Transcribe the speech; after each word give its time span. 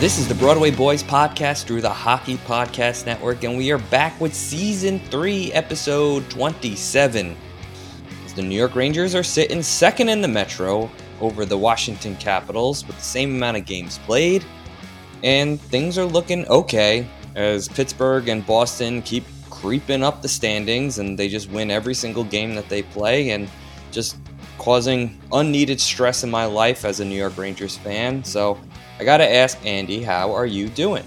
This 0.00 0.20
is 0.20 0.28
the 0.28 0.34
Broadway 0.36 0.70
Boys 0.70 1.02
podcast 1.02 1.64
through 1.64 1.80
the 1.80 1.90
Hockey 1.90 2.36
Podcast 2.36 3.04
Network, 3.04 3.42
and 3.42 3.58
we 3.58 3.72
are 3.72 3.78
back 3.78 4.20
with 4.20 4.32
season 4.32 5.00
three, 5.10 5.52
episode 5.52 6.30
27. 6.30 7.36
As 8.24 8.32
the 8.32 8.42
New 8.42 8.54
York 8.54 8.76
Rangers 8.76 9.16
are 9.16 9.24
sitting 9.24 9.60
second 9.60 10.08
in 10.08 10.22
the 10.22 10.28
Metro 10.28 10.88
over 11.20 11.44
the 11.44 11.58
Washington 11.58 12.14
Capitals 12.14 12.86
with 12.86 12.94
the 12.94 13.02
same 13.02 13.34
amount 13.34 13.56
of 13.56 13.64
games 13.64 13.98
played, 14.06 14.44
and 15.24 15.60
things 15.60 15.98
are 15.98 16.04
looking 16.04 16.46
okay 16.46 17.04
as 17.34 17.66
Pittsburgh 17.66 18.28
and 18.28 18.46
Boston 18.46 19.02
keep 19.02 19.24
creeping 19.50 20.04
up 20.04 20.22
the 20.22 20.28
standings 20.28 21.00
and 21.00 21.18
they 21.18 21.28
just 21.28 21.50
win 21.50 21.72
every 21.72 21.94
single 21.94 22.22
game 22.22 22.54
that 22.54 22.68
they 22.68 22.82
play 22.84 23.30
and 23.30 23.50
just 23.90 24.16
causing 24.58 25.18
unneeded 25.32 25.80
stress 25.80 26.22
in 26.22 26.30
my 26.30 26.44
life 26.44 26.84
as 26.84 27.00
a 27.00 27.04
New 27.04 27.16
York 27.16 27.36
Rangers 27.36 27.76
fan. 27.78 28.22
So 28.22 28.60
I 28.98 29.04
got 29.04 29.18
to 29.18 29.32
ask 29.32 29.64
Andy, 29.64 30.02
how 30.02 30.32
are 30.32 30.46
you 30.46 30.68
doing? 30.68 31.04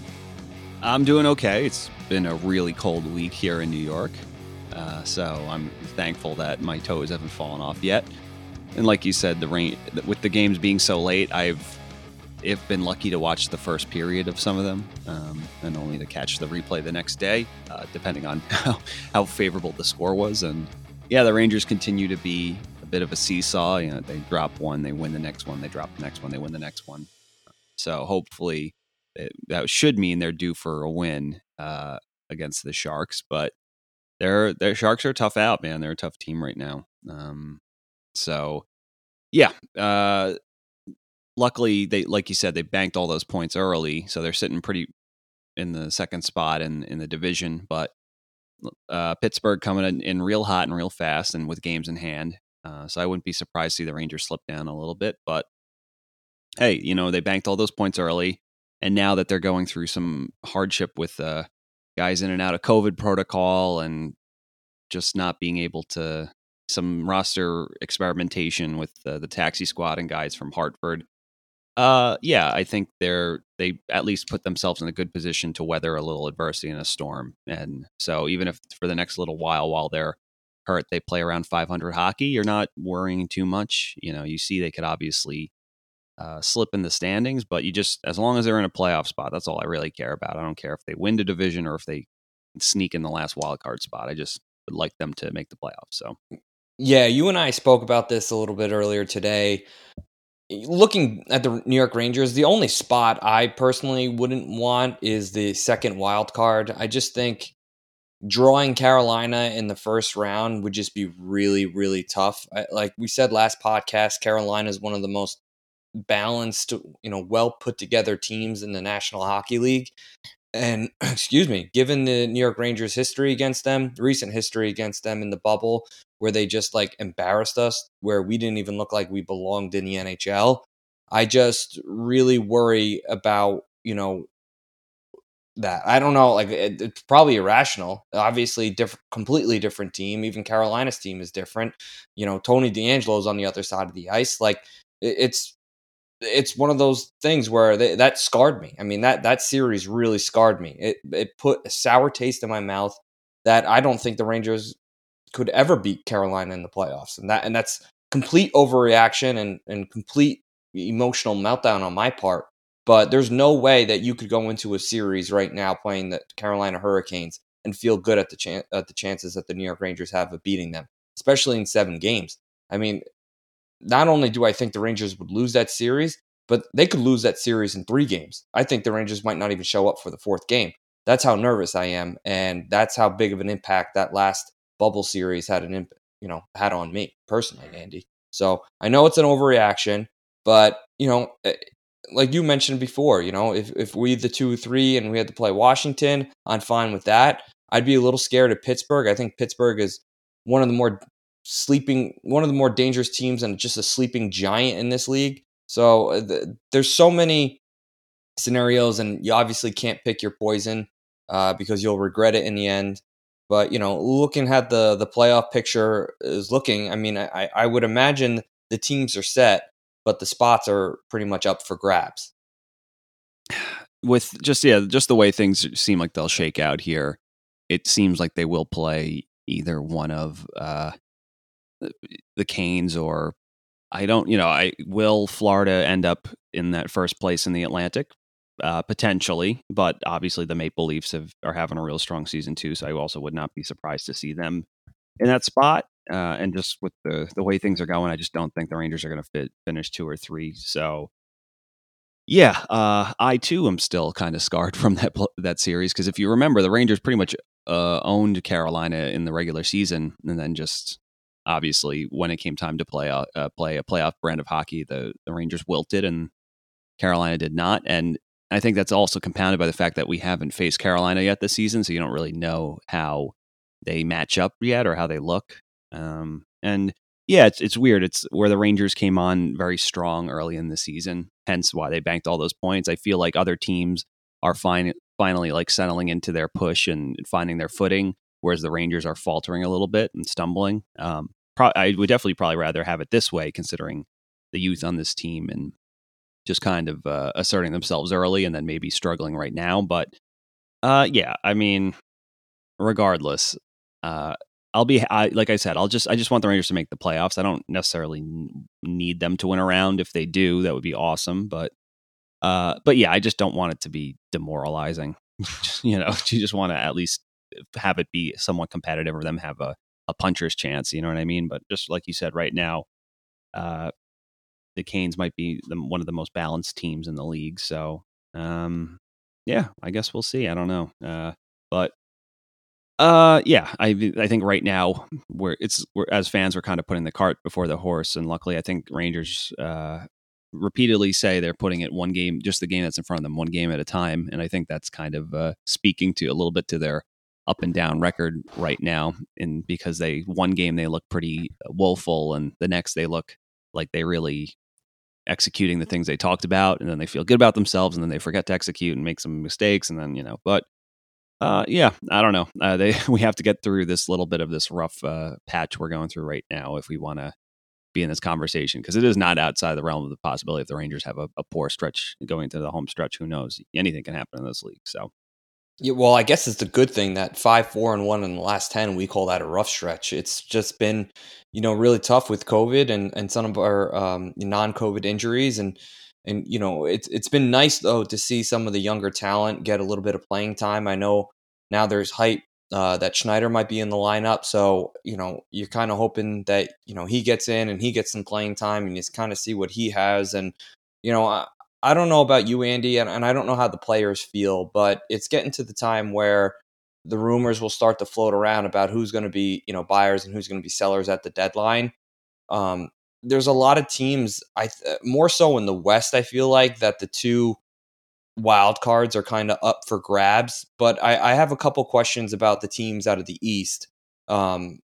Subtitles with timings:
[0.81, 1.66] I'm doing okay.
[1.66, 4.11] It's been a really cold week here in New York.
[4.72, 8.06] Uh, so I'm thankful that my toes haven't fallen off yet.
[8.78, 11.78] And like you said, the rain with the games being so late, I've
[12.44, 15.98] if been lucky to watch the first period of some of them, um, and only
[15.98, 18.80] to catch the replay the next day, uh, depending on how,
[19.14, 20.43] how favorable the score was.
[20.43, 20.66] And
[21.10, 23.77] yeah, the Rangers continue to be a bit of a seesaw.
[23.77, 26.32] You know, they drop one, they win the next one, they drop the next one,
[26.32, 27.05] they win the next one.
[27.81, 28.75] So hopefully
[29.15, 31.97] it, that should mean they're due for a win uh,
[32.30, 33.23] against the Sharks.
[33.30, 33.53] But
[34.19, 35.81] they're their Sharks are tough out, man.
[35.81, 36.86] They're a tough team right now.
[37.09, 37.59] Um,
[38.15, 38.65] so
[39.31, 40.36] yeah, uh,
[41.37, 44.87] luckily they like you said they banked all those points early, so they're sitting pretty
[45.58, 47.65] in the second spot in in the division.
[47.67, 47.92] But
[48.89, 52.37] uh, Pittsburgh coming in, in real hot and real fast, and with games in hand.
[52.63, 55.15] Uh, so I wouldn't be surprised to see the Rangers slip down a little bit,
[55.25, 55.45] but
[56.58, 58.42] hey, you know, they banked all those points early.
[58.82, 61.44] And now that they're going through some hardship with uh,
[61.98, 64.14] guys in and out of COVID protocol and
[64.90, 66.32] just not being able to,
[66.72, 71.04] some roster experimentation with uh, the taxi squad and guys from Hartford.
[71.78, 75.64] Uh, yeah, I think they're they at least put themselves in a good position to
[75.64, 77.36] weather a little adversity in a storm.
[77.48, 80.16] And so even if for the next little while while they're
[80.66, 83.95] hurt, they play around 500 hockey, you're not worrying too much.
[84.02, 85.52] You know, you see they could obviously
[86.17, 89.08] uh, slip in the standings, but you just as long as they're in a playoff
[89.08, 90.38] spot, that's all I really care about.
[90.38, 92.08] I don't care if they win the division or if they
[92.60, 94.10] sneak in the last wild card spot.
[94.10, 95.92] I just would like them to make the playoffs.
[95.92, 96.17] So,
[96.77, 99.66] Yeah, you and I spoke about this a little bit earlier today.
[100.49, 105.54] Looking at the New York Rangers, the only spot I personally wouldn't want is the
[105.54, 106.73] second wild card.
[106.76, 107.54] I just think
[108.28, 112.45] drawing Carolina in the first round would just be really, really tough.
[112.72, 115.41] Like we said last podcast, Carolina is one of the most
[115.94, 119.90] balanced, you know, well put together teams in the National Hockey League.
[120.54, 125.22] And excuse me, given the New York Rangers history against them, recent history against them
[125.22, 125.88] in the bubble,
[126.20, 129.86] where they just like embarrassed us, where we didn't even look like we belonged in
[129.86, 130.62] the NHL,
[131.12, 134.25] I just really worry about, you know,
[135.58, 135.81] that.
[135.86, 138.06] I don't know, like it, it's probably irrational.
[138.13, 140.24] Obviously, different, completely different team.
[140.24, 141.74] Even Carolina's team is different.
[142.16, 144.40] You know, Tony DeAngelo's on the other side of the ice.
[144.40, 144.60] Like
[145.02, 145.58] it, it's
[146.22, 148.76] it's one of those things where they, that scarred me.
[148.80, 150.76] I mean that that series really scarred me.
[150.80, 152.98] It it put a sour taste in my mouth
[153.46, 154.76] that I don't think the Rangers
[155.34, 157.82] could ever beat Carolina in the playoffs, and that and that's
[158.12, 160.42] complete overreaction and and complete
[160.74, 162.46] emotional meltdown on my part.
[162.86, 166.22] But there's no way that you could go into a series right now playing the
[166.36, 169.82] Carolina Hurricanes and feel good at the chan- at the chances that the New York
[169.82, 170.88] Rangers have of beating them,
[171.18, 172.38] especially in seven games.
[172.70, 173.02] I mean,
[173.81, 176.18] not only do I think the Rangers would lose that series,
[176.48, 178.45] but they could lose that series in three games.
[178.54, 180.72] I think the Rangers might not even show up for the fourth game.
[181.06, 185.04] That's how nervous I am, and that's how big of an impact that last bubble
[185.04, 188.04] series had an imp- you know had on me personally, Andy.
[188.31, 190.07] So I know it's an overreaction,
[190.45, 191.54] but you know, eh,
[192.13, 195.27] like you mentioned before, you know, if if we the two three and we had
[195.27, 197.44] to play Washington, I'm fine with that.
[197.72, 199.07] I'd be a little scared of Pittsburgh.
[199.07, 200.01] I think Pittsburgh is
[200.44, 201.00] one of the more
[201.44, 205.44] sleeping, one of the more dangerous teams, and just a sleeping giant in this league.
[205.68, 207.62] So uh, the, there's so many
[208.38, 210.88] scenarios, and you obviously can't pick your poison
[211.30, 213.02] uh, because you'll regret it in the end.
[213.50, 216.92] But you know, looking at the the playoff picture is looking.
[216.92, 219.72] I mean, I, I would imagine the teams are set,
[220.06, 222.34] but the spots are pretty much up for grabs.
[224.04, 227.20] With just yeah, just the way things seem like they'll shake out here,
[227.70, 230.92] it seems like they will play either one of uh,
[232.36, 233.36] the Canes or
[233.92, 237.63] I don't, you know, I will Florida end up in that first place in the
[237.63, 238.12] Atlantic
[238.63, 242.75] uh, potentially, but obviously the Maple Leafs have, are having a real strong season too.
[242.75, 244.66] So I also would not be surprised to see them
[245.19, 245.86] in that spot.
[246.12, 248.75] Uh, and just with the the way things are going, I just don't think the
[248.75, 250.54] Rangers are going to fit finish two or three.
[250.56, 251.12] So
[252.27, 256.18] yeah, uh, I too am still kind of scarred from that that series because if
[256.18, 257.36] you remember, the Rangers pretty much
[257.68, 261.00] uh, owned Carolina in the regular season, and then just
[261.46, 264.84] obviously when it came time to play a uh, play a playoff brand of hockey,
[264.84, 266.30] the the Rangers wilted and
[267.00, 267.82] Carolina did not.
[267.86, 268.18] And
[268.52, 271.54] I think that's also compounded by the fact that we haven't faced Carolina yet this
[271.54, 273.32] season, so you don't really know how
[273.86, 275.62] they match up yet or how they look.
[275.92, 276.94] Um, and
[277.28, 278.04] yeah, it's it's weird.
[278.04, 282.00] It's where the Rangers came on very strong early in the season, hence why they
[282.00, 282.90] banked all those points.
[282.90, 284.06] I feel like other teams
[284.44, 289.06] are fine, finally like settling into their push and finding their footing, whereas the Rangers
[289.06, 290.84] are faltering a little bit and stumbling.
[291.00, 294.06] Um, pro- I would definitely probably rather have it this way, considering
[294.52, 295.74] the youth on this team and
[296.46, 299.82] just kind of uh, asserting themselves early and then maybe struggling right now.
[299.82, 300.10] But
[300.84, 301.94] uh, yeah, I mean,
[302.80, 303.56] regardless,
[304.04, 304.36] uh,
[304.74, 306.90] I'll be I, like I said, I'll just I just want the Rangers to make
[306.90, 307.38] the playoffs.
[307.38, 308.24] I don't necessarily
[308.84, 310.00] need them to win a round.
[310.00, 311.48] If they do, that would be awesome.
[311.48, 311.74] But
[312.42, 315.16] uh, but yeah, I just don't want it to be demoralizing.
[315.84, 317.22] you know, you just want to at least
[317.75, 319.75] have it be somewhat competitive or them have a,
[320.07, 320.94] a puncher's chance.
[320.94, 321.48] You know what I mean?
[321.48, 322.86] But just like you said, right now,
[323.53, 323.92] uh,
[324.75, 327.59] the Canes might be the, one of the most balanced teams in the league.
[327.59, 328.03] So
[328.33, 329.00] um,
[329.45, 330.48] yeah, I guess we'll see.
[330.48, 331.33] I don't know, uh,
[331.69, 331.92] but
[333.00, 336.86] uh, yeah, I I think right now we're it's we're, as fans we're kind of
[336.88, 340.06] putting the cart before the horse, and luckily I think Rangers uh,
[340.53, 343.36] repeatedly say they're putting it one game, just the game that's in front of them,
[343.36, 346.33] one game at a time, and I think that's kind of uh, speaking to a
[346.33, 347.03] little bit to their
[347.51, 352.33] up and down record right now, and because they one game they look pretty woeful,
[352.33, 353.38] and the next they look
[353.74, 354.53] like they really
[355.27, 358.09] executing the things they talked about, and then they feel good about themselves, and then
[358.09, 360.63] they forget to execute and make some mistakes, and then you know, but
[361.42, 362.48] uh, yeah, I don't know.
[362.62, 365.77] Uh, they we have to get through this little bit of this rough uh, patch
[365.77, 367.33] we're going through right now if we want to
[367.94, 370.68] be in this conversation because it is not outside the realm of the possibility if
[370.68, 373.18] the Rangers have a, a, poor stretch going into the home stretch.
[373.19, 373.59] Who knows?
[373.75, 374.80] Anything can happen in this league.
[374.86, 375.12] So.
[375.80, 378.42] Yeah, well, I guess it's a good thing that five, four, and one in the
[378.42, 380.14] last ten, we call that a rough stretch.
[380.14, 381.10] It's just been,
[381.54, 385.78] you know, really tough with COVID and and some of our um, non-COVID injuries, and
[386.26, 389.64] and you know it's it's been nice though to see some of the younger talent
[389.64, 390.88] get a little bit of playing time.
[390.88, 391.30] I know
[391.72, 392.42] now there's hype
[392.72, 396.44] uh, that Schneider might be in the lineup, so you know you're kind of hoping
[396.44, 399.13] that you know he gets in and he gets some playing time and you just
[399.13, 400.36] kind of see what he has.
[400.36, 400.54] And
[401.01, 401.46] you know
[401.84, 404.66] I don't know about you, Andy, and, and I don't know how the players feel,
[404.66, 406.56] but it's getting to the time where
[407.06, 410.26] the rumors will start to float around about who's going to be you know buyers
[410.26, 411.92] and who's going to be sellers at the deadline.
[412.50, 412.90] Um,
[413.24, 416.80] there's a lot of teams I th- more so in the West I feel like
[416.80, 417.56] that the two
[418.38, 422.34] wild cards are kind of up for grabs, but I, I, have a couple questions
[422.34, 423.88] about the teams out of the East.
[424.28, 424.80] Um,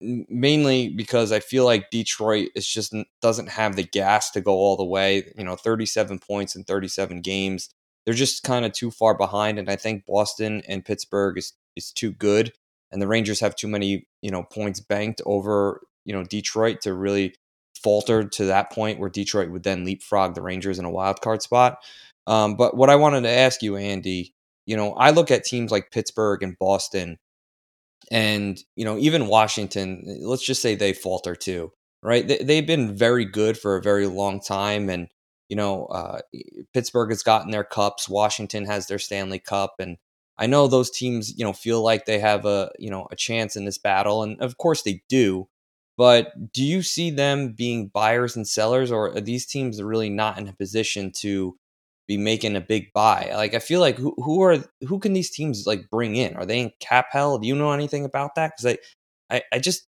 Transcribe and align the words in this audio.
mainly 0.00 0.88
because 0.90 1.32
I 1.32 1.40
feel 1.40 1.64
like 1.64 1.90
Detroit 1.90 2.50
is 2.54 2.66
just 2.66 2.94
doesn't 3.20 3.48
have 3.48 3.76
the 3.76 3.82
gas 3.84 4.30
to 4.32 4.40
go 4.40 4.52
all 4.52 4.76
the 4.76 4.84
way. 4.84 5.32
You 5.36 5.44
know, 5.44 5.56
37 5.56 6.18
points 6.20 6.54
in 6.56 6.64
37 6.64 7.20
games. 7.20 7.70
They're 8.04 8.14
just 8.14 8.42
kind 8.42 8.64
of 8.64 8.72
too 8.72 8.90
far 8.90 9.14
behind, 9.16 9.58
and 9.58 9.68
I 9.68 9.76
think 9.76 10.06
Boston 10.06 10.62
and 10.68 10.84
Pittsburgh 10.84 11.38
is 11.38 11.52
is 11.76 11.92
too 11.92 12.12
good, 12.12 12.52
and 12.90 13.02
the 13.02 13.08
Rangers 13.08 13.40
have 13.40 13.56
too 13.56 13.68
many 13.68 14.06
you 14.22 14.30
know 14.30 14.42
points 14.44 14.80
banked 14.80 15.20
over 15.26 15.80
you 16.04 16.12
know 16.12 16.24
Detroit 16.24 16.80
to 16.82 16.94
really 16.94 17.34
falter 17.82 18.24
to 18.24 18.44
that 18.46 18.72
point 18.72 18.98
where 18.98 19.10
Detroit 19.10 19.50
would 19.50 19.62
then 19.62 19.84
leapfrog 19.84 20.34
the 20.34 20.42
Rangers 20.42 20.78
in 20.78 20.84
a 20.84 20.90
wild 20.90 21.20
card 21.20 21.42
spot. 21.42 21.78
Um, 22.26 22.56
but 22.56 22.76
what 22.76 22.90
I 22.90 22.96
wanted 22.96 23.22
to 23.22 23.30
ask 23.30 23.62
you, 23.62 23.76
Andy, 23.76 24.34
you 24.66 24.76
know, 24.76 24.92
I 24.94 25.10
look 25.10 25.30
at 25.30 25.44
teams 25.44 25.70
like 25.70 25.90
Pittsburgh 25.90 26.42
and 26.42 26.58
Boston, 26.58 27.18
and 28.10 28.58
you 28.76 28.84
know, 28.84 28.98
even 28.98 29.26
Washington. 29.28 30.02
Let's 30.22 30.44
just 30.44 30.62
say 30.62 30.74
they 30.74 30.92
falter 30.92 31.34
too, 31.34 31.72
right? 32.02 32.26
They, 32.26 32.56
have 32.56 32.66
been 32.66 32.96
very 32.96 33.24
good 33.24 33.58
for 33.58 33.76
a 33.76 33.82
very 33.82 34.06
long 34.06 34.40
time, 34.40 34.88
and 34.88 35.08
you 35.48 35.56
know, 35.56 35.86
uh, 35.86 36.20
Pittsburgh 36.74 37.10
has 37.10 37.22
gotten 37.22 37.50
their 37.50 37.64
cups. 37.64 38.08
Washington 38.08 38.66
has 38.66 38.86
their 38.86 38.98
Stanley 38.98 39.38
Cup, 39.38 39.74
and 39.78 39.96
I 40.38 40.46
know 40.46 40.68
those 40.68 40.90
teams, 40.90 41.36
you 41.36 41.44
know, 41.44 41.52
feel 41.52 41.82
like 41.82 42.06
they 42.06 42.18
have 42.18 42.44
a 42.44 42.70
you 42.78 42.90
know 42.90 43.08
a 43.10 43.16
chance 43.16 43.56
in 43.56 43.64
this 43.64 43.78
battle, 43.78 44.22
and 44.22 44.40
of 44.40 44.58
course 44.58 44.82
they 44.82 45.02
do. 45.08 45.48
But 45.96 46.52
do 46.52 46.64
you 46.64 46.82
see 46.82 47.10
them 47.10 47.52
being 47.52 47.88
buyers 47.88 48.36
and 48.36 48.46
sellers, 48.46 48.92
or 48.92 49.16
are 49.16 49.20
these 49.20 49.46
teams 49.46 49.82
really 49.82 50.10
not 50.10 50.38
in 50.38 50.48
a 50.48 50.52
position 50.52 51.12
to 51.18 51.56
be 52.08 52.16
making 52.16 52.56
a 52.56 52.60
big 52.60 52.92
buy? 52.92 53.30
Like, 53.34 53.54
I 53.54 53.60
feel 53.60 53.80
like 53.80 53.96
who, 53.96 54.14
who 54.16 54.42
are 54.42 54.58
who 54.86 54.98
can 54.98 55.12
these 55.12 55.30
teams 55.30 55.64
like 55.66 55.88
bring 55.90 56.16
in? 56.16 56.34
Are 56.36 56.46
they 56.46 56.58
in 56.58 56.72
cap 56.80 57.06
hell? 57.12 57.38
Do 57.38 57.46
you 57.46 57.54
know 57.54 57.72
anything 57.72 58.04
about 58.04 58.34
that? 58.34 58.52
Because 58.56 58.76
I, 59.30 59.36
I, 59.36 59.42
I 59.52 59.58
just 59.60 59.86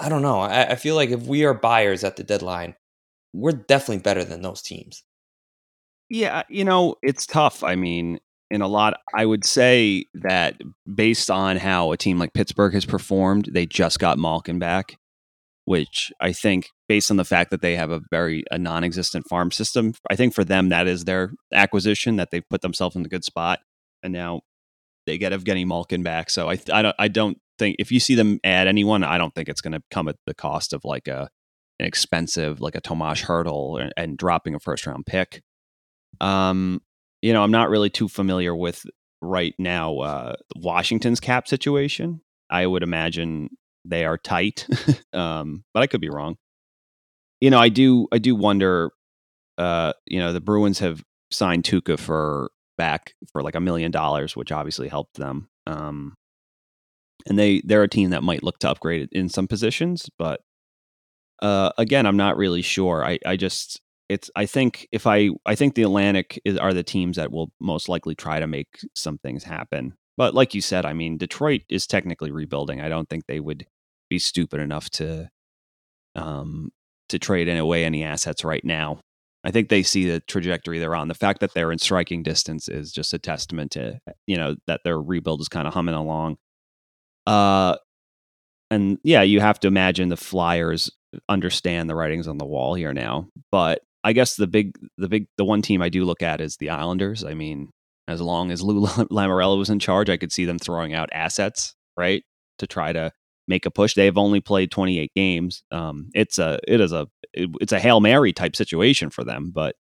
I 0.00 0.08
don't 0.08 0.22
know. 0.22 0.40
I, 0.40 0.72
I 0.72 0.74
feel 0.74 0.96
like 0.96 1.10
if 1.10 1.22
we 1.26 1.44
are 1.44 1.54
buyers 1.54 2.02
at 2.02 2.16
the 2.16 2.24
deadline, 2.24 2.74
we're 3.32 3.52
definitely 3.52 4.02
better 4.02 4.24
than 4.24 4.42
those 4.42 4.62
teams. 4.62 5.04
Yeah, 6.08 6.42
you 6.48 6.64
know, 6.64 6.96
it's 7.02 7.26
tough. 7.26 7.64
I 7.64 7.74
mean, 7.74 8.20
in 8.50 8.62
a 8.62 8.68
lot, 8.68 9.00
I 9.14 9.26
would 9.26 9.44
say 9.44 10.04
that 10.14 10.60
based 10.94 11.30
on 11.30 11.56
how 11.56 11.92
a 11.92 11.96
team 11.96 12.18
like 12.18 12.32
Pittsburgh 12.32 12.74
has 12.74 12.84
performed, 12.84 13.50
they 13.52 13.66
just 13.66 13.98
got 13.98 14.18
Malkin 14.18 14.58
back, 14.58 14.96
which 15.66 16.12
I 16.20 16.32
think, 16.32 16.70
based 16.88 17.10
on 17.10 17.18
the 17.18 17.24
fact 17.24 17.50
that 17.50 17.60
they 17.60 17.76
have 17.76 17.90
a 17.90 18.00
very 18.10 18.44
a 18.50 18.58
non-existent 18.58 19.28
farm 19.28 19.50
system, 19.50 19.92
I 20.08 20.16
think 20.16 20.32
for 20.32 20.44
them 20.44 20.70
that 20.70 20.86
is 20.86 21.04
their 21.04 21.32
acquisition 21.52 22.16
that 22.16 22.30
they've 22.30 22.48
put 22.48 22.62
themselves 22.62 22.96
in 22.96 23.04
a 23.04 23.08
good 23.08 23.24
spot, 23.24 23.58
and 24.02 24.12
now 24.12 24.40
they 25.06 25.18
get 25.18 25.32
Evgeny 25.32 25.66
Malkin 25.66 26.02
back. 26.02 26.30
So 26.30 26.48
I 26.48 26.58
I 26.72 26.82
don't 26.82 26.96
I 26.98 27.08
don't 27.08 27.38
think 27.58 27.76
if 27.78 27.92
you 27.92 28.00
see 28.00 28.14
them 28.14 28.38
add 28.44 28.68
anyone, 28.68 29.02
I 29.04 29.18
don't 29.18 29.34
think 29.34 29.48
it's 29.48 29.60
going 29.60 29.72
to 29.72 29.82
come 29.90 30.08
at 30.08 30.16
the 30.24 30.34
cost 30.34 30.72
of 30.72 30.84
like 30.84 31.08
a 31.08 31.28
an 31.78 31.86
expensive 31.86 32.60
like 32.60 32.76
a 32.76 32.80
Tomas 32.80 33.22
Hertl 33.22 33.80
and, 33.80 33.92
and 33.96 34.16
dropping 34.16 34.54
a 34.54 34.60
first 34.60 34.86
round 34.86 35.04
pick. 35.04 35.42
Um, 36.20 36.80
you 37.22 37.32
know, 37.32 37.42
I'm 37.42 37.50
not 37.50 37.70
really 37.70 37.90
too 37.90 38.08
familiar 38.08 38.54
with 38.54 38.86
right 39.20 39.54
now 39.58 39.98
uh, 39.98 40.36
Washington's 40.54 41.18
cap 41.18 41.48
situation. 41.48 42.20
I 42.48 42.66
would 42.66 42.84
imagine 42.84 43.50
they 43.88 44.04
are 44.04 44.18
tight, 44.18 44.66
um, 45.12 45.64
but 45.72 45.82
I 45.82 45.86
could 45.86 46.00
be 46.00 46.10
wrong. 46.10 46.36
You 47.40 47.50
know, 47.50 47.58
I 47.58 47.68
do 47.68 48.08
I 48.12 48.18
do 48.18 48.34
wonder. 48.34 48.90
Uh, 49.58 49.94
you 50.06 50.18
know, 50.18 50.34
the 50.34 50.40
Bruins 50.40 50.80
have 50.80 51.02
signed 51.30 51.64
Tuukka 51.64 51.98
for 51.98 52.50
back 52.76 53.14
for 53.32 53.42
like 53.42 53.54
a 53.54 53.60
million 53.60 53.90
dollars, 53.90 54.36
which 54.36 54.52
obviously 54.52 54.88
helped 54.88 55.16
them. 55.16 55.48
Um, 55.66 56.14
and 57.26 57.38
they 57.38 57.62
they're 57.64 57.82
a 57.82 57.88
team 57.88 58.10
that 58.10 58.22
might 58.22 58.42
look 58.42 58.58
to 58.60 58.70
upgrade 58.70 59.08
in 59.12 59.28
some 59.28 59.48
positions, 59.48 60.08
but 60.18 60.40
uh, 61.42 61.70
again, 61.78 62.06
I'm 62.06 62.16
not 62.16 62.36
really 62.36 62.62
sure. 62.62 63.04
I 63.04 63.18
I 63.26 63.36
just 63.36 63.80
it's 64.08 64.30
I 64.36 64.46
think 64.46 64.86
if 64.92 65.06
I 65.06 65.30
I 65.44 65.54
think 65.54 65.74
the 65.74 65.82
Atlantic 65.82 66.40
is, 66.44 66.56
are 66.56 66.72
the 66.72 66.82
teams 66.82 67.16
that 67.16 67.32
will 67.32 67.50
most 67.60 67.88
likely 67.88 68.14
try 68.14 68.40
to 68.40 68.46
make 68.46 68.80
some 68.94 69.18
things 69.18 69.44
happen. 69.44 69.94
But 70.16 70.34
like 70.34 70.54
you 70.54 70.60
said, 70.60 70.86
I 70.86 70.92
mean, 70.94 71.18
Detroit 71.18 71.62
is 71.68 71.86
technically 71.86 72.30
rebuilding. 72.30 72.80
I 72.80 72.88
don't 72.88 73.08
think 73.08 73.26
they 73.26 73.40
would 73.40 73.66
be 74.08 74.18
stupid 74.18 74.60
enough 74.60 74.90
to 74.90 75.28
um 76.14 76.70
to 77.08 77.18
trade 77.18 77.48
in 77.48 77.58
away 77.58 77.84
any 77.84 78.02
assets 78.02 78.44
right 78.44 78.64
now. 78.64 79.00
I 79.44 79.52
think 79.52 79.68
they 79.68 79.84
see 79.84 80.10
the 80.10 80.20
trajectory 80.20 80.80
they're 80.80 80.96
on. 80.96 81.06
The 81.06 81.14
fact 81.14 81.40
that 81.40 81.54
they're 81.54 81.70
in 81.70 81.78
striking 81.78 82.24
distance 82.24 82.68
is 82.68 82.90
just 82.90 83.14
a 83.14 83.18
testament 83.18 83.72
to 83.72 84.00
you 84.26 84.36
know 84.36 84.56
that 84.66 84.80
their 84.84 85.00
rebuild 85.00 85.40
is 85.40 85.48
kind 85.48 85.68
of 85.68 85.74
humming 85.74 85.94
along. 85.94 86.36
Uh, 87.26 87.76
and 88.70 88.98
yeah, 89.04 89.22
you 89.22 89.40
have 89.40 89.60
to 89.60 89.68
imagine 89.68 90.08
the 90.08 90.16
Flyers 90.16 90.90
understand 91.28 91.88
the 91.88 91.94
writings 91.94 92.28
on 92.28 92.38
the 92.38 92.46
wall 92.46 92.74
here 92.74 92.92
now. 92.92 93.28
But 93.50 93.80
I 94.04 94.12
guess 94.12 94.36
the 94.36 94.46
big, 94.46 94.76
the 94.98 95.08
big, 95.08 95.26
the 95.36 95.44
one 95.44 95.62
team 95.62 95.82
I 95.82 95.88
do 95.88 96.04
look 96.04 96.22
at 96.22 96.40
is 96.40 96.56
the 96.56 96.70
Islanders. 96.70 97.24
I 97.24 97.34
mean, 97.34 97.70
as 98.08 98.20
long 98.20 98.50
as 98.50 98.62
Lou 98.62 98.86
Lamoriello 98.86 99.58
was 99.58 99.70
in 99.70 99.78
charge, 99.78 100.10
I 100.10 100.16
could 100.16 100.32
see 100.32 100.44
them 100.44 100.58
throwing 100.58 100.94
out 100.94 101.08
assets, 101.12 101.74
right, 101.96 102.22
to 102.58 102.66
try 102.66 102.92
to 102.92 103.12
make 103.48 103.66
a 103.66 103.70
push. 103.70 103.94
They 103.94 104.06
have 104.06 104.18
only 104.18 104.40
played 104.40 104.70
28 104.70 105.12
games. 105.14 105.62
Um, 105.70 106.10
it's 106.14 106.38
a, 106.38 106.58
it 106.66 106.80
is 106.80 106.92
a, 106.92 107.08
it, 107.32 107.50
it's 107.60 107.72
a 107.72 107.78
hail 107.78 108.00
mary 108.00 108.32
type 108.32 108.56
situation 108.56 109.10
for 109.10 109.24
them. 109.24 109.50
But 109.54 109.76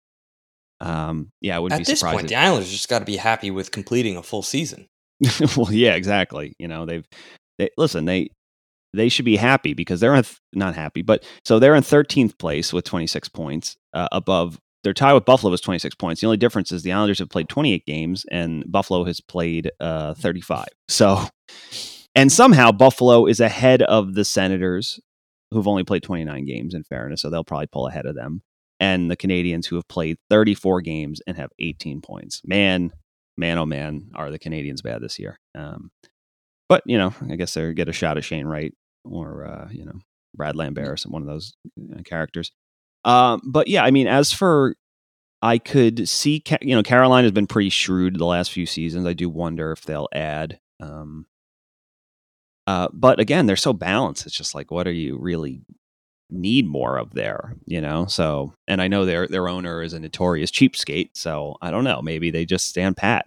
um, 0.80 1.30
yeah, 1.40 1.56
I 1.56 1.58
would 1.60 1.72
At 1.72 1.86
this 1.86 2.02
point, 2.02 2.28
the 2.28 2.34
Islanders 2.34 2.70
just 2.70 2.88
got 2.88 2.98
to 2.98 3.04
be 3.04 3.16
happy 3.16 3.50
with 3.50 3.70
completing 3.70 4.16
a 4.16 4.22
full 4.22 4.42
season. 4.42 4.88
well, 5.56 5.72
yeah, 5.72 5.94
exactly. 5.94 6.54
You 6.58 6.68
know, 6.68 6.86
they've 6.86 7.06
they, 7.58 7.70
listen. 7.76 8.04
They 8.04 8.30
they 8.92 9.08
should 9.08 9.24
be 9.24 9.36
happy 9.36 9.74
because 9.74 10.00
they're 10.00 10.14
in 10.14 10.24
th- 10.24 10.38
not 10.52 10.74
happy, 10.74 11.02
but 11.02 11.24
so 11.44 11.58
they're 11.58 11.74
in 11.74 11.82
13th 11.82 12.38
place 12.38 12.72
with 12.72 12.84
26 12.84 13.28
points 13.30 13.76
uh, 13.94 14.08
above. 14.12 14.58
Their 14.84 14.92
tie 14.92 15.14
with 15.14 15.24
Buffalo 15.24 15.52
was 15.52 15.60
26 15.60 15.94
points. 15.94 16.20
The 16.20 16.26
only 16.26 16.36
difference 16.36 16.72
is 16.72 16.82
the 16.82 16.92
Islanders 16.92 17.20
have 17.20 17.30
played 17.30 17.48
28 17.48 17.86
games 17.86 18.26
and 18.30 18.64
Buffalo 18.70 19.04
has 19.04 19.20
played 19.20 19.70
uh, 19.78 20.14
35. 20.14 20.66
So, 20.88 21.24
and 22.14 22.30
somehow 22.30 22.72
Buffalo 22.72 23.26
is 23.26 23.40
ahead 23.40 23.82
of 23.82 24.14
the 24.14 24.24
Senators, 24.24 25.00
who've 25.50 25.68
only 25.68 25.84
played 25.84 26.02
29 26.02 26.44
games. 26.44 26.74
In 26.74 26.84
fairness, 26.84 27.22
so 27.22 27.30
they'll 27.30 27.44
probably 27.44 27.66
pull 27.66 27.86
ahead 27.86 28.06
of 28.06 28.14
them, 28.14 28.42
and 28.80 29.10
the 29.10 29.16
Canadiens, 29.16 29.66
who 29.66 29.76
have 29.76 29.88
played 29.88 30.18
34 30.30 30.80
games 30.80 31.20
and 31.26 31.36
have 31.36 31.50
18 31.58 32.00
points. 32.00 32.42
Man, 32.44 32.92
man, 33.36 33.58
oh 33.58 33.66
man, 33.66 34.10
are 34.14 34.30
the 34.30 34.38
Canadiens 34.38 34.82
bad 34.82 35.02
this 35.02 35.18
year? 35.18 35.38
Um, 35.54 35.90
but 36.68 36.82
you 36.86 36.98
know, 36.98 37.14
I 37.30 37.36
guess 37.36 37.54
they 37.54 37.72
get 37.74 37.88
a 37.88 37.92
shot 37.92 38.16
at 38.16 38.24
Shane 38.24 38.46
Wright 38.46 38.74
or 39.04 39.46
uh, 39.46 39.68
you 39.70 39.84
know 39.84 40.00
Brad 40.34 40.56
Lambert 40.56 40.88
or 40.88 40.96
some 40.96 41.12
one 41.12 41.22
of 41.22 41.28
those 41.28 41.54
uh, 41.78 42.02
characters. 42.02 42.52
Um, 43.04 43.42
but 43.44 43.68
yeah, 43.68 43.84
I 43.84 43.90
mean, 43.90 44.06
as 44.06 44.32
for 44.32 44.76
I 45.42 45.58
could 45.58 46.08
see, 46.08 46.42
you 46.60 46.76
know, 46.76 46.82
Carolina 46.82 47.24
has 47.24 47.32
been 47.32 47.48
pretty 47.48 47.70
shrewd 47.70 48.18
the 48.18 48.24
last 48.24 48.52
few 48.52 48.64
seasons. 48.64 49.06
I 49.06 49.12
do 49.12 49.28
wonder 49.28 49.72
if 49.72 49.82
they'll 49.82 50.08
add. 50.12 50.60
Um, 50.80 51.26
uh, 52.66 52.88
but 52.92 53.20
again, 53.20 53.46
they're 53.46 53.56
so 53.56 53.72
balanced. 53.72 54.26
It's 54.26 54.36
just 54.36 54.54
like, 54.54 54.70
what 54.70 54.86
are 54.86 54.92
you 54.92 55.18
really 55.18 55.62
need 56.30 56.66
more 56.66 56.96
of 56.96 57.12
there? 57.14 57.56
You 57.66 57.80
know. 57.80 58.06
So, 58.06 58.54
and 58.68 58.80
I 58.80 58.88
know 58.88 59.04
their 59.04 59.26
their 59.26 59.48
owner 59.48 59.82
is 59.82 59.92
a 59.92 60.00
notorious 60.00 60.50
cheapskate. 60.50 61.10
So 61.14 61.56
I 61.60 61.70
don't 61.70 61.84
know. 61.84 62.02
Maybe 62.02 62.30
they 62.30 62.44
just 62.44 62.68
stand 62.68 62.96
pat. 62.96 63.26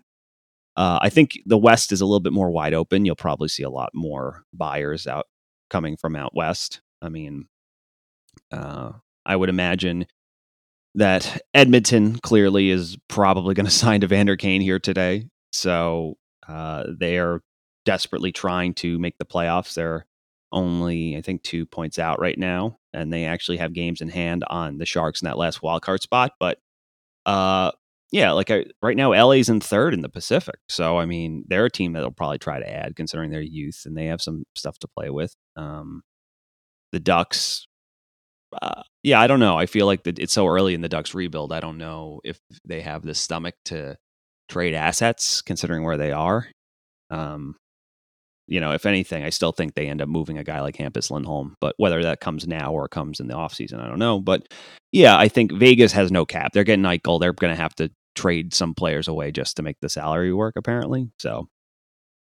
Uh, 0.78 1.00
I 1.02 1.10
think 1.10 1.40
the 1.46 1.58
West 1.58 1.92
is 1.92 2.02
a 2.02 2.06
little 2.06 2.20
bit 2.20 2.34
more 2.34 2.52
wide 2.52 2.74
open. 2.74 3.06
You'll 3.06 3.16
probably 3.16 3.48
see 3.48 3.64
a 3.64 3.70
lot 3.70 3.92
more 3.94 4.44
buyers 4.54 5.08
out 5.08 5.28
coming 5.70 5.98
from 5.98 6.16
out 6.16 6.36
west. 6.36 6.82
I 7.02 7.10
mean, 7.10 7.48
uh, 8.52 8.92
I 9.26 9.36
would 9.36 9.50
imagine 9.50 10.06
that 10.96 11.42
Edmonton 11.54 12.18
clearly 12.20 12.70
is 12.70 12.98
probably 13.08 13.54
going 13.54 13.66
to 13.66 13.72
sign 13.72 14.04
Evander 14.04 14.36
Kane 14.36 14.62
here 14.62 14.80
today. 14.80 15.28
So 15.52 16.18
uh, 16.48 16.86
they 17.00 17.18
are 17.18 17.42
desperately 17.86 18.32
trying 18.32 18.74
to 18.76 19.00
make 19.00 19.18
the 19.18 19.26
playoffs. 19.26 19.74
They're 19.74 20.06
only, 20.52 21.18
I 21.18 21.22
think, 21.22 21.44
two 21.44 21.66
points 21.66 22.00
out 22.00 22.20
right 22.20 22.38
now, 22.38 22.78
and 22.94 23.12
they 23.12 23.26
actually 23.26 23.58
have 23.58 23.74
games 23.74 24.02
in 24.02 24.10
hand 24.10 24.44
on 24.50 24.78
the 24.78 24.86
Sharks 24.86 25.22
in 25.22 25.26
that 25.26 25.38
last 25.38 25.62
wild 25.62 25.82
card 25.82 26.02
spot. 26.02 26.34
But 26.40 26.60
uh, 27.26 27.72
yeah, 28.12 28.32
like 28.32 28.52
I, 28.52 28.66
right 28.82 28.96
now, 28.96 29.12
LA's 29.12 29.50
in 29.50 29.60
third 29.60 29.94
in 29.94 30.02
the 30.02 30.10
Pacific. 30.10 30.60
So, 30.70 30.98
I 30.98 31.06
mean, 31.06 31.44
they're 31.48 31.66
a 31.66 31.72
team 31.72 31.94
that'll 31.94 32.12
probably 32.12 32.38
try 32.38 32.60
to 32.60 32.70
add 32.70 32.96
considering 32.96 33.32
their 33.32 33.42
youth 33.42 33.84
and 33.86 33.98
they 33.98 34.06
have 34.06 34.22
some 34.22 34.46
stuff 34.56 34.78
to 34.80 34.88
play 34.88 35.10
with. 35.10 35.36
Um, 35.56 36.04
the 36.92 37.00
Ducks, 37.00 37.68
uh, 38.62 38.84
yeah, 39.04 39.20
I 39.20 39.28
don't 39.28 39.40
know. 39.40 39.58
I 39.58 39.66
feel 39.66 39.86
like 39.86 40.04
the, 40.04 40.14
it's 40.18 40.34
so 40.34 40.48
early 40.48 40.74
in 40.74 40.82
the 40.82 40.90
Ducks 40.90 41.14
rebuild. 41.14 41.52
I 41.52 41.60
don't 41.60 41.78
know 41.78 42.22
if 42.24 42.40
they 42.64 42.82
have 42.82 43.02
the 43.02 43.16
stomach 43.16 43.56
to 43.66 43.98
trade 44.48 44.76
assets 44.76 45.42
considering 45.42 45.84
where 45.84 45.98
they 45.98 46.12
are. 46.12 46.48
Um, 47.10 47.56
you 48.48 48.60
know, 48.60 48.72
if 48.72 48.86
anything, 48.86 49.24
I 49.24 49.30
still 49.30 49.52
think 49.52 49.74
they 49.74 49.88
end 49.88 50.02
up 50.02 50.10
moving 50.10 50.38
a 50.38 50.44
guy 50.44 50.62
like 50.62 50.78
Hampus 50.78 51.10
Lindholm. 51.10 51.56
But 51.60 51.76
whether 51.78 52.04
that 52.04 52.20
comes 52.20 52.48
now 52.48 52.72
or 52.72 52.88
comes 52.88 53.20
in 53.20 53.28
the 53.28 53.34
offseason, 53.34 53.80
I 53.80 53.88
don't 53.88 54.00
know. 54.00 54.20
But 54.20 54.48
yeah, 54.92 55.18
I 55.18 55.28
think 55.28 55.52
Vegas 55.52 55.92
has 55.94 56.12
no 56.12 56.26
cap. 56.26 56.54
They're 56.54 56.64
getting 56.64 56.86
Eichel. 56.86 57.20
They're 57.20 57.34
going 57.34 57.56
to 57.56 57.62
have 57.62 57.76
to 57.76 57.92
trade 58.16 58.54
some 58.54 58.74
players 58.74 59.08
away 59.08 59.32
just 59.32 59.58
to 59.58 59.64
make 59.64 59.78
the 59.82 59.90
salary 59.90 60.34
work, 60.34 60.54
apparently. 60.58 61.10
So, 61.20 61.48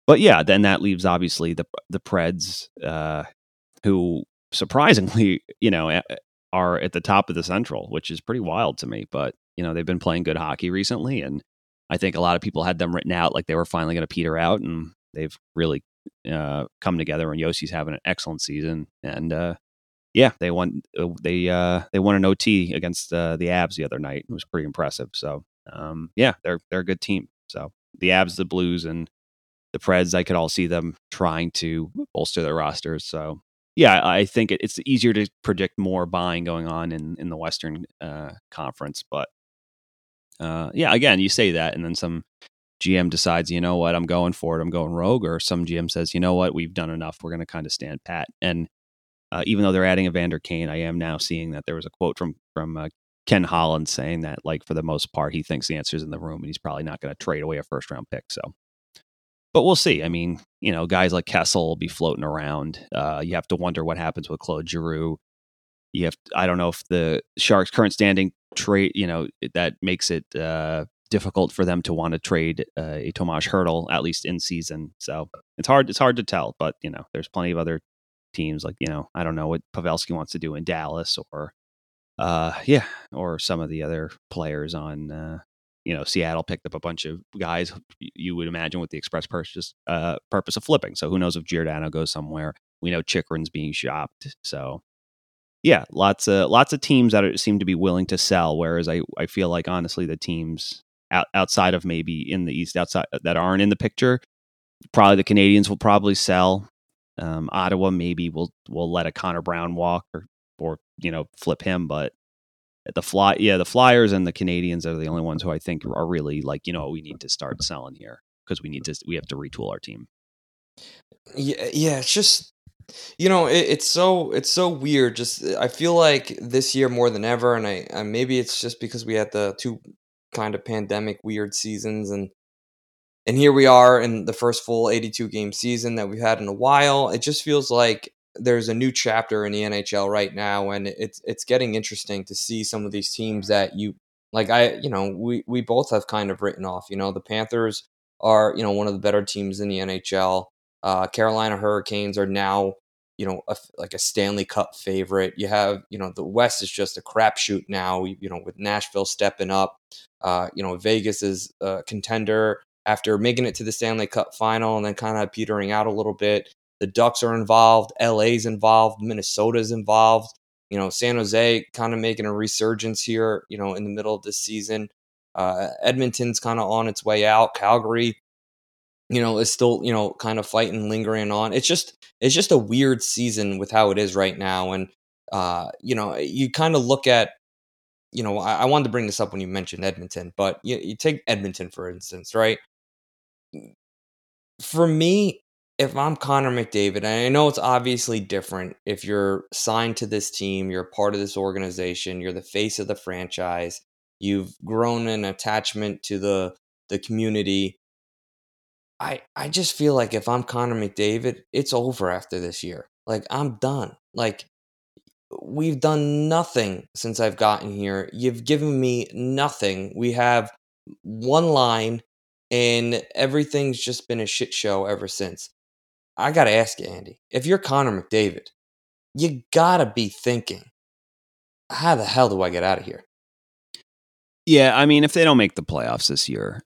but 0.07 0.21
yeah, 0.21 0.43
then 0.43 0.63
that 0.63 0.83
leaves 0.83 1.07
obviously 1.07 1.55
the 1.55 1.65
the 1.89 2.01
Preds, 2.01 2.69
uh, 2.85 3.25
who 3.85 4.25
surprisingly, 4.53 5.43
you 5.61 5.71
know, 5.71 6.03
are 6.53 6.79
at 6.79 6.93
the 6.93 7.01
top 7.01 7.31
of 7.31 7.37
the 7.37 7.45
Central, 7.45 7.89
which 7.91 8.11
is 8.11 8.21
pretty 8.21 8.41
wild 8.41 8.79
to 8.79 8.87
me. 8.87 9.07
But 9.11 9.35
you 9.57 9.65
know, 9.65 9.75
they've 9.75 9.87
been 9.87 9.99
playing 9.99 10.25
good 10.25 10.37
hockey 10.37 10.71
recently, 10.71 11.23
and 11.23 11.43
I 11.89 11.99
think 11.99 12.17
a 12.17 12.21
lot 12.21 12.37
of 12.37 12.43
people 12.43 12.65
had 12.65 12.79
them 12.79 12.95
written 12.95 13.13
out 13.13 13.35
like 13.35 13.47
they 13.47 13.55
were 13.55 13.65
finally 13.65 13.95
going 13.95 14.03
to 14.03 14.09
peter 14.09 14.37
out, 14.37 14.61
and 14.61 14.91
they've 15.15 15.37
really 15.55 15.83
uh, 16.31 16.67
come 16.81 16.99
together. 16.99 17.31
And 17.31 17.41
Josi's 17.41 17.71
having 17.71 17.95
an 17.95 18.01
excellent 18.05 18.43
season, 18.43 18.87
and 19.03 19.33
uh, 19.33 19.55
yeah, 20.15 20.33
they 20.41 20.51
won. 20.51 20.83
Uh, 20.99 21.09
they 21.23 21.49
uh, 21.49 21.83
they 21.93 21.99
won 21.99 22.17
an 22.17 22.25
OT 22.25 22.73
against 22.75 23.13
uh, 23.13 23.37
the 23.37 23.51
Abs 23.51 23.77
the 23.77 23.85
other 23.85 23.99
night. 23.99 24.27
It 24.29 24.33
was 24.33 24.45
pretty 24.45 24.67
impressive. 24.67 25.11
So 25.15 25.45
um, 25.73 26.11
yeah, 26.17 26.35
they're 26.43 26.61
they're 26.71 26.81
a 26.81 26.85
good 26.85 27.01
team. 27.01 27.29
So 27.49 27.73
the 27.99 28.13
Abs, 28.13 28.37
the 28.37 28.45
Blues, 28.45 28.85
and 28.85 29.11
the 29.73 29.79
Preds, 29.79 30.15
I 30.15 30.25
could 30.25 30.37
all 30.37 30.49
see 30.49 30.67
them 30.67 30.97
trying 31.11 31.51
to 31.53 31.91
bolster 32.13 32.43
their 32.43 32.55
rosters. 32.55 33.05
So 33.05 33.41
yeah, 33.77 34.07
I 34.07 34.25
think 34.25 34.51
it, 34.51 34.61
it's 34.63 34.79
easier 34.85 35.13
to 35.13 35.29
predict 35.43 35.79
more 35.79 36.07
buying 36.07 36.45
going 36.45 36.67
on 36.67 36.93
in 36.93 37.17
in 37.19 37.29
the 37.29 37.37
Western 37.37 37.87
uh, 38.01 38.33
Conference. 38.51 39.05
But 39.09 39.29
uh, 40.41 40.71
yeah, 40.75 40.93
again, 40.93 41.21
you 41.21 41.29
say 41.29 41.53
that, 41.53 41.75
and 41.75 41.85
then 41.85 41.95
some 41.95 42.25
GM 42.83 43.11
decides, 43.11 43.51
you 43.51 43.61
know 43.61 43.77
what, 43.77 43.95
I'm 43.95 44.07
going 44.07 44.33
for 44.33 44.59
it. 44.59 44.63
I'm 44.63 44.71
going 44.71 44.93
rogue, 44.93 45.25
or 45.25 45.39
some 45.41 45.67
GM 45.67 45.91
says, 45.91 46.15
you 46.15 46.21
know 46.21 46.35
what, 46.35 46.55
we've 46.55 46.75
done 46.75 46.91
enough. 46.91 47.19
We're 47.23 47.31
going 47.31 47.41
to 47.41 47.47
kind 47.47 47.67
of 47.67 47.73
stand 47.73 48.03
pat. 48.05 48.29
And 48.41 48.69
uh, 49.33 49.43
even 49.47 49.63
though 49.65 49.73
they're 49.73 49.85
adding 49.85 50.07
Evander 50.07 50.39
Kane, 50.39 50.69
I 50.69 50.81
am 50.81 50.99
now 50.99 51.19
seeing 51.19 51.51
that 51.53 51.65
there 51.67 51.77
was 51.77 51.87
a 51.87 51.91
quote 51.91 52.19
from 52.19 52.35
from 52.55 52.77
uh, 52.77 52.89
Ken 53.27 53.45
Holland 53.45 53.89
saying 53.89 54.23
that, 54.23 54.41
like, 54.45 54.65
for 54.67 54.75
the 54.75 54.83
most 54.83 55.13
part, 55.13 55.35
he 55.35 55.43
thinks 55.43 55.69
the 55.69 55.77
answer 55.77 55.97
is 55.97 56.03
in 56.03 56.11
the 56.11 56.19
room 56.19 56.39
and 56.39 56.47
he's 56.47 56.59
probably 56.59 56.83
not 56.83 57.01
going 57.01 57.15
to 57.15 57.25
trade 57.25 57.43
away 57.43 57.59
a 57.59 57.63
first 57.63 57.91
round 57.91 58.07
pick. 58.11 58.25
So 58.31 58.41
but 59.53 59.63
we'll 59.63 59.77
see. 59.77 60.03
I 60.03 60.09
mean, 60.09 60.41
you 60.61 60.73
know, 60.73 60.87
guys 60.87 61.13
like 61.13 61.27
Kessel 61.27 61.67
will 61.67 61.77
be 61.77 61.89
floating 61.89 62.25
around. 62.25 62.87
Uh, 62.95 63.21
you 63.25 63.35
have 63.35 63.49
to 63.49 63.57
wonder 63.57 63.85
what 63.85 63.99
happens 63.99 64.31
with 64.31 64.41
Claude 64.41 64.69
Giroux. 64.69 65.19
You 65.93 66.05
have, 66.05 66.15
I 66.35 66.47
don't 66.47 66.59
know 66.59 66.69
if 66.69 66.85
the 66.89 67.21
Sharks' 67.37 67.71
current 67.71 67.93
standing 67.93 68.33
trade, 68.55 68.93
you 68.95 69.07
know, 69.07 69.27
that 69.55 69.75
makes 69.83 70.11
it 70.11 70.25
uh, 70.37 70.85
difficult 71.11 71.53
for 71.53 71.65
them 71.65 71.83
to 71.83 71.93
want 71.93 72.13
to 72.13 72.19
trade 72.19 72.65
uh, 72.79 72.99
a 72.99 73.13
Tomas 73.13 73.47
Hertl 73.47 73.87
at 73.91 74.03
least 74.03 74.25
in 74.25 74.41
season. 74.41 74.95
So 74.99 75.29
it's 75.59 75.69
hard. 75.69 75.91
It's 75.91 75.99
hard 75.99 76.17
to 76.17 76.23
tell. 76.23 76.57
But 76.59 76.77
you 76.83 76.91
know, 76.91 77.05
there's 77.13 77.29
plenty 77.29 77.51
of 77.51 77.59
other 77.59 77.81
teams 78.33 78.65
like 78.65 78.77
you 78.79 78.89
know, 78.89 79.09
I 79.15 79.25
don't 79.25 79.35
know 79.35 79.49
what 79.49 79.63
Pavelski 79.75 80.13
wants 80.13 80.33
to 80.33 80.39
do 80.39 80.55
in 80.55 80.65
Dallas 80.65 81.19
or, 81.33 81.53
uh, 82.19 82.53
yeah, 82.65 82.85
or 83.13 83.39
some 83.39 83.61
of 83.61 83.69
the 83.69 83.83
other 83.83 84.11
players 84.31 84.75
on. 84.75 85.11
Uh, 85.11 85.39
you 85.85 85.95
know, 85.95 86.05
Seattle 86.05 86.43
picked 86.43 86.67
up 86.67 86.75
a 86.75 86.81
bunch 86.81 87.07
of 87.07 87.23
guys 87.39 87.73
you 87.99 88.37
would 88.37 88.49
imagine 88.49 88.81
with 88.81 88.91
the 88.91 88.99
express 88.99 89.27
purchase 89.27 89.75
uh, 89.87 90.17
purpose 90.31 90.57
of 90.57 90.65
flipping. 90.65 90.95
So 90.95 91.09
who 91.09 91.19
knows 91.19 91.37
if 91.37 91.45
Giordano 91.45 91.89
goes 91.89 92.11
somewhere? 92.11 92.55
We 92.83 92.91
know 92.91 93.03
Chychrun's 93.03 93.49
being 93.49 93.73
shopped. 93.73 94.37
So 94.45 94.83
yeah, 95.63 95.85
lots 95.91 96.29
of 96.29 96.51
lots 96.51 96.73
of 96.73 96.81
teams 96.81 97.13
that 97.13 97.25
are, 97.25 97.37
seem 97.37 97.59
to 97.59 97.65
be 97.65 97.75
willing 97.75 98.07
to 98.07 98.19
sell. 98.19 98.57
Whereas 98.59 98.89
I 98.89 99.01
I 99.19 99.27
feel 99.27 99.49
like 99.49 99.69
honestly 99.69 100.07
the 100.07 100.17
teams 100.17 100.83
out, 101.11 101.27
outside 101.35 101.75
of 101.75 101.85
maybe 101.85 102.31
in 102.31 102.45
the 102.45 102.53
East 102.53 102.77
outside 102.77 103.07
that 103.23 103.37
aren't 103.37 103.63
in 103.63 103.69
the 103.69 103.77
picture, 103.77 104.21
probably 104.93 105.17
the 105.17 105.25
Canadiens 105.25 105.69
will 105.69 105.77
probably 105.77 106.15
sell. 106.15 106.69
Um, 107.19 107.49
Ottawa 107.53 107.91
maybe 107.91 108.31
will 108.31 108.51
will 108.69 108.91
let 108.91 109.07
a 109.07 109.13
Connor 109.13 109.43
Brown 109.43 109.75
walk 109.75 110.07
or 110.15 110.27
or 110.59 110.79
you 110.99 111.11
know 111.11 111.27
flip 111.39 111.63
him, 111.63 111.87
but 111.87 112.13
the 112.95 113.03
fly 113.03 113.37
yeah 113.39 113.57
the 113.57 113.65
Flyers 113.65 114.13
and 114.13 114.27
the 114.27 114.33
Canadiens 114.33 114.87
are 114.87 114.97
the 114.97 115.09
only 115.09 115.23
ones 115.23 115.43
who 115.43 115.51
I 115.51 115.59
think 115.59 115.85
are 115.85 116.07
really 116.07 116.41
like 116.41 116.67
you 116.67 116.73
know 116.73 116.89
we 116.89 117.03
need 117.03 117.21
to 117.21 117.29
start 117.29 117.63
selling 117.63 117.95
here 117.95 118.23
because 118.45 118.63
we 118.63 118.69
need 118.69 118.85
to 118.85 118.95
we 119.07 119.17
have 119.17 119.27
to 119.27 119.37
retool 119.37 119.71
our 119.71 119.79
team. 119.79 120.09
Yeah, 121.37 121.69
yeah, 121.73 121.99
it's 121.99 122.13
just 122.13 122.53
you 123.19 123.29
know, 123.29 123.47
it, 123.47 123.59
it's 123.59 123.87
so 123.87 124.33
it's 124.33 124.51
so 124.51 124.69
weird. 124.69 125.17
Just 125.17 125.45
I 125.45 125.69
feel 125.69 125.95
like 125.95 126.39
this 126.41 126.75
year 126.75 126.89
more 126.89 127.11
than 127.11 127.25
ever, 127.25 127.55
and 127.55 127.67
I, 127.67 127.87
I 127.93 128.03
maybe 128.03 128.39
it's 128.39 128.61
just 128.61 128.81
because 128.81 129.05
we 129.05 129.15
had 129.15 129.33
the 129.33 129.55
two 129.59 129.81
kind 130.33 130.55
of 130.55 130.65
pandemic 130.65 131.21
weird 131.23 131.55
seasons, 131.55 132.11
and 132.11 132.31
and 133.27 133.37
here 133.37 133.53
we 133.53 133.67
are 133.67 134.01
in 134.01 134.25
the 134.25 134.33
first 134.33 134.65
full 134.65 134.91
82 134.91 135.29
game 135.29 135.53
season 135.53 135.97
that 135.97 136.09
we've 136.09 136.21
had 136.21 136.41
in 136.41 136.49
a 136.49 136.53
while. 136.53 137.11
It 137.11 137.23
just 137.23 137.43
feels 137.43 137.71
like 137.71 138.13
there's 138.35 138.69
a 138.69 138.75
new 138.75 138.93
chapter 138.93 139.45
in 139.45 139.53
the 139.53 139.63
NHL 139.63 140.09
right 140.09 140.35
now, 140.35 140.71
and 140.71 140.87
it's 140.87 141.21
it's 141.25 141.45
getting 141.45 141.75
interesting 141.75 142.25
to 142.25 142.35
see 142.35 142.65
some 142.65 142.85
of 142.85 142.93
these 142.93 143.13
teams 143.13 143.49
that 143.49 143.77
you 143.77 143.95
like. 144.33 144.51
I 144.51 144.75
you 144.75 144.91
know 144.91 145.11
we 145.17 145.45
we 145.47 145.61
both 145.61 145.91
have 145.91 146.07
kind 146.07 146.31
of 146.31 146.43
written 146.43 146.65
off. 146.65 146.87
You 146.91 146.97
know, 146.97 147.13
the 147.13 147.21
Panthers 147.21 147.85
are 148.21 148.55
you 148.57 148.63
know 148.63 148.73
one 148.73 148.87
of 148.87 148.93
the 148.93 148.99
better 149.01 149.25
teams 149.25 149.61
in 149.61 149.69
the 149.69 149.79
NHL. 149.79 150.47
Uh, 150.83 151.07
Carolina 151.09 151.57
Hurricanes 151.59 152.17
are 152.17 152.27
now, 152.27 152.75
you 153.21 153.27
know, 153.27 153.43
a, 153.49 153.57
like 153.77 153.93
a 153.93 153.99
Stanley 153.99 154.47
Cup 154.47 154.75
favorite. 154.75 155.35
You 155.37 155.47
have, 155.47 155.83
you 155.91 155.99
know, 155.99 156.11
the 156.17 156.25
West 156.25 156.63
is 156.63 156.71
just 156.71 156.97
a 156.97 157.03
crapshoot 157.03 157.67
now. 157.69 158.05
You 158.05 158.31
know, 158.31 158.41
with 158.43 158.59
Nashville 158.59 159.05
stepping 159.05 159.51
up, 159.51 159.77
uh, 160.23 160.49
you 160.55 160.63
know, 160.63 160.79
Vegas 160.79 161.23
is 161.23 161.53
a 161.61 161.83
contender 161.87 162.63
after 162.87 163.19
making 163.19 163.45
it 163.45 163.55
to 163.57 163.63
the 163.63 163.73
Stanley 163.73 164.07
Cup 164.07 164.35
final 164.35 164.79
and 164.79 164.87
then 164.87 164.95
kind 164.95 165.19
of 165.19 165.31
petering 165.33 165.71
out 165.71 165.87
a 165.87 165.93
little 165.93 166.15
bit. 166.15 166.55
The 166.79 166.87
Ducks 166.87 167.23
are 167.23 167.35
involved. 167.35 167.93
LA's 168.01 168.47
involved. 168.47 169.03
Minnesota's 169.03 169.71
involved. 169.71 170.31
You 170.71 170.79
know, 170.79 170.89
San 170.89 171.17
Jose 171.17 171.67
kind 171.75 171.93
of 171.93 172.01
making 172.01 172.25
a 172.25 172.33
resurgence 172.33 173.03
here. 173.03 173.45
You 173.51 173.59
know, 173.59 173.75
in 173.75 173.85
the 173.85 173.91
middle 173.91 174.15
of 174.15 174.23
this 174.23 174.39
season. 174.39 174.89
Uh, 175.35 175.69
Edmonton's 175.83 176.41
kind 176.41 176.59
of 176.59 176.71
on 176.71 176.89
its 176.89 177.05
way 177.05 177.27
out. 177.27 177.55
Calgary 177.55 178.17
you 179.11 179.21
know, 179.21 179.39
is 179.39 179.53
still, 179.53 179.81
you 179.83 179.93
know, 179.93 180.13
kind 180.13 180.39
of 180.39 180.47
fighting, 180.47 180.89
lingering 180.89 181.33
on. 181.33 181.53
It's 181.53 181.67
just, 181.67 181.95
it's 182.21 182.35
just 182.35 182.53
a 182.53 182.59
weird 182.59 183.03
season 183.03 183.59
with 183.59 183.71
how 183.71 183.91
it 183.91 183.99
is 183.99 184.15
right 184.15 184.39
now. 184.39 184.71
And, 184.73 184.89
uh, 185.33 185.71
you 185.81 185.97
know, 185.97 186.17
you 186.17 186.49
kind 186.49 186.77
of 186.77 186.85
look 186.85 187.09
at, 187.09 187.31
you 188.13 188.23
know, 188.23 188.39
I, 188.39 188.59
I, 188.59 188.65
wanted 188.67 188.85
to 188.85 188.91
bring 188.91 189.07
this 189.07 189.19
up 189.19 189.33
when 189.33 189.41
you 189.41 189.49
mentioned 189.49 189.85
Edmonton, 189.85 190.33
but 190.37 190.61
you, 190.63 190.79
you 190.79 190.97
take 190.97 191.23
Edmonton, 191.27 191.71
for 191.71 191.91
instance, 191.91 192.37
right? 192.37 192.59
For 194.61 194.87
me, 194.87 195.43
if 195.77 195.97
I'm 195.97 196.15
Connor 196.15 196.51
McDavid, 196.53 196.99
and 196.99 197.07
I 197.07 197.29
know 197.31 197.49
it's 197.49 197.59
obviously 197.59 198.21
different 198.21 198.77
if 198.87 199.05
you're 199.05 199.45
signed 199.53 199.97
to 199.99 200.07
this 200.07 200.31
team, 200.31 200.71
you're 200.71 200.85
part 200.85 201.15
of 201.15 201.21
this 201.21 201.37
organization, 201.37 202.21
you're 202.21 202.33
the 202.33 202.43
face 202.43 202.79
of 202.79 202.87
the 202.87 202.95
franchise, 202.95 203.81
you've 204.21 204.53
grown 204.65 205.09
an 205.09 205.25
attachment 205.25 206.05
to 206.05 206.19
the 206.19 206.55
the 206.91 206.99
community 206.99 207.80
I 209.01 209.23
I 209.35 209.49
just 209.49 209.75
feel 209.77 209.95
like 209.95 210.15
if 210.15 210.29
I'm 210.29 210.43
Connor 210.43 210.75
McDavid, 210.75 211.43
it's 211.53 211.73
over 211.73 212.11
after 212.11 212.39
this 212.39 212.63
year. 212.63 212.89
Like 213.07 213.25
I'm 213.31 213.57
done. 213.57 213.97
Like 214.15 214.45
we've 215.43 215.81
done 215.81 216.29
nothing 216.29 216.87
since 216.95 217.19
I've 217.19 217.37
gotten 217.37 217.73
here. 217.73 218.11
You've 218.13 218.45
given 218.45 218.81
me 218.81 219.07
nothing. 219.15 219.93
We 219.97 220.13
have 220.13 220.51
one 221.03 221.49
line 221.49 222.03
and 222.51 223.03
everything's 223.15 223.81
just 223.81 224.09
been 224.09 224.21
a 224.21 224.27
shit 224.27 224.53
show 224.53 224.87
ever 224.87 225.09
since. 225.09 225.51
I 226.17 226.33
got 226.33 226.45
to 226.45 226.51
ask 226.51 226.79
you, 226.81 226.87
Andy, 226.87 227.21
if 227.31 227.47
you're 227.47 227.59
Connor 227.59 228.03
McDavid, 228.03 228.49
you 229.15 229.43
got 229.53 229.79
to 229.79 229.87
be 229.87 230.09
thinking, 230.09 230.65
how 231.71 231.95
the 231.95 232.05
hell 232.05 232.29
do 232.29 232.43
I 232.43 232.51
get 232.51 232.65
out 232.65 232.79
of 232.79 232.85
here? 232.85 233.05
Yeah, 234.47 234.77
I 234.77 234.87
mean, 234.87 235.05
if 235.05 235.13
they 235.13 235.25
don't 235.25 235.37
make 235.37 235.55
the 235.55 235.63
playoffs 235.63 236.09
this 236.09 236.29
year, 236.29 236.63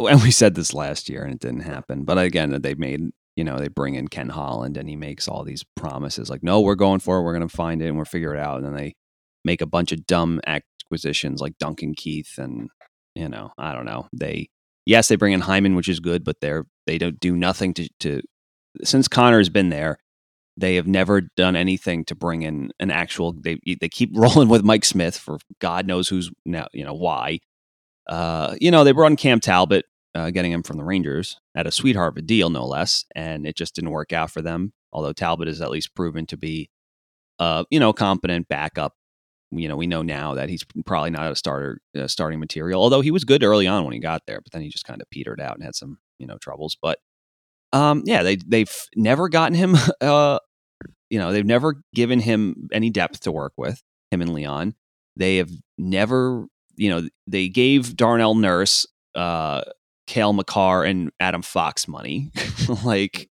and 0.00 0.22
we 0.22 0.30
said 0.30 0.54
this 0.54 0.74
last 0.74 1.08
year 1.08 1.22
and 1.22 1.32
it 1.32 1.40
didn't 1.40 1.60
happen. 1.60 2.04
But 2.04 2.18
again, 2.18 2.60
they 2.60 2.74
made 2.74 3.10
you 3.36 3.44
know 3.44 3.58
they 3.58 3.68
bring 3.68 3.94
in 3.94 4.08
Ken 4.08 4.28
Holland 4.28 4.76
and 4.76 4.88
he 4.88 4.96
makes 4.96 5.28
all 5.28 5.44
these 5.44 5.64
promises 5.76 6.30
like, 6.30 6.42
no, 6.42 6.60
we're 6.60 6.74
going 6.74 7.00
for 7.00 7.18
it, 7.18 7.22
we're 7.22 7.36
going 7.36 7.48
to 7.48 7.56
find 7.56 7.82
it, 7.82 7.86
and 7.86 7.96
we'll 7.96 8.04
figure 8.04 8.34
it 8.34 8.40
out. 8.40 8.58
And 8.58 8.66
then 8.66 8.74
they 8.74 8.94
make 9.44 9.60
a 9.60 9.66
bunch 9.66 9.92
of 9.92 10.06
dumb 10.06 10.40
acquisitions 10.46 11.40
like 11.40 11.58
Duncan 11.58 11.94
Keith 11.94 12.38
and 12.38 12.68
you 13.14 13.28
know 13.28 13.52
I 13.56 13.72
don't 13.72 13.86
know 13.86 14.08
they 14.12 14.48
yes 14.84 15.08
they 15.08 15.16
bring 15.16 15.32
in 15.32 15.40
Hyman 15.40 15.76
which 15.76 15.88
is 15.88 16.00
good, 16.00 16.24
but 16.24 16.40
they're 16.40 16.66
they 16.86 16.98
don't 16.98 17.20
do 17.20 17.36
nothing 17.36 17.72
to 17.74 17.88
to 18.00 18.22
since 18.84 19.08
Connor's 19.08 19.48
been 19.48 19.70
there. 19.70 19.98
They 20.58 20.76
have 20.76 20.86
never 20.86 21.20
done 21.20 21.54
anything 21.54 22.04
to 22.06 22.14
bring 22.14 22.42
in 22.42 22.70
an 22.80 22.90
actual. 22.90 23.32
They 23.32 23.58
they 23.80 23.88
keep 23.88 24.10
rolling 24.14 24.48
with 24.48 24.64
Mike 24.64 24.84
Smith 24.84 25.16
for 25.16 25.38
God 25.60 25.86
knows 25.86 26.08
who's 26.08 26.30
now 26.44 26.66
you 26.72 26.84
know 26.84 26.94
why 26.94 27.40
uh, 28.08 28.54
you 28.60 28.70
know, 28.70 28.84
they 28.84 28.92
brought 28.92 29.10
in 29.10 29.16
Cam 29.16 29.40
Talbot, 29.40 29.84
uh, 30.14 30.30
getting 30.30 30.52
him 30.52 30.62
from 30.62 30.78
the 30.78 30.84
Rangers 30.84 31.38
at 31.54 31.66
a 31.66 31.72
sweetheart 31.72 32.14
of 32.14 32.18
a 32.18 32.22
deal, 32.22 32.50
no 32.50 32.64
less, 32.66 33.04
and 33.14 33.46
it 33.46 33.56
just 33.56 33.74
didn't 33.74 33.90
work 33.90 34.12
out 34.12 34.30
for 34.30 34.42
them. 34.42 34.72
Although 34.92 35.12
Talbot 35.12 35.48
is 35.48 35.60
at 35.60 35.70
least 35.70 35.94
proven 35.94 36.26
to 36.26 36.36
be, 36.36 36.70
uh, 37.38 37.64
you 37.70 37.80
know, 37.80 37.92
competent 37.92 38.48
backup. 38.48 38.94
You 39.50 39.68
know, 39.68 39.76
we 39.76 39.86
know 39.86 40.02
now 40.02 40.34
that 40.34 40.48
he's 40.48 40.64
probably 40.86 41.10
not 41.10 41.30
a 41.30 41.36
starter, 41.36 41.80
uh, 41.96 42.06
starting 42.08 42.40
material. 42.40 42.82
Although 42.82 43.00
he 43.00 43.10
was 43.10 43.24
good 43.24 43.44
early 43.44 43.66
on 43.66 43.84
when 43.84 43.92
he 43.92 44.00
got 44.00 44.22
there, 44.26 44.40
but 44.40 44.52
then 44.52 44.62
he 44.62 44.68
just 44.68 44.84
kind 44.84 45.00
of 45.00 45.10
petered 45.10 45.40
out 45.40 45.54
and 45.54 45.62
had 45.62 45.74
some, 45.74 45.98
you 46.18 46.26
know, 46.26 46.38
troubles. 46.38 46.76
But 46.80 46.98
um, 47.72 48.02
yeah, 48.06 48.22
they 48.22 48.36
they've 48.36 48.74
never 48.94 49.28
gotten 49.28 49.54
him. 49.54 49.76
Uh, 50.00 50.38
you 51.08 51.18
know, 51.18 51.32
they've 51.32 51.46
never 51.46 51.82
given 51.94 52.18
him 52.18 52.68
any 52.72 52.90
depth 52.90 53.20
to 53.20 53.32
work 53.32 53.52
with 53.56 53.82
him 54.10 54.20
and 54.20 54.34
Leon. 54.34 54.74
They 55.16 55.36
have 55.36 55.50
never 55.78 56.46
you 56.76 56.90
know, 56.90 57.08
they 57.26 57.48
gave 57.48 57.96
Darnell 57.96 58.34
Nurse, 58.34 58.86
uh, 59.14 59.62
Cale 60.06 60.32
Makar, 60.32 60.84
and 60.84 61.10
Adam 61.20 61.42
Fox 61.42 61.88
money. 61.88 62.30
like, 62.84 63.28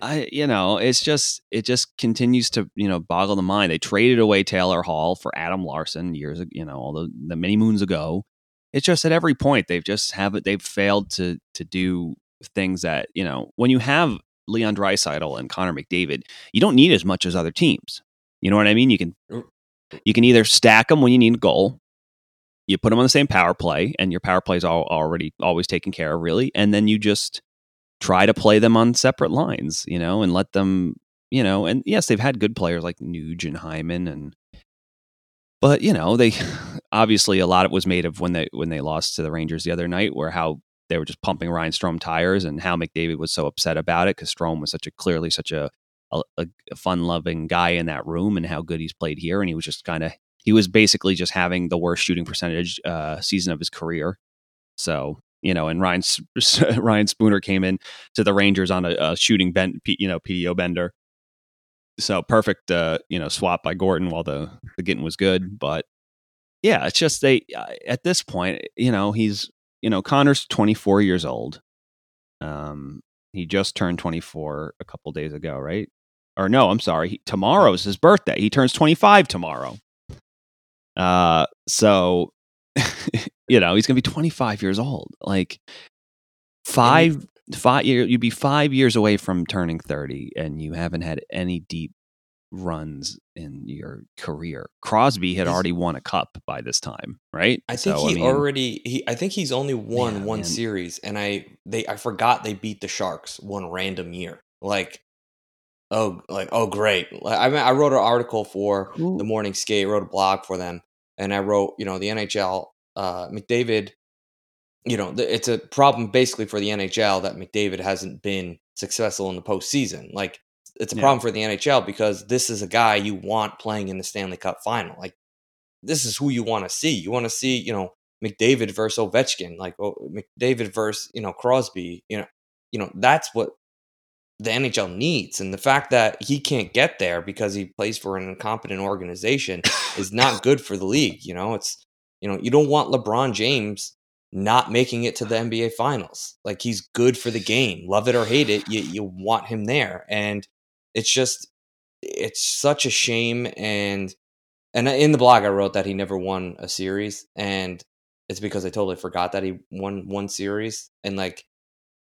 I, 0.00 0.28
you 0.32 0.46
know, 0.46 0.78
it's 0.78 1.00
just, 1.00 1.42
it 1.50 1.64
just 1.64 1.96
continues 1.96 2.50
to, 2.50 2.68
you 2.74 2.88
know, 2.88 3.00
boggle 3.00 3.36
the 3.36 3.42
mind. 3.42 3.70
They 3.70 3.78
traded 3.78 4.18
away 4.18 4.42
Taylor 4.42 4.82
Hall 4.82 5.14
for 5.14 5.32
Adam 5.36 5.64
Larsson 5.64 6.14
years, 6.14 6.40
ago, 6.40 6.50
you 6.52 6.64
know, 6.64 6.76
all 6.76 6.92
the, 6.92 7.08
the 7.28 7.36
many 7.36 7.56
moons 7.56 7.82
ago. 7.82 8.24
It's 8.72 8.86
just 8.86 9.04
at 9.04 9.12
every 9.12 9.34
point 9.34 9.66
they've 9.68 9.84
just 9.84 10.12
have 10.12 10.34
it. 10.34 10.44
They've 10.44 10.62
failed 10.62 11.10
to 11.12 11.38
to 11.54 11.64
do 11.64 12.14
things 12.54 12.82
that 12.82 13.08
you 13.14 13.22
know 13.22 13.50
when 13.56 13.70
you 13.70 13.78
have 13.78 14.16
Leon 14.48 14.76
Draisaitl 14.76 15.38
and 15.38 15.48
Connor 15.48 15.72
McDavid, 15.72 16.22
you 16.52 16.60
don't 16.60 16.74
need 16.74 16.92
as 16.92 17.04
much 17.04 17.26
as 17.26 17.36
other 17.36 17.50
teams. 17.50 18.02
You 18.40 18.50
know 18.50 18.56
what 18.56 18.66
I 18.66 18.74
mean? 18.74 18.90
You 18.90 18.98
can 18.98 19.14
you 20.04 20.12
can 20.12 20.24
either 20.24 20.44
stack 20.44 20.88
them 20.88 21.00
when 21.00 21.12
you 21.12 21.18
need 21.18 21.34
a 21.34 21.38
goal, 21.38 21.78
you 22.66 22.78
put 22.78 22.90
them 22.90 22.98
on 22.98 23.04
the 23.04 23.08
same 23.08 23.26
power 23.26 23.54
play, 23.54 23.94
and 23.98 24.12
your 24.12 24.20
power 24.20 24.40
play 24.40 24.56
is 24.56 24.64
all, 24.64 24.84
already 24.84 25.34
always 25.40 25.66
taken 25.66 25.92
care 25.92 26.14
of, 26.14 26.20
really. 26.20 26.52
And 26.54 26.72
then 26.72 26.88
you 26.88 26.98
just 26.98 27.42
try 28.00 28.26
to 28.26 28.34
play 28.34 28.58
them 28.58 28.76
on 28.76 28.94
separate 28.94 29.30
lines, 29.30 29.84
you 29.86 29.98
know, 29.98 30.22
and 30.22 30.32
let 30.32 30.52
them, 30.52 30.96
you 31.30 31.42
know. 31.42 31.66
And 31.66 31.82
yes, 31.86 32.06
they've 32.06 32.20
had 32.20 32.38
good 32.38 32.56
players 32.56 32.84
like 32.84 32.98
Nuge 32.98 33.44
and 33.44 33.56
Hyman, 33.56 34.08
and 34.08 34.36
but 35.60 35.82
you 35.82 35.92
know, 35.92 36.16
they 36.16 36.32
obviously 36.92 37.38
a 37.40 37.46
lot 37.46 37.66
of 37.66 37.72
it 37.72 37.74
was 37.74 37.86
made 37.86 38.04
of 38.04 38.20
when 38.20 38.32
they 38.32 38.48
when 38.52 38.68
they 38.68 38.80
lost 38.80 39.16
to 39.16 39.22
the 39.22 39.32
Rangers 39.32 39.64
the 39.64 39.72
other 39.72 39.88
night, 39.88 40.14
where 40.14 40.30
how 40.30 40.60
they 40.88 40.98
were 40.98 41.04
just 41.04 41.22
pumping 41.22 41.50
Ryan 41.50 41.72
Strome 41.72 42.00
tires, 42.00 42.44
and 42.44 42.60
how 42.60 42.76
McDavid 42.76 43.18
was 43.18 43.32
so 43.32 43.46
upset 43.46 43.76
about 43.76 44.08
it 44.08 44.16
because 44.16 44.32
Strome 44.32 44.60
was 44.60 44.70
such 44.70 44.86
a 44.86 44.90
clearly 44.92 45.30
such 45.30 45.50
a 45.50 45.70
a, 46.12 46.46
a 46.70 46.76
fun 46.76 47.04
loving 47.04 47.46
guy 47.46 47.70
in 47.70 47.86
that 47.86 48.06
room, 48.06 48.36
and 48.36 48.46
how 48.46 48.62
good 48.62 48.80
he's 48.80 48.92
played 48.92 49.18
here, 49.18 49.40
and 49.40 49.48
he 49.48 49.54
was 49.54 49.64
just 49.64 49.84
kind 49.84 50.04
of 50.04 50.12
he 50.42 50.52
was 50.52 50.68
basically 50.68 51.14
just 51.14 51.32
having 51.32 51.68
the 51.68 51.78
worst 51.78 52.02
shooting 52.02 52.24
percentage 52.24 52.80
uh, 52.84 53.20
season 53.20 53.52
of 53.52 53.58
his 53.58 53.70
career. 53.70 54.18
So 54.76 55.20
you 55.42 55.54
know, 55.54 55.68
and 55.68 55.80
Ryan 55.80 56.02
Ryan 56.76 57.06
Spooner 57.06 57.40
came 57.40 57.64
in 57.64 57.78
to 58.14 58.24
the 58.24 58.32
Rangers 58.32 58.70
on 58.70 58.84
a, 58.84 58.96
a 58.98 59.16
shooting 59.16 59.52
you 59.84 60.08
know, 60.08 60.20
PDO 60.20 60.56
bender. 60.56 60.94
So 62.00 62.22
perfect, 62.22 62.70
uh, 62.70 62.98
you 63.08 63.18
know, 63.18 63.28
swap 63.28 63.62
by 63.62 63.74
Gorton 63.74 64.08
while 64.08 64.22
the 64.22 64.50
the 64.76 64.82
getting 64.82 65.04
was 65.04 65.16
good. 65.16 65.58
But 65.58 65.84
yeah, 66.62 66.86
it's 66.86 66.98
just 66.98 67.20
they 67.20 67.44
uh, 67.56 67.66
at 67.86 68.04
this 68.04 68.22
point, 68.22 68.62
you 68.76 68.92
know, 68.92 69.12
he's 69.12 69.50
you 69.82 69.90
know 69.90 70.00
Connor's 70.00 70.46
24 70.46 71.02
years 71.02 71.24
old. 71.24 71.60
Um, 72.40 73.00
he 73.32 73.46
just 73.46 73.76
turned 73.76 73.98
24 73.98 74.74
a 74.80 74.84
couple 74.84 75.12
days 75.12 75.32
ago, 75.32 75.58
right? 75.58 75.88
Or 76.36 76.48
no, 76.48 76.70
I'm 76.70 76.80
sorry. 76.80 77.10
He, 77.10 77.20
tomorrow's 77.26 77.84
his 77.84 77.96
birthday. 77.96 78.40
He 78.40 78.50
turns 78.50 78.72
25 78.72 79.28
tomorrow. 79.28 79.76
Uh, 80.96 81.46
so 81.68 82.32
you 83.48 83.60
know 83.60 83.74
he's 83.74 83.86
gonna 83.86 83.96
be 83.96 84.02
25 84.02 84.62
years 84.62 84.78
old. 84.78 85.08
Like 85.20 85.60
five, 86.64 87.26
five 87.54 87.84
year, 87.84 88.04
you'd 88.04 88.20
be 88.20 88.30
five 88.30 88.72
years 88.72 88.96
away 88.96 89.16
from 89.16 89.46
turning 89.46 89.78
30, 89.78 90.32
and 90.36 90.60
you 90.60 90.72
haven't 90.72 91.02
had 91.02 91.20
any 91.32 91.60
deep 91.60 91.92
runs 92.50 93.18
in 93.34 93.62
your 93.66 94.02
career. 94.18 94.68
Crosby 94.82 95.34
had 95.34 95.48
already 95.48 95.72
won 95.72 95.96
a 95.96 96.00
cup 96.00 96.36
by 96.46 96.60
this 96.60 96.80
time, 96.80 97.18
right? 97.32 97.62
I 97.68 97.76
think 97.76 97.96
So, 97.96 98.08
he 98.08 98.14
mean, 98.16 98.24
already 98.24 98.82
he 98.84 99.04
I 99.08 99.14
think 99.14 99.32
he's 99.32 99.52
only 99.52 99.74
won 99.74 100.16
Yeah, 100.16 100.24
one 100.24 100.38
man. 100.40 100.44
series 100.44 100.98
and 100.98 101.18
I 101.18 101.46
they 101.64 101.86
I 101.86 101.96
forgot 101.96 102.44
they 102.44 102.54
beat 102.54 102.80
the 102.82 102.88
Sharks 102.88 103.40
one 103.40 103.70
random 103.70 104.12
year. 104.12 104.40
Like 104.60 105.00
oh 105.92 106.20
like 106.28 106.48
oh 106.50 106.66
great. 106.66 107.06
Like, 107.22 107.38
I 107.38 107.48
mean, 107.48 107.58
I 107.58 107.70
wrote 107.72 107.92
an 107.92 107.98
article 107.98 108.44
for 108.44 108.90
Who- 108.94 109.18
the 109.18 109.24
Morning 109.24 109.54
Skate, 109.54 109.86
wrote 109.86 110.02
a 110.02 110.06
blog 110.06 110.44
for 110.44 110.56
them 110.58 110.82
and 111.18 111.32
I 111.32 111.38
wrote, 111.38 111.74
you 111.78 111.84
know, 111.84 111.98
the 111.98 112.08
NHL 112.08 112.66
uh 112.96 113.28
McDavid 113.28 113.90
you 114.84 114.96
know, 114.96 115.12
th- 115.14 115.28
it's 115.28 115.46
a 115.46 115.58
problem 115.58 116.08
basically 116.08 116.46
for 116.46 116.58
the 116.58 116.70
NHL 116.70 117.22
that 117.22 117.36
McDavid 117.36 117.78
hasn't 117.78 118.20
been 118.20 118.58
successful 118.74 119.30
in 119.30 119.36
the 119.36 119.42
postseason. 119.42 120.12
Like 120.12 120.40
it's 120.80 120.92
a 120.92 120.96
Yeah. 120.96 121.02
problem 121.02 121.20
for 121.20 121.30
the 121.30 121.42
NHL 121.42 121.86
because 121.86 122.26
this 122.26 122.50
is 122.50 122.62
a 122.62 122.66
guy 122.66 122.96
you 122.96 123.14
want 123.14 123.60
playing 123.60 123.88
in 123.88 123.98
the 123.98 124.02
Stanley 124.04 124.36
Cup 124.36 124.58
final. 124.64 124.96
Like 124.98 125.14
this 125.84 126.04
is 126.04 126.16
who 126.16 126.30
you 126.30 126.42
want 126.42 126.64
to 126.64 126.68
see. 126.68 126.90
You 126.94 127.10
want 127.12 127.26
to 127.26 127.30
see, 127.30 127.58
you 127.58 127.72
know, 127.72 127.90
McDavid 128.24 128.72
versus 128.72 128.98
Ovechkin, 129.04 129.56
like 129.58 129.74
oh, 129.80 129.94
McDavid 130.10 130.72
versus, 130.74 131.10
you 131.14 131.20
know, 131.22 131.32
Crosby, 131.32 132.04
you 132.08 132.18
know, 132.18 132.26
you 132.72 132.78
know, 132.80 132.90
that's 132.96 133.30
what 133.34 133.50
the 134.38 134.50
NHL 134.50 134.94
needs. 134.94 135.40
And 135.40 135.52
the 135.52 135.58
fact 135.58 135.90
that 135.90 136.22
he 136.22 136.40
can't 136.40 136.72
get 136.72 136.98
there 136.98 137.22
because 137.22 137.54
he 137.54 137.66
plays 137.76 137.98
for 137.98 138.16
an 138.16 138.28
incompetent 138.28 138.80
organization 138.80 139.62
is 139.96 140.12
not 140.12 140.42
good 140.42 140.60
for 140.60 140.76
the 140.76 140.86
league. 140.86 141.24
You 141.24 141.34
know, 141.34 141.54
it's 141.54 141.84
you 142.20 142.28
know, 142.28 142.38
you 142.40 142.50
don't 142.50 142.68
want 142.68 142.92
LeBron 142.92 143.32
James 143.32 143.96
not 144.32 144.72
making 144.72 145.04
it 145.04 145.16
to 145.16 145.24
the 145.24 145.34
NBA 145.34 145.72
finals. 145.72 146.36
Like 146.44 146.62
he's 146.62 146.80
good 146.80 147.18
for 147.18 147.30
the 147.30 147.40
game. 147.40 147.86
Love 147.88 148.08
it 148.08 148.14
or 148.14 148.24
hate 148.24 148.48
it, 148.48 148.68
you 148.68 148.80
you 148.80 149.02
want 149.02 149.46
him 149.46 149.66
there. 149.66 150.06
And 150.08 150.46
it's 150.94 151.12
just 151.12 151.48
it's 152.02 152.44
such 152.44 152.86
a 152.86 152.90
shame 152.90 153.46
and 153.56 154.14
and 154.74 154.88
in 154.88 155.12
the 155.12 155.18
blog 155.18 155.44
I 155.44 155.48
wrote 155.48 155.74
that 155.74 155.86
he 155.86 155.94
never 155.94 156.18
won 156.18 156.56
a 156.58 156.68
series 156.68 157.26
and 157.36 157.82
it's 158.28 158.40
because 158.40 158.64
I 158.64 158.70
totally 158.70 158.96
forgot 158.96 159.32
that 159.32 159.42
he 159.42 159.58
won 159.70 160.08
one 160.08 160.28
series 160.28 160.90
and 161.04 161.16
like 161.16 161.44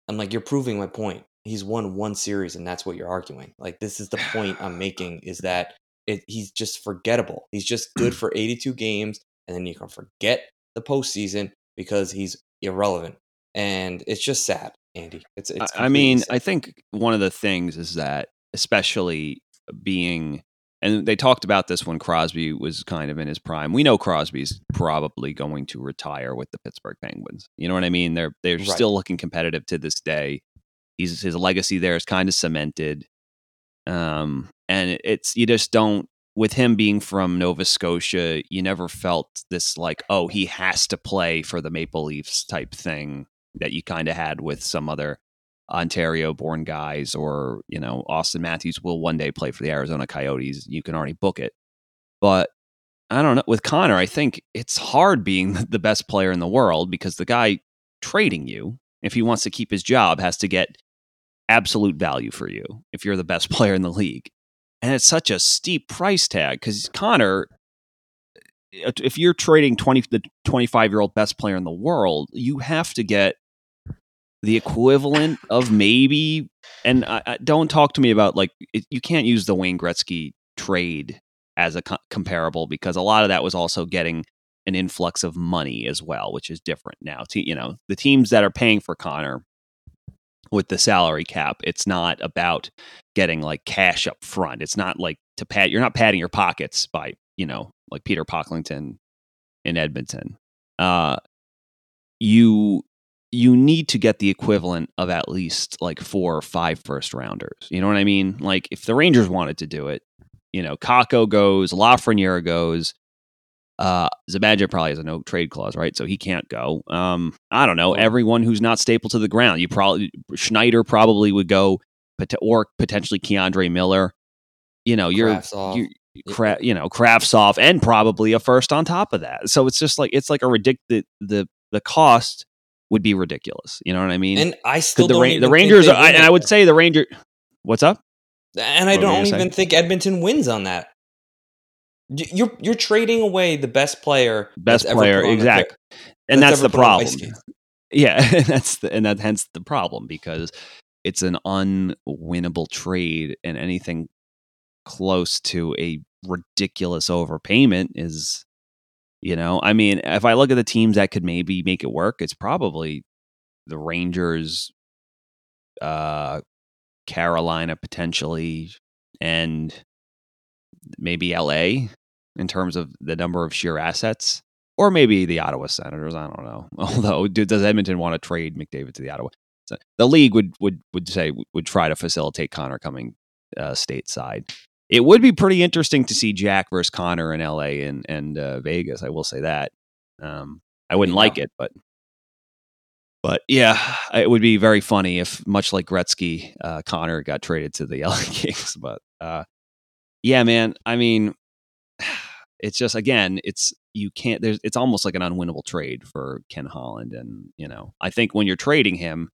I'm 0.08 0.18
like 0.18 0.34
you're 0.34 0.42
proving 0.42 0.80
my 0.80 0.88
point. 0.88 1.24
He's 1.46 1.64
won 1.64 1.96
one 1.96 2.16
series 2.16 2.56
and 2.56 2.68
that's 2.68 2.86
what 2.86 2.96
you're 2.98 3.08
arguing. 3.08 3.54
Like 3.60 3.80
this 3.80 4.00
is 4.00 4.10
the 4.10 4.18
point 4.34 4.62
I'm 4.62 4.78
making 4.78 5.20
is 5.24 5.38
that 5.40 5.74
it, 6.08 6.24
he's 6.28 6.52
just 6.52 6.84
forgettable. 6.84 7.46
He's 7.52 7.66
just 7.66 7.94
good 7.96 8.14
for 8.22 8.32
82 8.36 8.74
games 8.74 9.20
and 9.48 9.56
then 9.56 9.66
you 9.66 9.76
can 9.76 9.88
forget 9.88 10.50
the 10.76 10.82
postseason 10.82 11.52
because 11.78 12.12
he's 12.12 12.36
irrelevant. 12.62 13.16
And 13.54 14.04
it's 14.08 14.24
just 14.24 14.46
sad, 14.46 14.74
Andy. 14.96 15.24
It's, 15.38 15.50
it's 15.50 15.72
I- 15.78 15.88
mean, 15.88 16.18
completely 16.20 16.36
I 16.36 16.40
think 16.40 16.74
one 16.92 17.14
of 17.14 17.20
the 17.22 17.32
things 17.32 17.78
is 17.78 17.94
that, 17.96 18.30
especially 18.54 19.42
being, 19.84 20.42
and 20.82 21.06
they 21.06 21.16
talked 21.16 21.44
about 21.46 21.68
this 21.68 21.86
when 21.86 21.98
Crosby 22.00 22.54
was 22.54 22.84
kind 22.84 23.10
of 23.10 23.18
in 23.18 23.28
his 23.28 23.40
prime. 23.40 23.72
We 23.72 23.84
know 23.84 23.98
Crosby's 23.98 24.60
probably 24.74 25.34
going 25.34 25.66
to 25.68 25.80
retire 25.82 26.36
with 26.36 26.50
the 26.52 26.58
Pittsburgh 26.66 26.98
Penguins. 27.02 27.48
You 27.58 27.68
know 27.68 27.74
what 27.74 27.84
I 27.86 27.90
mean? 27.90 28.14
They're 28.14 28.34
they're 28.44 28.58
Right. 28.58 28.68
still 28.68 28.94
looking 28.94 29.18
competitive 29.18 29.66
to 29.68 29.78
this 29.78 30.00
day. 30.02 30.42
He's 30.98 31.22
his 31.22 31.36
legacy 31.36 31.78
there 31.78 31.96
is 31.96 32.06
kind 32.06 32.30
of 32.30 32.36
cemented. 32.36 33.06
Um, 33.88 34.50
and 34.68 35.00
it's 35.04 35.36
you 35.36 35.46
just 35.46 35.72
don't 35.72 36.10
with 36.36 36.54
him 36.54 36.76
being 36.76 37.00
from 37.00 37.40
Nova 37.40 37.64
Scotia, 37.64 38.44
you 38.50 38.62
never 38.62 38.90
felt 38.90 39.44
this 39.50 39.78
like, 39.78 40.04
oh, 40.10 40.28
he 40.28 40.46
has 40.48 40.86
to 40.88 40.98
play 40.98 41.42
for 41.42 41.62
the 41.62 41.70
Maple 41.70 42.04
Leafs 42.04 42.44
type 42.44 42.76
thing 42.76 43.26
that 43.56 43.72
you 43.72 43.82
kind 43.82 44.10
of 44.10 44.16
had 44.16 44.42
with 44.42 44.62
some 44.62 44.90
other 44.90 45.18
Ontario 45.72 46.34
born 46.34 46.66
guys 46.66 47.16
or, 47.16 47.62
you 47.70 47.80
know, 47.80 48.04
Auston 48.10 48.42
Matthews 48.42 48.82
will 48.84 49.00
one 49.00 49.18
day 49.18 49.32
play 49.32 49.52
for 49.52 49.64
the 49.64 49.72
Arizona 49.72 50.06
Coyotes. 50.06 50.68
You 50.68 50.84
can 50.84 50.94
already 50.94 51.14
book 51.14 51.40
it. 51.40 51.54
But 52.20 52.50
I 53.10 53.22
don't 53.22 53.38
know. 53.38 53.44
With 53.48 53.64
Connor, 53.64 53.96
I 53.96 54.06
think 54.06 54.44
it's 54.54 54.78
hard 54.78 55.24
being 55.24 55.54
the 55.70 55.80
best 55.80 56.08
player 56.10 56.32
in 56.32 56.40
the 56.40 56.48
world 56.48 56.92
because 56.92 57.16
the 57.16 57.26
guy 57.26 57.60
trading 58.02 58.48
you, 58.48 58.78
if 59.02 59.14
he 59.14 59.22
wants 59.22 59.44
to 59.44 59.50
keep 59.50 59.72
his 59.72 59.84
job, 59.84 60.20
has 60.20 60.38
to 60.38 60.48
get 60.50 60.78
absolute 61.50 61.96
value 61.96 62.32
for 62.32 62.50
you 62.50 62.64
if 62.92 63.06
you're 63.06 63.16
the 63.16 63.24
best 63.24 63.50
player 63.52 63.74
in 63.74 63.82
the 63.82 63.92
league. 63.92 64.30
And 64.82 64.94
it's 64.94 65.06
such 65.06 65.30
a 65.32 65.40
steep 65.40 65.88
price 65.88 66.28
tag 66.28 66.60
because 66.60 66.90
Connor, 66.94 67.48
uh, 68.86 68.92
if 69.02 69.18
you're 69.18 69.34
trading 69.34 69.76
20, 69.76 70.04
the 70.12 70.22
25 70.46 70.92
year 70.92 71.00
old 71.00 71.14
best 71.14 71.38
player 71.38 71.56
in 71.56 71.64
the 71.64 71.72
world, 71.72 72.30
you 72.34 72.60
have 72.60 72.94
to 72.96 73.04
get 73.04 73.36
the 74.44 74.58
equivalent 74.58 75.40
of 75.50 75.72
maybe, 75.72 76.50
and 76.84 77.04
I, 77.06 77.22
I, 77.26 77.38
don't 77.44 77.70
talk 77.70 77.94
to 77.94 78.02
me 78.02 78.12
about 78.12 78.36
like, 78.36 78.52
it, 78.74 78.86
you 78.92 79.02
can't 79.02 79.26
use 79.26 79.46
the 79.46 79.56
Wayne 79.56 79.78
Gretzky 79.78 80.34
trade 80.56 81.20
as 81.58 81.76
a 81.76 81.82
co- 81.82 81.98
comparable 82.12 82.68
because 82.68 82.96
a 82.96 83.02
lot 83.02 83.24
of 83.24 83.30
that 83.30 83.44
was 83.44 83.56
also 83.56 83.86
getting 83.86 84.24
an 84.68 84.76
influx 84.76 85.24
of 85.24 85.36
money 85.36 85.88
as 85.88 86.02
well, 86.02 86.32
which 86.32 86.50
is 86.50 86.60
different 86.60 86.98
now. 87.02 87.24
Te- 87.28 87.48
you 87.48 87.56
know, 87.56 87.78
the 87.88 87.96
teams 87.96 88.30
that 88.30 88.44
are 88.44 88.52
paying 88.52 88.80
for 88.80 88.96
Connor 88.96 89.44
with 90.56 90.70
the 90.70 90.78
salary 90.78 91.24
cap, 91.24 91.58
it's 91.64 91.86
not 91.86 92.20
about 92.22 92.70
getting 93.16 93.42
like 93.42 93.66
cash 93.66 94.08
up 94.08 94.24
front. 94.24 94.62
It's 94.62 94.78
not 94.78 95.00
like 95.00 95.20
to 95.38 95.46
pat 95.46 95.70
You're 95.70 95.82
not 95.82 95.94
padding 95.94 96.20
your 96.20 96.30
pockets 96.30 96.88
by 96.88 97.14
you 97.38 97.46
know 97.46 97.72
like 97.92 98.04
Peter 98.04 98.26
Pocklington 98.26 98.98
in 99.64 99.78
Edmonton. 99.78 100.38
Uh, 100.80 101.18
you 102.20 102.84
you 103.32 103.56
need 103.56 103.90
to 103.90 103.98
get 103.98 104.20
the 104.20 104.30
equivalent 104.30 104.90
of 104.98 105.10
at 105.10 105.28
least 105.28 105.78
like 105.82 106.00
four 106.00 106.38
or 106.38 106.42
five 106.42 106.80
first 106.80 107.14
rounders. 107.14 107.68
You 107.70 107.82
know 107.82 107.88
what 107.88 107.98
I 107.98 108.06
mean? 108.06 108.38
Like 108.40 108.68
if 108.72 108.86
the 108.86 108.96
Rangers 108.96 109.28
wanted 109.28 109.58
to 109.58 109.68
do 109.68 109.90
it, 109.90 110.04
you 110.54 110.64
know, 110.64 110.78
Kakko 110.78 111.28
goes, 111.28 111.74
Lafreniere 111.74 112.44
goes. 112.44 112.94
Uh, 113.78 114.08
Zibanejad 114.32 114.72
probably 114.72 114.92
has 114.92 115.00
a 115.00 115.04
no 115.04 115.22
trade 115.22 115.50
clause, 115.50 115.76
right? 115.76 115.96
So 115.96 116.06
he 116.06 116.18
can't 116.18 116.48
go. 116.48 116.82
Um, 116.88 117.36
I 117.52 117.66
don't 117.66 117.76
know. 117.78 117.94
Everyone 117.94 118.44
who's 118.44 118.62
not 118.62 118.80
staple 118.80 119.10
to 119.10 119.20
the 119.20 119.28
ground, 119.28 119.60
you 119.60 119.68
probably 119.68 120.12
Schneider 120.36 120.84
probably 120.84 121.32
would 121.32 121.48
go, 121.48 121.82
or 122.42 122.68
potentially 122.80 123.20
K'Andre 123.20 123.70
Miller. 123.72 124.14
You 124.86 124.96
know, 124.96 125.10
you're 125.10 125.30
Kravtsov. 125.30 125.76
you 125.78 125.90
cra- 126.28 126.58
you 126.62 126.74
know, 126.74 126.88
Kravtsov 126.88 127.58
and 127.58 127.82
probably 127.82 128.34
a 128.34 128.40
first 128.40 128.72
on 128.72 128.86
top 128.86 129.12
of 129.14 129.22
that. 129.22 129.50
So 129.50 129.68
it's 129.68 129.80
just 129.80 130.00
like 130.00 130.12
it's 130.14 130.30
like 130.30 130.42
a 130.42 130.46
ridic 130.46 130.78
the 130.90 131.04
the 131.20 131.48
the 131.72 131.82
cost 131.82 132.46
would 132.90 133.02
be 133.02 133.14
ridiculous. 133.14 133.82
You 133.86 133.94
know 133.94 134.02
what 134.02 134.12
I 134.12 134.18
mean? 134.18 134.38
And 134.38 134.56
I 134.64 134.80
still 134.80 135.08
the 135.08 135.16
don't 135.16 135.24
Ra- 135.24 135.40
the 135.40 135.50
Rangers, 135.50 135.88
they 135.88 135.92
I, 135.92 136.12
and 136.12 136.24
I 136.24 136.30
would 136.30 136.48
say 136.48 136.66
the 136.66 136.74
Ranger. 136.74 137.06
What's 137.64 137.84
up? 137.84 138.00
and 138.58 138.90
I 138.90 138.96
What 138.96 139.02
don't 139.02 139.26
even 139.26 139.50
think 139.50 139.74
Edmonton 139.74 140.22
wins 140.22 140.48
on 140.48 140.64
that. 140.64 140.88
You're 142.10 142.52
you're 142.60 142.76
trading 142.76 143.22
away 143.22 143.58
the 143.58 143.68
best 143.68 144.02
player, 144.02 144.50
Best 144.58 144.88
player, 144.88 145.22
put 145.22 145.28
on 145.28 145.34
exact- 145.34 145.78
And 146.30 146.42
that's 146.42 146.62
that's, 146.62 146.62
the 146.62 146.66
ever 146.66 146.78
put 146.78 146.86
on 146.86 147.06
problem. 147.08 147.34
Yeah, 147.92 148.30
and 148.36 148.46
that's 148.46 148.78
the, 148.78 148.94
and 148.94 149.06
that 149.06 149.20
hence 149.20 149.48
the 149.54 149.62
problem 149.62 150.06
because 150.08 150.52
it's 151.04 151.22
an 151.22 151.38
unwinnable 151.46 152.70
trade, 152.70 153.38
and 153.44 153.58
anything 153.58 154.08
close 154.86 155.40
to 155.42 155.76
a 155.80 156.00
ridiculous 156.28 157.10
overpayment 157.10 157.90
is, 157.96 158.46
you 159.22 159.36
know, 159.36 159.60
I 159.64 159.74
mean, 159.74 160.02
if 160.04 160.26
I 160.26 160.34
look 160.34 160.52
at 160.52 160.56
the 160.56 160.64
teams 160.64 160.96
that 160.96 161.12
could 161.12 161.24
maybe 161.24 161.64
make 161.64 161.84
it 161.84 161.92
work, 161.92 162.22
it's 162.22 162.34
probably 162.34 163.04
the 163.68 163.78
Rangers, 163.78 164.72
uh, 165.82 166.42
Carolina 167.08 167.76
potentially, 167.76 168.72
and 169.20 169.74
maybe 170.98 171.36
LA 171.36 171.88
in 172.38 172.48
terms 172.48 172.76
of 172.76 172.94
the 173.02 173.16
number 173.16 173.44
of 173.46 173.54
sheer 173.54 173.78
assets 173.78 174.42
or 174.78 174.92
maybe 174.92 175.26
the 175.26 175.40
Ottawa 175.40 175.68
Senators. 175.68 176.16
I 176.16 176.28
don't 176.28 176.44
know. 176.46 176.68
Although, 176.78 177.28
do, 177.28 177.46
does 177.46 177.64
Edmonton 177.64 177.98
want 177.98 178.14
to 178.22 178.28
trade 178.28 178.58
McDavid 178.58 178.94
to 178.94 179.02
the 179.02 179.10
Ottawa? 179.10 179.30
So 179.68 179.78
the 179.98 180.08
league 180.08 180.34
would 180.36 180.54
would 180.60 180.82
would 180.94 181.10
say 181.10 181.32
would 181.54 181.66
try 181.66 181.90
to 181.90 181.96
facilitate 181.96 182.52
Connor 182.52 182.78
coming 182.80 183.16
uh, 183.58 183.72
stateside. 183.72 184.54
It 184.90 185.04
would 185.04 185.22
be 185.22 185.32
pretty 185.32 185.64
interesting 185.64 186.06
to 186.06 186.14
see 186.14 186.34
Jack 186.34 186.68
versus 186.70 186.92
Connor 186.92 187.34
in 187.34 187.42
L.A. 187.42 187.84
and 187.84 188.06
and 188.08 188.38
uh, 188.38 188.60
Vegas. 188.60 189.02
I 189.02 189.10
will 189.10 189.24
say 189.24 189.42
that. 189.42 189.72
Um, 190.22 190.62
I 190.90 190.96
wouldn't 190.96 191.16
Yeah. 191.16 191.20
like 191.20 191.38
it, 191.40 191.52
but 191.58 191.72
But 193.24 193.42
yeah, 193.48 193.80
it 194.14 194.30
would 194.30 194.42
be 194.42 194.58
very 194.58 194.82
funny 194.82 195.18
if, 195.20 195.46
much 195.48 195.74
like 195.74 195.86
Gretzky, 195.88 196.54
uh, 196.64 196.82
Connor 196.86 197.24
got 197.24 197.42
traded 197.42 197.74
to 197.76 197.88
the 197.88 198.04
LA 198.06 198.22
Kings. 198.26 198.76
But 198.76 199.02
uh, 199.20 199.46
yeah, 200.26 200.44
man, 200.44 200.74
I 200.88 200.96
mean, 200.96 201.36
it's 202.60 202.80
just 202.80 202.96
again, 202.96 203.40
it's 203.44 203.74
you 203.94 204.10
can't. 204.10 204.42
There's 204.42 204.60
it's 204.64 204.76
almost 204.76 205.06
like 205.06 205.14
an 205.14 205.22
unwinnable 205.22 205.64
trade 205.64 206.08
for 206.08 206.42
Ken 206.50 206.66
Holland, 206.66 207.14
and 207.14 207.50
you 207.58 207.68
know, 207.68 207.94
I 208.02 208.10
think 208.10 208.34
when 208.34 208.48
you're 208.48 208.56
trading 208.56 208.96
him, 208.96 209.30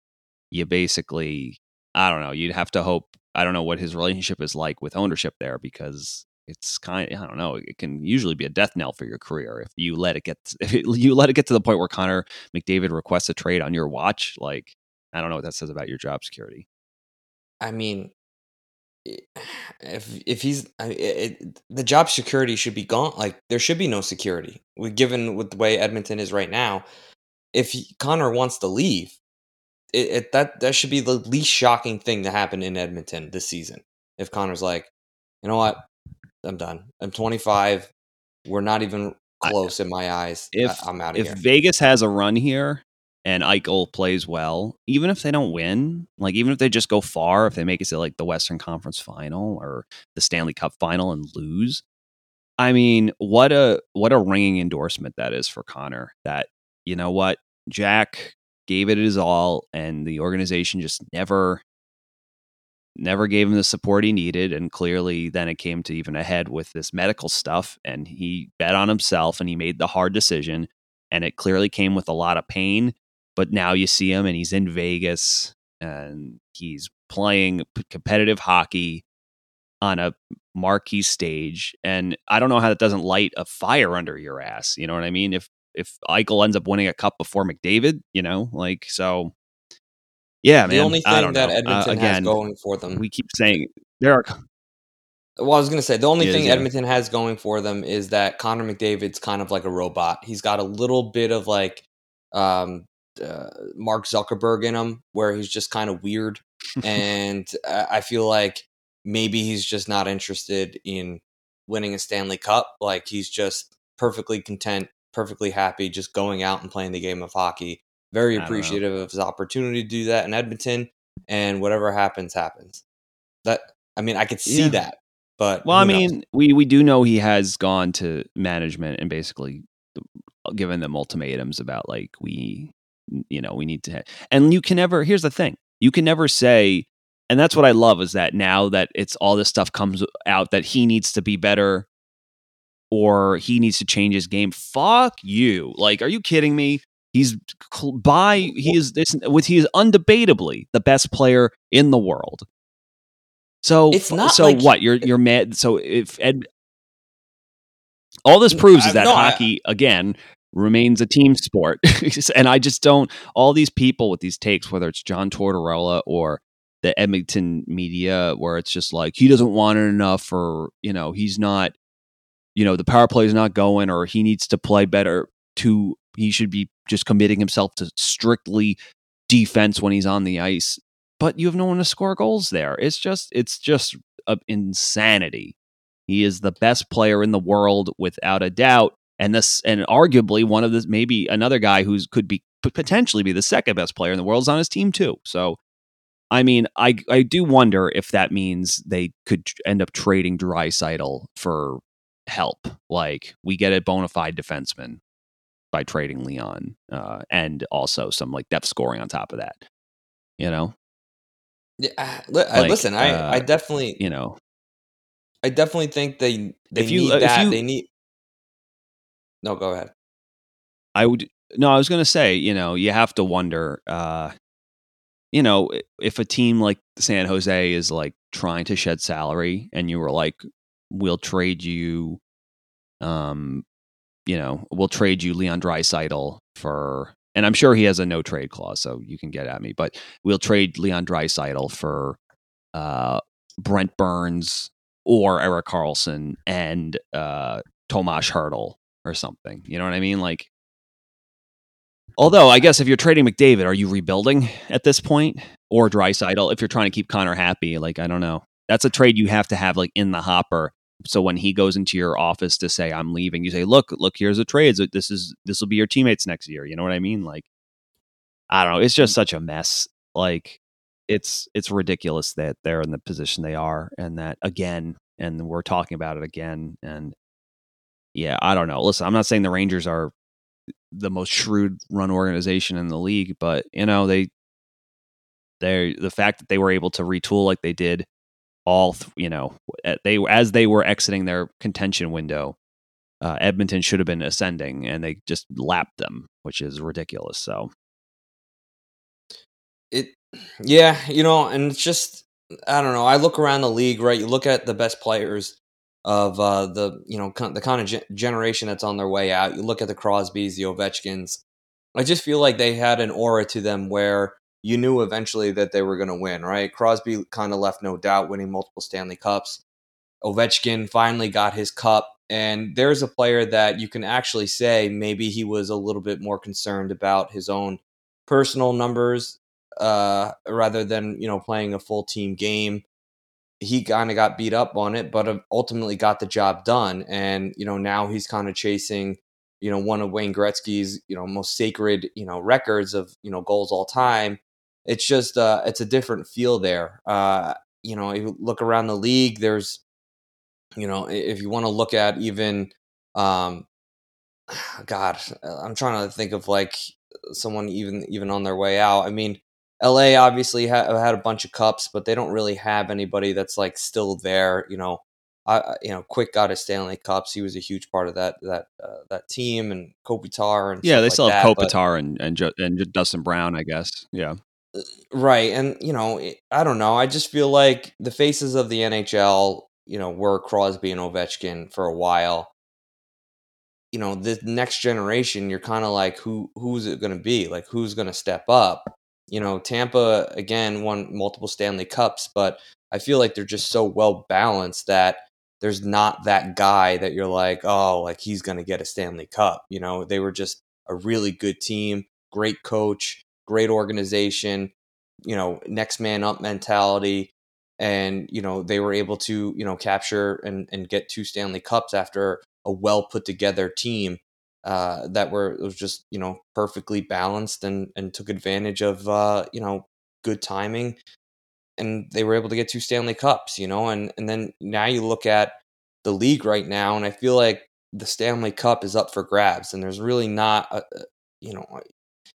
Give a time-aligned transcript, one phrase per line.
[0.52, 1.58] you basically,
[1.94, 3.16] I don't know, you'd have to hope.
[3.34, 7.20] I don't know what his relationship is like with ownership there because it's kind of,
[7.20, 9.96] I don't know, it can usually be a death knell for your career if you
[9.96, 12.24] let it get if it, you let it get to the point where Connor
[12.56, 14.36] McDavid requests a trade on your watch.
[14.38, 14.76] Like,
[15.12, 16.68] I don't know what that says about your job security.
[17.60, 18.10] I mean,
[19.80, 23.12] if if he's it, it, the job security should be gone.
[23.16, 24.62] Like there should be no security.
[24.94, 26.84] Given with the way Edmonton is right now,
[27.52, 29.16] if he, Connor wants to leave,
[29.92, 33.48] it, it, that that should be the least shocking thing to happen in Edmonton this
[33.48, 33.82] season.
[34.18, 34.86] If Connor's like,
[35.42, 35.76] you know what,
[36.44, 36.84] I'm done.
[37.00, 37.92] I'm 25.
[38.46, 40.48] We're not even close I, in my eyes.
[40.52, 41.32] If I, am out of here.
[41.32, 42.82] If Vegas has a run here
[43.26, 47.00] and Eichel plays well, even if they don't win, like even if they just go
[47.00, 49.84] far, if they make it to like the Western Conference Final or
[50.14, 51.82] the Stanley Cup Final and lose,
[52.56, 56.12] I mean, what a what a ringing endorsement that is for Connor.
[56.24, 56.46] That
[56.84, 58.36] you know what, Jack
[58.68, 61.62] gave it his all, and the organization just never
[62.94, 64.52] never gave him the support he needed.
[64.52, 67.76] And clearly, then it came to even ahead with this medical stuff.
[67.84, 70.68] And he bet on himself and he made the hard decision.
[71.10, 72.94] And it clearly came with a lot of pain.
[73.36, 79.04] But now you see him and he's in Vegas and he's playing competitive hockey
[79.82, 80.12] on a
[80.54, 81.74] marquee stage.
[81.84, 84.76] And I don't know how that doesn't light a fire under your ass.
[84.76, 85.32] You know what I mean?
[85.32, 89.34] If if Eichel ends up winning a cup before McDavid, you know, like so
[90.42, 90.84] yeah, the man.
[90.84, 92.98] only thing that uh, Edmonton uh, again, has going for them.
[92.98, 93.66] We keep saying
[94.00, 94.24] there are.
[95.38, 98.08] Well, I was going to say the only thing Edmonton has going for them is
[98.08, 100.24] that Connor McDavid's kind of like a robot.
[100.24, 101.84] He's got a little bit of like
[102.32, 102.86] um,
[103.20, 106.40] uh, Mark Zuckerberg in him, where he's just kind of weird,
[106.84, 108.62] and I feel like
[109.04, 111.20] maybe he's just not interested in
[111.66, 112.76] winning a Stanley Cup.
[112.80, 117.32] Like he's just perfectly content, perfectly happy, just going out and playing the game of
[117.32, 120.88] hockey very appreciative of his opportunity to do that in Edmonton,
[121.28, 122.84] and whatever happens, happens.
[123.44, 123.60] That
[123.96, 124.68] I mean, I could see yeah.
[124.68, 124.98] that,
[125.38, 129.64] but well, I mean, we we do know he has gone to management and basically
[130.54, 132.70] given them ultimatums about like we,
[133.28, 135.04] you know, we need to, and you can never.
[135.04, 136.86] Here's the thing: you can never say,
[137.28, 140.50] and that's what I love is that now that it's all this stuff comes out
[140.50, 141.86] that he needs to be better
[142.90, 144.50] or he needs to change his game.
[144.50, 145.72] Fuck you!
[145.76, 146.80] Like, are you kidding me?
[147.12, 147.36] He's
[147.94, 152.42] by he is this with he is undebatably the best player in the world.
[153.62, 155.56] So it's uh, not so like, what you're you're mad.
[155.56, 156.44] So if Ed,
[158.24, 160.16] all this proves is that hockey again
[160.56, 161.78] remains a team sport,
[162.34, 163.10] and I just don't.
[163.34, 166.40] All these people with these takes, whether it's John Tortorella or
[166.82, 171.12] the Edmonton media, where it's just like he doesn't want it enough, or you know
[171.12, 171.72] he's not,
[172.54, 175.96] you know the power play is not going, or he needs to play better to
[176.16, 178.78] he should be just committing himself to strictly
[179.28, 180.78] defense when he's on the ice.
[181.18, 182.76] But you have no one to score goals there.
[182.78, 183.96] It's just it's just
[184.48, 185.56] insanity.
[186.06, 190.44] He is the best player in the world without a doubt, and this and arguably
[190.44, 194.12] one of the maybe another guy who's could be potentially be the second best player
[194.12, 195.16] in the world is on his team too.
[195.24, 195.56] So
[196.30, 201.26] I mean, I I do wonder if that means they could end up trading Draisaitl
[201.36, 201.78] for
[202.26, 202.66] help.
[202.90, 204.98] Like we get a bona fide defenseman
[205.70, 209.56] by trading Leon, uh, and also some like depth scoring on top of that.
[210.38, 210.74] You know.
[211.78, 214.38] Yeah, uh, like, listen, I uh, I definitely you know
[215.42, 217.44] I definitely think they they if you, need uh, that.
[217.44, 217.86] You, they need.
[219.46, 219.92] No, go ahead.
[220.96, 221.70] I would no.
[221.70, 223.80] I was going to say, you know, you have to wonder.
[223.86, 224.32] uh
[225.32, 229.90] you know, if a team like San Jose is like trying to shed salary, and
[229.90, 230.40] you were like,
[230.90, 232.20] "We'll trade you,
[233.00, 233.64] um,
[234.24, 238.22] you know, we'll trade you Leon Draisaitl for, and I'm sure he has a no
[238.22, 242.16] trade clause, so you can get at me, but we'll trade Leon Draisaitl for
[242.72, 243.20] uh,
[243.58, 244.70] Brent Burns
[245.04, 248.74] or Erik Karlsson and uh, Tomas Hertl
[249.06, 249.62] or something.
[249.66, 250.20] You know what I mean?
[250.20, 250.46] Like,
[252.18, 255.40] although I guess if you're trading McDavid, are you rebuilding at this point
[255.70, 256.52] or Draisaitl?
[256.52, 258.44] If you're trying to keep Connor happy, like I don't know.
[258.68, 260.72] That's a trade you have to have like in the hopper
[261.04, 264.14] so when he goes into your office to say I'm leaving, you say, "Look, look,
[264.16, 264.76] here's a trade.
[264.92, 267.22] This is this will be your teammates next year." You know what I mean?
[267.24, 267.44] Like,
[268.50, 268.80] I don't know.
[268.80, 269.88] It's just such a mess.
[270.14, 270.60] Like,
[271.08, 275.62] it's it's ridiculous that they're in the position they are, and that again, and we're
[275.62, 276.76] talking about it again.
[276.82, 277.14] And
[278.16, 278.82] yeah, I don't know.
[278.82, 280.10] Listen, I'm not saying the Rangers are
[280.90, 284.28] the most shrewd run organization in the league, but you know they
[285.60, 288.06] they the fact that they were able to retool like they did
[288.64, 289.54] all th- you know
[290.04, 292.56] they as they were exiting their contention window
[293.22, 297.70] uh, edmonton should have been ascending and they just lapped them which is ridiculous so
[299.90, 300.08] it
[300.62, 302.24] yeah you know and it's just
[302.66, 305.56] i don't know i look around the league right you look at the best players
[306.06, 309.56] of uh, the you know the kind of ge- generation that's on their way out
[309.56, 311.38] you look at the crosbys the ovechkins
[311.94, 314.34] i just feel like they had an aura to them where
[314.66, 316.72] you knew eventually that they were going to win, right?
[316.72, 319.64] Crosby kind of left no doubt, winning multiple Stanley Cups.
[320.24, 322.12] Ovechkin finally got his cup.
[322.28, 326.20] And there's a player that you can actually say maybe he was a little bit
[326.20, 327.78] more concerned about his own
[328.26, 329.38] personal numbers
[329.78, 332.82] uh, rather than, you know, playing a full team game.
[333.60, 337.04] He kind of got beat up on it, but ultimately got the job done.
[337.08, 339.16] And, you know, now he's kind of chasing,
[339.60, 343.30] you know, one of Wayne Gretzky's, you know, most sacred, you know, records of, you
[343.30, 344.38] know, goals all time
[344.86, 347.00] it's just uh, it's a different feel there.
[347.06, 349.40] Uh, you know, you look around the league.
[349.40, 349.80] There's,
[350.76, 352.70] you know, if you want to look at even,
[353.14, 353.66] um,
[354.86, 356.74] God, I'm trying to think of like
[357.32, 359.02] someone even even on their way out.
[359.02, 359.40] I mean,
[359.82, 363.32] LA obviously ha- uh, had a bunch of cups, but they don't really have anybody
[363.32, 364.66] that's like still there.
[364.70, 364.98] You know,
[365.46, 367.32] I uh, you know, Quick got his Stanley Cups.
[367.32, 370.96] He was a huge part of that that uh, that team and Kopitar and yeah,
[370.96, 374.06] they like still have that, Kopitar and and, and Dustin Brown, I guess.
[374.12, 374.36] Yeah,
[374.74, 374.80] uh,
[375.12, 375.52] Right.
[375.52, 376.94] And, you know, I don't know.
[376.96, 381.72] I just feel like the faces of the NHL, you know, were Crosby and Ovechkin
[381.72, 382.52] for a while.
[383.92, 387.48] You know, the next generation, you're kind of like, who who's it going to be?
[387.48, 388.84] Like, who's going to step up?
[389.28, 392.58] You know, Tampa, again, won multiple Stanley Cups, but
[392.92, 395.16] I feel like they're just so well balanced that
[395.60, 399.26] there's not that guy that you're like, oh, like he's going to get a Stanley
[399.26, 399.64] Cup.
[399.68, 404.72] You know, they were just a really good team, great coach great organization,
[405.24, 407.30] you know, next man up mentality.
[407.78, 411.60] And, you know, they were able to, you know, capture and, and get two Stanley
[411.60, 414.18] Cups after a well put together team
[414.66, 419.46] uh, that were was just, you know, perfectly balanced and, and took advantage of, uh,
[419.52, 419.86] you know,
[420.24, 420.96] good timing.
[421.78, 424.86] And they were able to get two Stanley Cups, you know, and, and then now
[424.86, 425.52] you look at
[426.04, 429.74] the league right now, and I feel like the Stanley Cup is up for grabs,
[429.74, 430.82] and there's really not, a,
[431.40, 431.64] you know,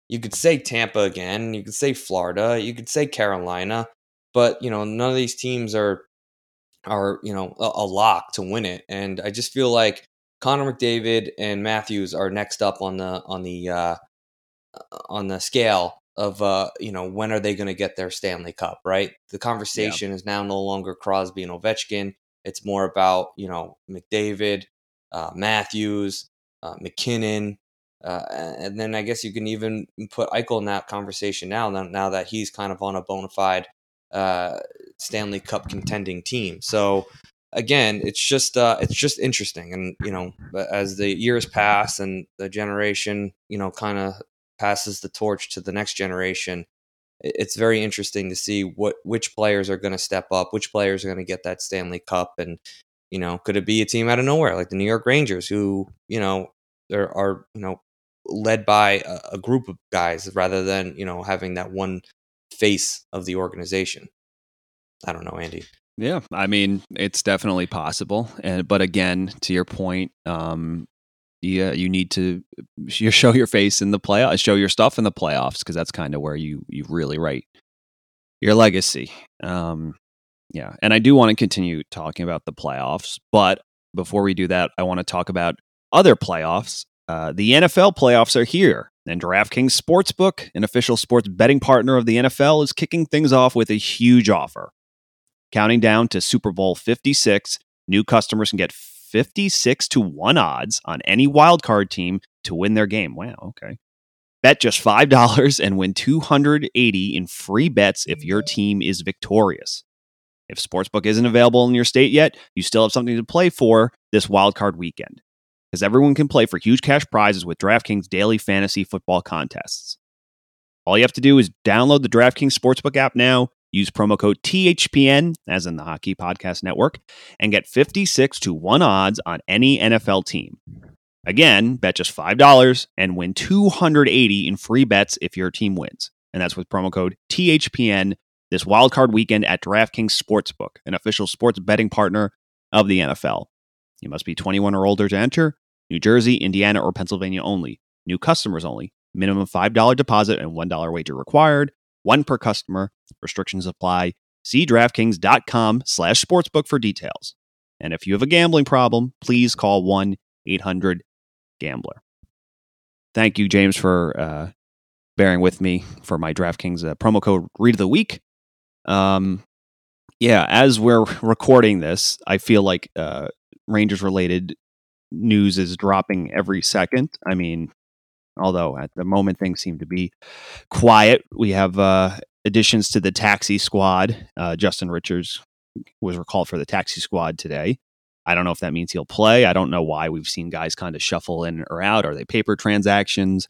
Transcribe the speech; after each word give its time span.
you 0.08 0.20
could 0.20 0.34
say 0.34 0.58
Tampa 0.58 1.00
again, 1.00 1.54
you 1.54 1.62
could 1.62 1.74
say 1.74 1.94
Florida, 1.94 2.60
you 2.60 2.74
could 2.74 2.88
say 2.88 3.06
Carolina, 3.06 3.86
but 4.34 4.62
you 4.62 4.70
know 4.70 4.84
none 4.84 5.10
of 5.10 5.16
these 5.16 5.36
teams 5.36 5.74
are 5.74 6.02
are 6.86 7.20
you 7.22 7.34
know 7.34 7.54
a, 7.60 7.70
a 7.74 7.86
lock 7.86 8.32
to 8.34 8.42
win 8.42 8.64
it. 8.64 8.84
And 8.88 9.20
I 9.20 9.30
just 9.30 9.52
feel 9.52 9.70
like 9.70 10.04
Connor 10.40 10.72
McDavid 10.72 11.30
and 11.38 11.62
Matthews 11.62 12.14
are 12.14 12.30
next 12.30 12.62
up 12.62 12.80
on 12.80 12.96
the 12.96 13.22
on 13.26 13.42
the 13.42 13.68
uh, 13.68 13.96
on 15.08 15.28
the 15.28 15.38
scale 15.38 15.98
of 16.16 16.42
uh, 16.42 16.70
you 16.80 16.92
know 16.92 17.08
when 17.08 17.32
are 17.32 17.40
they 17.40 17.54
going 17.54 17.66
to 17.66 17.74
get 17.74 17.96
their 17.96 18.10
Stanley 18.10 18.52
Cup? 18.52 18.80
Right, 18.84 19.12
the 19.30 19.38
conversation 19.38 20.10
yeah. 20.10 20.16
is 20.16 20.26
now 20.26 20.42
no 20.42 20.60
longer 20.60 20.94
Crosby 20.94 21.42
and 21.42 21.52
Ovechkin. 21.52 22.14
It's 22.44 22.64
more 22.64 22.84
about 22.84 23.28
you 23.36 23.48
know 23.48 23.76
McDavid, 23.90 24.64
uh, 25.12 25.30
Matthews, 25.34 26.28
uh, 26.62 26.74
MacKinnon, 26.80 27.58
uh, 28.02 28.24
and 28.30 28.80
then 28.80 28.94
I 28.94 29.02
guess 29.02 29.24
you 29.24 29.32
can 29.32 29.46
even 29.46 29.86
put 30.10 30.30
Eichel 30.30 30.58
in 30.58 30.66
that 30.66 30.88
conversation 30.88 31.48
now. 31.48 31.68
Now 31.68 32.10
that 32.10 32.28
he's 32.28 32.50
kind 32.50 32.72
of 32.72 32.80
on 32.82 32.96
a 32.96 33.02
bona 33.02 33.28
fide 33.28 33.66
uh, 34.12 34.58
Stanley 34.98 35.40
Cup 35.40 35.68
contending 35.68 36.22
team. 36.22 36.60
So 36.60 37.06
again, 37.52 38.00
it's 38.04 38.20
just 38.24 38.56
uh, 38.56 38.78
it's 38.80 38.94
just 38.94 39.18
interesting, 39.18 39.72
and 39.72 39.96
you 40.04 40.10
know, 40.10 40.32
as 40.70 40.96
the 40.96 41.08
years 41.08 41.46
pass 41.46 42.00
and 42.00 42.26
the 42.38 42.48
generation, 42.48 43.32
you 43.48 43.58
know, 43.58 43.70
kind 43.70 43.98
of 43.98 44.14
passes 44.58 45.00
the 45.00 45.08
torch 45.08 45.50
to 45.50 45.60
the 45.60 45.72
next 45.72 45.94
generation, 45.94 46.66
it's 47.20 47.56
very 47.56 47.82
interesting 47.82 48.28
to 48.28 48.36
see 48.36 48.62
what 48.62 48.96
which 49.04 49.34
players 49.34 49.70
are 49.70 49.76
going 49.76 49.92
to 49.92 49.98
step 49.98 50.26
up, 50.32 50.52
which 50.52 50.72
players 50.72 51.04
are 51.04 51.08
going 51.08 51.24
to 51.24 51.24
get 51.24 51.42
that 51.44 51.62
Stanley 51.62 52.00
Cup, 52.00 52.34
and 52.38 52.58
you 53.10 53.18
know, 53.18 53.38
could 53.38 53.56
it 53.56 53.66
be 53.66 53.82
a 53.82 53.86
team 53.86 54.08
out 54.08 54.18
of 54.18 54.24
nowhere 54.24 54.56
like 54.56 54.70
the 54.70 54.76
New 54.76 54.84
York 54.84 55.06
Rangers, 55.06 55.48
who 55.48 55.88
you 56.08 56.20
know 56.20 56.52
there 56.88 57.16
are 57.16 57.46
you 57.54 57.60
know 57.60 57.80
led 58.26 58.64
by 58.66 59.02
a, 59.06 59.20
a 59.32 59.38
group 59.38 59.68
of 59.68 59.76
guys 59.92 60.30
rather 60.34 60.62
than 60.64 60.94
you 60.96 61.04
know 61.04 61.22
having 61.22 61.54
that 61.54 61.72
one 61.72 62.02
face 62.52 63.04
of 63.12 63.24
the 63.24 63.36
organization. 63.36 64.08
I 65.06 65.12
don't 65.12 65.24
know, 65.24 65.38
Andy. 65.38 65.64
Yeah, 66.00 66.20
I 66.32 66.46
mean, 66.46 66.82
it's 66.96 67.22
definitely 67.22 67.66
possible, 67.66 68.30
and 68.42 68.66
but 68.66 68.80
again, 68.80 69.32
to 69.42 69.52
your 69.52 69.66
point, 69.66 70.12
um, 70.24 70.86
yeah, 71.42 71.72
you 71.72 71.88
need 71.88 72.10
to 72.12 72.42
you 72.86 73.10
show 73.10 73.34
your 73.34 73.46
face 73.46 73.82
in 73.82 73.90
the 73.90 74.00
playoffs, 74.00 74.42
show 74.42 74.54
your 74.54 74.70
stuff 74.70 74.98
in 74.98 75.04
the 75.04 75.12
playoffs, 75.12 75.58
because 75.58 75.74
that's 75.74 75.92
kind 75.92 76.14
of 76.14 76.22
where 76.22 76.36
you 76.36 76.64
you 76.68 76.84
really 76.88 77.18
write 77.18 77.44
your 78.40 78.54
legacy. 78.54 79.12
Um, 79.42 79.94
yeah, 80.52 80.74
and 80.80 80.94
I 80.94 81.00
do 81.00 81.14
want 81.14 81.30
to 81.30 81.36
continue 81.36 81.82
talking 81.90 82.24
about 82.24 82.44
the 82.46 82.52
playoffs, 82.52 83.18
but 83.30 83.60
before 83.94 84.22
we 84.22 84.32
do 84.34 84.48
that, 84.48 84.70
I 84.78 84.84
want 84.84 84.98
to 84.98 85.04
talk 85.04 85.28
about 85.28 85.56
other 85.92 86.16
playoffs 86.16 86.86
uh, 87.10 87.32
the 87.32 87.50
NFL 87.50 87.96
playoffs 87.96 88.36
are 88.36 88.44
here, 88.44 88.92
and 89.04 89.20
DraftKings 89.20 89.76
Sportsbook, 89.76 90.48
an 90.54 90.62
official 90.62 90.96
sports 90.96 91.26
betting 91.26 91.58
partner 91.58 91.96
of 91.96 92.06
the 92.06 92.18
NFL, 92.18 92.62
is 92.62 92.72
kicking 92.72 93.04
things 93.04 93.32
off 93.32 93.56
with 93.56 93.68
a 93.68 93.74
huge 93.74 94.30
offer. 94.30 94.70
Counting 95.52 95.80
down 95.80 96.08
to 96.08 96.20
Super 96.20 96.52
Bowl 96.52 96.74
56, 96.74 97.58
new 97.88 98.04
customers 98.04 98.50
can 98.50 98.56
get 98.56 98.72
56 98.72 99.88
to 99.88 100.00
1 100.00 100.38
odds 100.38 100.80
on 100.84 101.00
any 101.02 101.26
wildcard 101.26 101.90
team 101.90 102.20
to 102.44 102.54
win 102.54 102.74
their 102.74 102.86
game. 102.86 103.16
Wow, 103.16 103.34
okay. 103.42 103.78
Bet 104.42 104.60
just 104.60 104.82
$5 104.82 105.60
and 105.62 105.76
win 105.76 105.92
280 105.92 107.16
in 107.16 107.26
free 107.26 107.68
bets 107.68 108.06
if 108.06 108.24
your 108.24 108.42
team 108.42 108.80
is 108.80 109.02
victorious. 109.02 109.84
If 110.48 110.58
Sportsbook 110.58 111.06
isn't 111.06 111.26
available 111.26 111.66
in 111.68 111.74
your 111.74 111.84
state 111.84 112.10
yet, 112.10 112.36
you 112.54 112.62
still 112.62 112.82
have 112.82 112.92
something 112.92 113.16
to 113.16 113.24
play 113.24 113.50
for 113.50 113.92
this 114.12 114.26
wildcard 114.26 114.76
weekend 114.76 115.20
because 115.70 115.82
everyone 115.82 116.14
can 116.14 116.28
play 116.28 116.46
for 116.46 116.58
huge 116.58 116.80
cash 116.80 117.04
prizes 117.10 117.44
with 117.44 117.58
DraftKings 117.58 118.08
daily 118.08 118.38
fantasy 118.38 118.82
football 118.82 119.22
contests. 119.22 119.98
All 120.86 120.96
you 120.96 121.04
have 121.04 121.12
to 121.12 121.20
do 121.20 121.38
is 121.38 121.50
download 121.64 122.02
the 122.02 122.08
DraftKings 122.08 122.58
Sportsbook 122.58 122.96
app 122.96 123.14
now, 123.14 123.50
use 123.72 123.90
promo 123.90 124.18
code 124.18 124.38
THPN, 124.42 125.34
as 125.48 125.66
in 125.66 125.76
the 125.76 125.84
Hockey 125.84 126.14
Podcast 126.14 126.62
Network, 126.62 126.98
and 127.38 127.52
get 127.52 127.66
56 127.66 128.40
to 128.40 128.54
1 128.54 128.82
odds 128.82 129.20
on 129.26 129.40
any 129.48 129.78
NFL 129.78 130.24
team. 130.24 130.58
Again, 131.26 131.76
bet 131.76 131.96
just 131.96 132.16
$5 132.16 132.86
and 132.96 133.16
win 133.16 133.34
280 133.34 134.48
in 134.48 134.56
free 134.56 134.84
bets 134.84 135.18
if 135.20 135.36
your 135.36 135.50
team 135.50 135.74
wins. 135.74 136.10
And 136.32 136.40
that's 136.40 136.56
with 136.56 136.68
promo 136.68 136.90
code 136.90 137.16
THPN 137.30 138.14
this 138.50 138.64
wildcard 138.64 139.12
weekend 139.12 139.44
at 139.44 139.62
DraftKings 139.62 140.20
Sportsbook, 140.20 140.76
an 140.86 140.94
official 140.94 141.26
sports 141.26 141.58
betting 141.58 141.90
partner 141.90 142.32
of 142.72 142.88
the 142.88 143.00
NFL. 143.00 143.46
You 144.00 144.08
must 144.08 144.24
be 144.24 144.34
21 144.34 144.74
or 144.74 144.86
older 144.86 145.08
to 145.08 145.16
enter. 145.16 145.56
New 145.90 146.00
Jersey, 146.00 146.36
Indiana, 146.36 146.80
or 146.82 146.92
Pennsylvania 146.92 147.42
only. 147.42 147.80
New 148.06 148.18
customers 148.18 148.64
only. 148.64 148.92
Minimum 149.14 149.46
$5 149.46 149.96
deposit 149.96 150.38
and 150.38 150.52
$1 150.52 150.92
wager 150.92 151.14
required. 151.14 151.72
One 152.02 152.24
per 152.24 152.38
customer. 152.38 152.92
Restrictions 153.22 153.66
apply. 153.66 154.14
See 154.42 154.64
DraftKings.com 154.64 155.82
slash 155.84 156.22
sportsbook 156.22 156.66
for 156.66 156.78
details. 156.78 157.34
And 157.80 157.92
if 157.92 158.06
you 158.06 158.12
have 158.14 158.22
a 158.22 158.26
gambling 158.26 158.64
problem, 158.64 159.14
please 159.20 159.54
call 159.54 159.84
1 159.84 160.16
800 160.46 161.02
Gambler. 161.58 162.02
Thank 163.14 163.38
you, 163.38 163.48
James, 163.48 163.76
for 163.76 164.18
uh, 164.18 164.50
bearing 165.16 165.40
with 165.40 165.60
me 165.60 165.84
for 166.02 166.18
my 166.18 166.32
DraftKings 166.32 166.84
uh, 166.84 166.94
promo 166.94 167.20
code 167.20 167.46
Read 167.58 167.74
of 167.74 167.78
the 167.78 167.88
Week. 167.88 168.20
Um, 168.86 169.42
yeah, 170.18 170.46
as 170.48 170.78
we're 170.78 171.04
recording 171.22 171.80
this, 171.80 172.18
I 172.26 172.38
feel 172.38 172.62
like 172.62 172.90
uh, 172.96 173.28
Rangers 173.66 174.02
related 174.02 174.54
news 175.12 175.58
is 175.58 175.76
dropping 175.76 176.32
every 176.32 176.62
second. 176.62 177.10
I 177.26 177.34
mean, 177.34 177.72
although 178.40 178.76
at 178.76 178.90
the 178.94 179.04
moment 179.04 179.38
things 179.38 179.60
seem 179.60 179.78
to 179.78 179.86
be 179.86 180.12
quiet, 180.70 181.24
we 181.36 181.50
have 181.50 181.78
uh, 181.78 182.16
additions 182.44 182.88
to 182.90 183.00
the 183.00 183.12
taxi 183.12 183.58
squad. 183.58 184.16
Uh, 184.36 184.56
Justin 184.56 184.90
Richards 184.90 185.42
was 186.00 186.16
recalled 186.16 186.48
for 186.48 186.58
the 186.58 186.66
taxi 186.66 187.00
squad 187.00 187.38
today. 187.38 187.78
I 188.26 188.34
don't 188.34 188.44
know 188.44 188.50
if 188.52 188.60
that 188.60 188.72
means 188.72 188.92
he'll 188.92 189.06
play. 189.06 189.44
I 189.44 189.52
don't 189.52 189.70
know 189.70 189.82
why 189.82 190.08
we've 190.08 190.28
seen 190.28 190.50
guys 190.50 190.74
kind 190.74 190.94
of 190.94 191.02
shuffle 191.02 191.44
in 191.44 191.64
or 191.70 191.82
out. 191.82 192.04
Are 192.04 192.14
they 192.14 192.24
paper 192.24 192.54
transactions? 192.54 193.48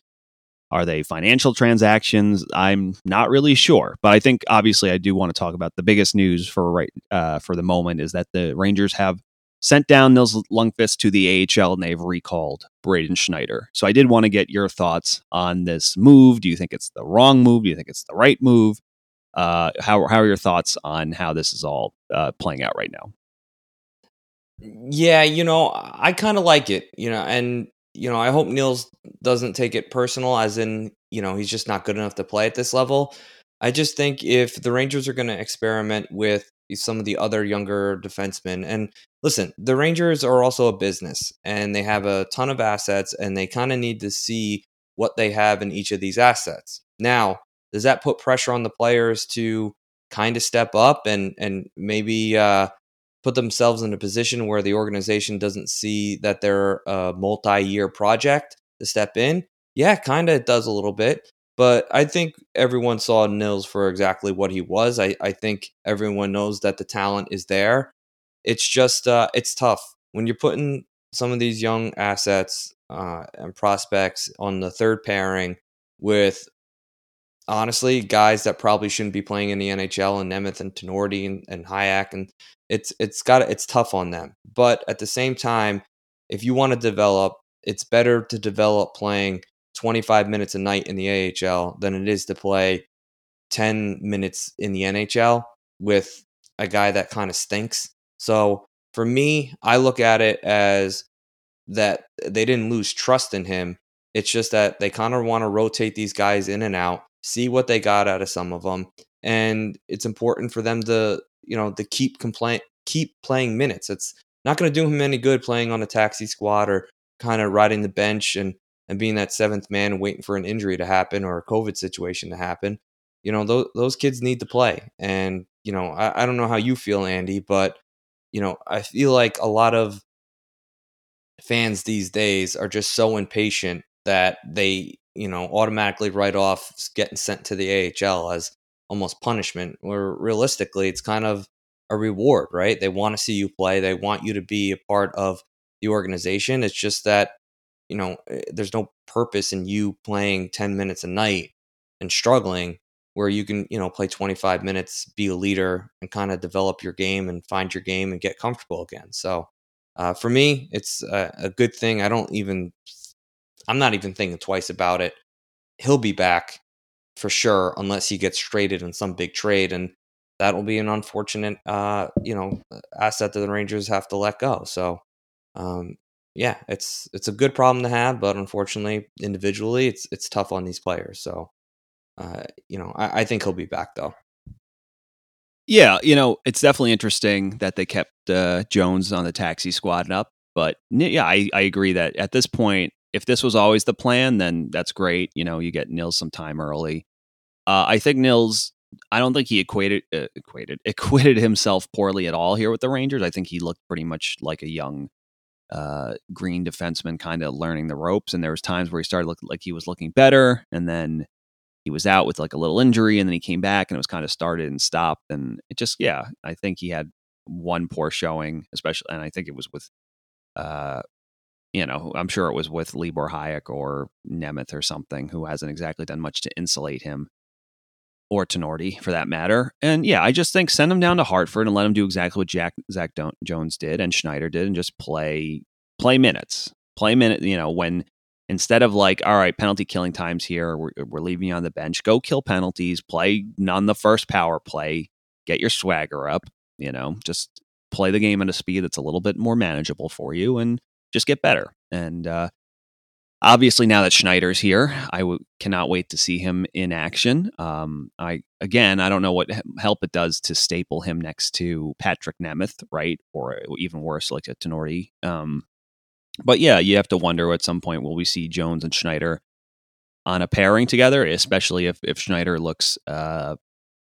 Are 0.71 0.85
they 0.85 1.03
financial 1.03 1.53
transactions? 1.53 2.45
I'm 2.55 2.95
not 3.05 3.29
really 3.29 3.57
sure, 3.57 3.97
but 4.03 4.13
I 4.13 4.21
think 4.21 4.43
obviously 4.49 4.91
I 4.91 4.99
do 4.99 5.15
want 5.17 5.35
to 5.35 5.39
talk 5.39 5.55
about 5.55 5.75
the 5.77 5.83
biggest 5.83 6.15
news 6.15 6.49
for 6.49 6.71
right 6.71 6.93
uh, 7.11 7.41
for 7.41 7.57
the 7.57 7.63
moment 7.63 8.01
is 8.01 8.13
that 8.13 8.29
the 8.33 8.55
Rangers 8.55 8.93
have 8.95 9.19
sent 9.61 9.87
down 9.87 10.15
Nils 10.15 10.43
Lundkvist 10.51 10.97
to 10.99 11.11
the 11.11 11.47
AHL 11.59 11.75
and 11.75 11.83
they've 11.83 12.01
recalled 12.01 12.67
Braden 12.83 13.15
Schneider. 13.15 13.69
So 13.73 13.87
I 13.87 13.93
did 13.93 14.09
want 14.09 14.25
to 14.25 14.31
get 14.31 14.51
your 14.51 14.69
thoughts 14.69 15.23
on 15.31 15.65
this 15.65 15.97
move. 15.97 16.41
Do 16.41 16.49
you 16.49 16.57
think 16.57 16.73
it's 16.73 16.91
the 16.91 17.05
wrong 17.05 17.43
move? 17.43 17.65
Do 17.65 17.69
you 17.69 17.77
think 17.77 17.89
it's 17.89 18.05
the 18.05 18.15
right 18.15 18.41
move? 18.41 18.79
Uh, 19.35 19.71
how 19.79 20.07
how 20.09 20.21
are 20.21 20.27
your 20.27 20.37
thoughts 20.37 20.77
on 20.83 21.13
how 21.13 21.33
this 21.33 21.53
is 21.53 21.63
all 21.63 21.95
uh, 22.13 22.33
playing 22.33 22.63
out 22.63 22.73
right 22.77 22.91
now? 22.91 23.13
Yeah, 24.59 25.23
you 25.23 25.45
know, 25.45 25.71
I 25.75 26.13
kind 26.13 26.37
of 26.37 26.45
like 26.45 26.69
it, 26.69 26.91
you 26.99 27.11
know, 27.11 27.23
and 27.23 27.69
you 27.95 28.11
know, 28.11 28.21
I 28.21 28.31
hope 28.31 28.47
Nils 28.47 28.91
doesn't 29.23 29.55
take 29.55 29.75
it 29.75 29.91
personal, 29.91 30.37
as 30.37 30.59
in, 30.59 30.93
you 31.11 31.23
know, 31.23 31.37
he's 31.37 31.51
just 31.51 31.69
not 31.69 31.85
good 31.85 31.97
enough 31.97 32.15
to 32.17 32.25
play 32.25 32.47
at 32.47 32.55
this 32.55 32.73
level. 32.73 33.15
I 33.61 33.71
just 33.71 33.97
think 33.97 34.25
if 34.25 34.57
the 34.57 34.73
Rangers 34.73 35.07
are 35.09 35.13
going 35.13 35.29
to 35.29 35.39
experiment 35.39 36.07
with 36.11 36.51
some 36.73 36.99
of 36.99 37.05
the 37.05 37.17
other 37.17 37.45
younger 37.45 38.01
defensemen, 38.03 38.65
and 38.65 38.93
listen, 39.23 39.53
the 39.59 39.77
Rangers 39.77 40.25
are 40.25 40.43
also 40.43 40.69
a 40.69 40.77
business 40.77 41.33
and 41.45 41.75
they 41.75 41.83
have 41.83 42.07
a 42.07 42.27
ton 42.33 42.49
of 42.49 42.61
assets, 42.61 43.13
and 43.15 43.37
they 43.37 43.47
kind 43.47 43.73
of 43.73 43.79
need 43.79 44.01
to 44.01 44.11
see 44.11 44.65
what 44.97 45.17
they 45.17 45.31
have 45.31 45.63
in 45.63 45.73
each 45.73 45.93
of 45.93 46.01
these 46.01 46.19
assets. 46.19 46.83
Now, 46.99 47.41
does 47.73 47.83
that 47.85 48.03
put 48.03 48.19
pressure 48.19 48.53
on 48.53 48.63
the 48.63 48.71
players 48.71 49.27
to 49.27 49.73
kind 50.11 50.37
of 50.37 50.43
step 50.43 50.75
up 50.75 51.03
and 51.07 51.35
and 51.39 51.67
maybe 51.77 52.37
uh, 52.37 52.69
put 53.23 53.35
themselves 53.35 53.83
in 53.83 53.93
a 53.93 53.99
position 53.99 54.47
where 54.47 54.63
the 54.63 54.75
organization 54.75 55.39
doesn't 55.39 55.69
see 55.69 56.17
that 56.23 56.41
they're 56.41 56.81
a 56.87 57.13
multi-year 57.17 57.89
project 57.89 58.57
to 58.81 58.87
step 58.87 59.17
in. 59.17 59.45
Yeah, 59.75 59.95
kind 59.97 60.29
of 60.29 60.45
does 60.45 60.67
a 60.67 60.73
little 60.73 60.93
bit, 60.93 61.31
but 61.61 61.87
I 61.91 62.07
think 62.07 62.37
everyone 62.55 63.01
saw 63.01 63.27
Nils 63.27 63.67
for 63.67 63.91
exactly 63.91 64.33
what 64.33 64.51
he 64.51 64.63
was. 64.63 64.99
I, 64.99 65.15
I 65.21 65.33
think 65.33 65.69
everyone 65.85 66.33
knows 66.33 66.61
that 66.61 66.79
the 66.79 66.85
talent 66.85 67.29
is 67.31 67.45
there. 67.45 67.93
It's 68.45 68.67
just 68.67 69.07
uh, 69.07 69.29
it's 69.35 69.55
tough 69.55 69.83
when 70.13 70.27
you're 70.27 70.37
putting 70.37 70.87
some 71.13 71.33
of 71.33 71.39
these 71.39 71.61
young 71.61 71.93
assets 71.99 72.73
uh, 72.89 73.25
and 73.35 73.55
prospects 73.55 74.31
on 74.39 74.61
the 74.61 74.71
third 74.71 75.03
pairing 75.03 75.57
with 76.01 76.49
honestly 77.47 78.01
guys 78.01 78.45
that 78.45 78.59
probably 78.59 78.89
shouldn't 78.89 79.13
be 79.13 79.21
playing 79.21 79.51
in 79.51 79.59
the 79.59 79.69
NHL 79.69 80.19
and 80.19 80.33
Nemeth 80.33 80.63
and 80.63 80.75
Tinordi 80.75 81.27
and, 81.27 81.45
and 81.47 81.67
Hajek 81.67 82.15
and 82.15 82.31
it's 82.71 82.91
it's 82.99 83.21
got 83.21 83.43
it's 83.43 83.67
tough 83.67 83.93
on 83.93 84.13
them. 84.13 84.33
But 84.55 84.83
at 84.89 84.99
the 84.99 85.07
same 85.07 85.35
time, 85.35 85.83
if 86.31 86.43
you 86.43 86.55
want 86.55 86.73
to 86.73 86.79
develop, 86.79 87.35
it's 87.63 87.85
better 87.85 88.23
to 88.31 88.39
develop 88.39 88.95
playing 88.95 89.43
25 89.77 90.29
minutes 90.29 90.55
a 90.55 90.59
night 90.59 90.87
in 90.87 90.97
the 90.97 91.35
AHL 91.45 91.77
than 91.81 91.95
it 91.95 92.09
is 92.09 92.25
to 92.27 92.35
play 92.35 92.87
10 93.51 93.99
minutes 94.03 94.53
in 94.59 94.73
the 94.73 94.83
NHL 94.83 95.43
with 95.79 96.25
a 96.59 96.69
guy 96.69 96.91
that 96.91 97.11
kind 97.11 97.31
of 97.31 97.37
stinks. 97.37 97.91
So 98.19 98.67
for 98.95 99.05
me, 99.05 99.55
I 99.63 99.77
look 99.77 100.01
at 100.01 100.21
it 100.21 100.41
as 100.43 101.05
that 101.69 102.05
they 102.25 102.45
didn't 102.45 102.71
lose 102.71 102.93
trust 102.93 103.33
in 103.35 103.45
him. 103.45 103.79
It's 104.15 104.31
just 104.31 104.51
that 104.51 104.81
they 104.81 104.91
kind 104.91 105.15
of 105.15 105.25
want 105.25 105.43
to 105.43 105.49
rotate 105.49 105.95
these 105.95 106.13
guys 106.13 106.49
in 106.49 106.63
and 106.63 106.75
out, 106.75 107.05
see 107.23 107.49
what 107.49 107.67
they 107.67 107.79
got 107.79 108.09
out 108.09 108.23
of 108.23 108.29
some 108.29 108.53
of 108.53 108.63
them, 108.63 108.89
and 109.23 109.79
it's 109.89 110.05
important 110.05 110.53
for 110.53 110.63
them 110.63 110.83
to 110.83 111.23
you 111.45 111.57
know 111.57 111.73
to 111.73 111.85
keep 111.85 112.19
complain 112.19 112.61
keep 112.87 113.15
playing 113.23 113.57
minutes. 113.57 113.89
It's 113.89 114.15
not 114.45 114.57
going 114.57 114.73
to 114.73 114.81
do 114.81 114.87
him 114.87 115.01
any 115.01 115.19
good 115.19 115.43
playing 115.43 115.71
on 115.71 115.83
a 115.83 115.87
taxi 115.87 116.27
squad 116.27 116.69
or 116.69 116.89
kind 117.21 117.41
of 117.41 117.53
riding 117.53 117.83
the 117.83 117.89
bench 117.89 118.35
and 118.35 118.55
and 118.91 118.99
being 118.99 119.15
that 119.15 119.33
seventh 119.33 119.71
man 119.71 120.01
waiting 120.01 120.21
for 120.21 120.37
an 120.37 120.45
injury 120.45 120.77
to 120.77 120.85
happen 120.85 121.25
or 121.25 121.39
a 121.39 121.45
COVID 121.45 121.77
situation 121.77 122.31
to 122.31 122.37
happen. 122.37 122.81
You 123.23 123.31
know 123.31 123.45
those 123.45 123.69
those 123.77 123.97
kids 123.97 124.21
need 124.21 124.41
to 124.41 124.47
play, 124.47 124.91
and 124.99 125.47
you 125.63 125.73
know 125.73 125.91
I, 125.91 126.23
I 126.23 126.27
don't 126.27 126.37
know 126.37 126.49
how 126.49 126.57
you 126.57 126.75
feel, 126.75 127.05
Andy, 127.07 127.39
but 127.39 127.79
you 128.33 128.41
know 128.41 128.57
I 128.67 128.83
feel 128.83 129.13
like 129.13 129.39
a 129.39 129.47
lot 129.47 129.75
of 129.75 130.03
fans 131.41 131.85
these 131.85 132.11
days 132.11 132.57
are 132.57 132.69
just 132.69 132.95
so 132.95 133.17
impatient 133.17 133.85
that 134.07 134.39
they 134.47 134.99
you 135.15 135.29
know 135.29 135.45
automatically 135.47 136.11
write 136.11 136.35
off 136.35 136.73
getting 136.97 137.17
sent 137.17 137.45
to 137.45 137.55
the 137.55 137.93
AHL 138.03 138.33
as 138.33 138.51
almost 138.89 139.21
punishment 139.21 139.77
where 139.83 140.13
realistically 140.15 140.89
it's 140.89 141.01
kind 141.01 141.25
of 141.25 141.47
a 141.91 141.97
reward 141.97 142.49
right? 142.53 142.81
They 142.81 142.89
want 142.89 143.17
to 143.17 143.23
see 143.23 143.35
you 143.35 143.49
play. 143.49 143.79
They 143.79 143.95
want 143.95 144.25
you 144.25 144.33
to 144.33 144.43
be 144.43 144.73
a 144.73 144.77
part 144.89 145.15
of 145.15 145.43
the 145.81 145.89
organization. 145.89 146.65
It's 146.65 146.75
just 146.75 147.05
that 147.05 147.33
you 147.91 147.97
know 147.97 148.17
eh, 148.29 148.43
there's 148.53 148.75
no 148.75 148.91
purpose 149.07 149.53
in 149.53 149.67
you 149.67 149.97
playing 150.05 150.51
10 150.51 150.77
minutes 150.77 151.05
a 151.05 151.09
night 151.09 151.51
and 152.01 152.13
struggling 152.13 152.79
where 153.15 153.29
you 153.29 153.45
can 153.45 153.67
you 153.71 153.79
know 153.79 153.91
play 153.91 154.07
25 154.09 154.63
minutes 154.65 155.07
be 155.17 155.29
a 155.29 155.37
leader 155.37 155.91
and 156.03 156.11
kind 156.11 156.33
of 156.33 156.41
develop 156.41 156.83
your 156.83 156.93
game 156.95 157.29
and 157.29 157.47
find 157.49 157.75
your 157.75 157.83
game 157.83 158.13
and 158.13 158.21
get 158.21 158.39
comfortable 158.39 158.83
again. 158.83 159.13
So 159.13 159.49
uh, 159.97 160.15
for 160.15 160.31
me 160.31 160.69
it's 160.73 161.03
a, 161.05 161.33
a 161.39 161.51
good 161.51 161.75
thing. 161.75 162.03
I 162.03 162.09
don't 162.09 162.33
even 162.33 162.73
i'm 163.69 163.79
not 163.79 163.95
even 163.95 164.15
thinking 164.15 164.39
twice 164.39 164.71
about 164.71 165.01
it. 165.01 165.15
He'll 165.79 165.99
be 165.99 166.13
back 166.13 166.61
for 167.17 167.31
sure, 167.31 167.75
unless 167.79 168.09
he 168.09 168.19
gets 168.19 168.39
traded 168.39 168.83
in 168.83 168.93
some 168.95 169.15
big 169.15 169.35
trade, 169.35 169.73
and 169.73 169.91
that 170.41 170.55
will 170.55 170.65
be 170.65 170.79
an 170.79 170.89
unfortunate, 170.89 171.59
uh, 171.67 172.09
you 172.25 172.35
know, 172.35 172.63
asset 173.01 173.33
that 173.35 173.41
the 173.41 173.51
Rangers 173.51 173.89
have 173.89 174.09
to 174.09 174.17
let 174.17 174.39
go. 174.41 174.65
So, 174.67 175.01
um, 175.57 175.97
yeah, 176.35 176.57
it's 176.69 177.09
it's 177.13 177.29
a 177.29 177.33
good 177.33 177.55
problem 177.55 177.83
to 177.83 177.89
have, 177.89 178.21
but 178.21 178.37
unfortunately, 178.37 179.09
individually, 179.21 179.89
it's 179.89 180.07
it's 180.13 180.29
tough 180.29 180.53
on 180.53 180.65
these 180.65 180.81
players. 180.81 181.21
So, 181.21 181.51
uh, 182.19 182.45
you 182.69 182.79
know, 182.79 182.93
I, 182.95 183.21
I 183.21 183.25
think 183.25 183.43
he'll 183.43 183.53
be 183.53 183.67
back 183.67 183.95
though. 183.97 184.15
Yeah, 185.67 185.99
you 186.03 186.17
know, 186.17 186.39
it's 186.45 186.61
definitely 186.61 186.93
interesting 186.93 187.51
that 187.59 187.77
they 187.77 187.87
kept 187.87 188.13
uh, 188.29 188.65
Jones 188.71 189.13
on 189.13 189.25
the 189.25 189.33
taxi 189.33 189.71
squad 189.71 190.11
up. 190.11 190.33
But 190.55 190.79
yeah, 190.91 191.25
I, 191.25 191.49
I 191.55 191.61
agree 191.61 191.93
that 191.93 192.17
at 192.17 192.33
this 192.33 192.47
point, 192.47 192.93
if 193.13 193.25
this 193.25 193.43
was 193.43 193.55
always 193.55 193.85
the 193.85 193.95
plan, 193.95 194.39
then 194.39 194.69
that's 194.73 194.93
great. 194.93 195.31
You 195.35 195.45
know, 195.45 195.59
you 195.59 195.71
get 195.71 195.89
Nils 195.89 196.17
some 196.17 196.31
time 196.31 196.61
early. 196.61 197.07
Uh, 197.67 197.85
I 197.87 197.99
think 197.99 198.19
Nils. 198.19 198.73
I 199.13 199.21
don't 199.21 199.33
think 199.33 199.47
he 199.47 199.61
equated 199.61 200.03
uh, 200.13 200.27
equated 200.35 200.81
acquitted 200.87 201.37
himself 201.37 201.87
poorly 201.95 202.27
at 202.27 202.35
all 202.35 202.57
here 202.57 202.71
with 202.71 202.81
the 202.81 202.89
Rangers. 202.89 203.23
I 203.23 203.31
think 203.31 203.47
he 203.47 203.61
looked 203.61 203.81
pretty 203.87 204.05
much 204.05 204.37
like 204.41 204.63
a 204.63 204.69
young 204.69 205.09
uh, 205.73 206.15
green 206.33 206.65
defenseman, 206.65 207.19
kind 207.19 207.43
of 207.43 207.55
learning 207.55 207.89
the 207.89 207.97
ropes. 207.97 208.35
And 208.35 208.43
there 208.43 208.51
was 208.51 208.63
times 208.63 208.91
where 208.91 209.01
he 209.01 209.05
started 209.05 209.27
looking 209.27 209.49
like 209.49 209.61
he 209.63 209.73
was 209.73 209.87
looking 209.87 210.11
better, 210.11 210.65
and 210.73 210.89
then 210.89 211.27
he 211.85 211.91
was 211.91 212.07
out 212.07 212.27
with 212.27 212.39
like 212.39 212.53
a 212.53 212.59
little 212.59 212.81
injury, 212.81 213.19
and 213.19 213.29
then 213.29 213.33
he 213.35 213.41
came 213.41 213.61
back, 213.61 213.91
and 213.91 213.97
it 213.97 214.01
was 214.01 214.07
kind 214.07 214.25
of 214.25 214.31
started 214.31 214.69
and 214.69 214.81
stopped. 214.81 215.25
And 215.31 215.61
it 215.71 215.79
just, 215.79 215.97
yeah, 215.99 216.27
I 216.45 216.55
think 216.55 216.79
he 216.81 216.91
had 216.91 217.11
one 217.47 217.89
poor 217.89 218.11
showing, 218.11 218.67
especially, 218.73 219.09
and 219.11 219.23
I 219.23 219.31
think 219.31 219.49
it 219.49 219.57
was 219.57 219.69
with 219.73 219.89
uh, 220.57 221.03
you 221.73 221.87
know, 221.87 222.13
I'm 222.15 222.29
sure 222.29 222.49
it 222.49 222.55
was 222.55 222.69
with 222.69 222.95
Libor 222.95 223.29
Hajek 223.29 223.71
or 223.71 224.09
Nemeth 224.29 224.75
or 224.75 224.83
something 224.83 225.29
who 225.29 225.45
hasn't 225.45 225.71
exactly 225.71 226.05
done 226.05 226.21
much 226.21 226.41
to 226.43 226.51
insulate 226.57 227.03
him 227.03 227.29
or 228.31 228.47
Tinordi 228.47 229.01
for 229.01 229.11
that 229.11 229.29
matter. 229.29 229.73
And 229.83 230.07
yeah, 230.07 230.23
I 230.23 230.33
just 230.33 230.53
think 230.53 230.71
send 230.71 230.91
him 230.91 231.01
down 231.01 231.17
to 231.17 231.25
Hartford 231.25 231.67
and 231.67 231.75
let 231.75 231.85
him 231.85 231.93
do 231.93 232.05
exactly 232.05 232.41
what 232.41 232.49
Jack 232.49 232.75
Zach 232.91 233.13
Jones 233.45 233.77
did 233.77 234.01
and 234.01 234.15
Schneider 234.15 234.49
did, 234.49 234.67
and 234.67 234.75
just 234.75 234.97
play 234.99 235.63
play 235.99 236.17
minutes, 236.17 236.73
play 236.97 237.15
minute. 237.15 237.43
You 237.43 237.57
know, 237.57 237.71
when 237.71 238.05
instead 238.49 238.83
of 238.83 238.95
like, 238.95 239.21
all 239.27 239.37
right, 239.37 239.57
penalty 239.57 239.85
killing 239.85 240.13
times 240.13 240.45
here, 240.45 240.77
we're, 240.77 240.91
we're 241.05 241.21
leaving 241.21 241.49
you 241.49 241.55
on 241.55 241.65
the 241.65 241.71
bench. 241.71 242.03
Go 242.03 242.21
kill 242.21 242.43
penalties, 242.43 243.01
play 243.03 243.45
none 243.59 243.87
the 243.87 243.95
first 243.95 244.29
power 244.29 244.61
play, 244.61 245.11
get 245.47 245.61
your 245.61 245.71
swagger 245.71 246.29
up. 246.29 246.45
You 246.79 246.93
know, 246.93 247.17
just 247.25 247.61
play 247.91 248.13
the 248.13 248.21
game 248.21 248.41
at 248.41 248.49
a 248.49 248.53
speed 248.53 248.81
that's 248.81 248.97
a 248.97 249.03
little 249.03 249.21
bit 249.21 249.37
more 249.37 249.57
manageable 249.57 250.09
for 250.09 250.33
you, 250.35 250.59
and 250.59 250.81
just 251.13 251.27
get 251.27 251.43
better. 251.43 251.75
And 251.91 252.27
uh, 252.27 252.51
obviously 253.43 253.87
now 253.87 254.03
that 254.03 254.13
Schneider's 254.13 254.59
here, 254.59 254.95
I 255.11 255.21
w- 255.21 255.45
cannot 255.59 255.89
wait 255.89 256.11
to 256.11 256.17
see 256.17 256.39
him 256.39 256.67
in 256.75 256.93
action. 256.93 257.51
Um, 257.59 258.11
I 258.19 258.43
again, 258.61 259.01
I 259.01 259.09
don't 259.09 259.23
know 259.23 259.33
what 259.33 259.51
help 259.79 260.03
it 260.03 260.13
does 260.13 260.41
to 260.43 260.55
staple 260.55 261.01
him 261.01 261.21
next 261.21 261.53
to 261.53 261.95
Patrik 262.03 262.35
Nemeth, 262.43 262.83
right, 262.93 263.19
or 263.33 263.59
even 263.79 264.03
worse, 264.03 264.31
like 264.31 264.49
a 264.49 264.55
Tinordi. 264.55 265.11
Um, 265.23 265.65
but 266.45 266.61
yeah, 266.61 266.79
you 266.79 266.97
have 266.97 267.09
to 267.09 267.17
wonder 267.17 267.53
at 267.53 267.63
some 267.63 267.81
point 267.81 268.03
will 268.03 268.15
we 268.15 268.25
see 268.25 268.49
Jones 268.49 268.85
and 268.85 268.95
Schneider 268.95 269.41
on 270.27 270.43
a 270.43 270.49
pairing 270.49 270.87
together, 270.87 271.25
especially 271.27 271.87
if 271.87 271.99
if 272.03 272.19
Schneider 272.19 272.59
looks. 272.59 272.99
Uh, 273.07 273.57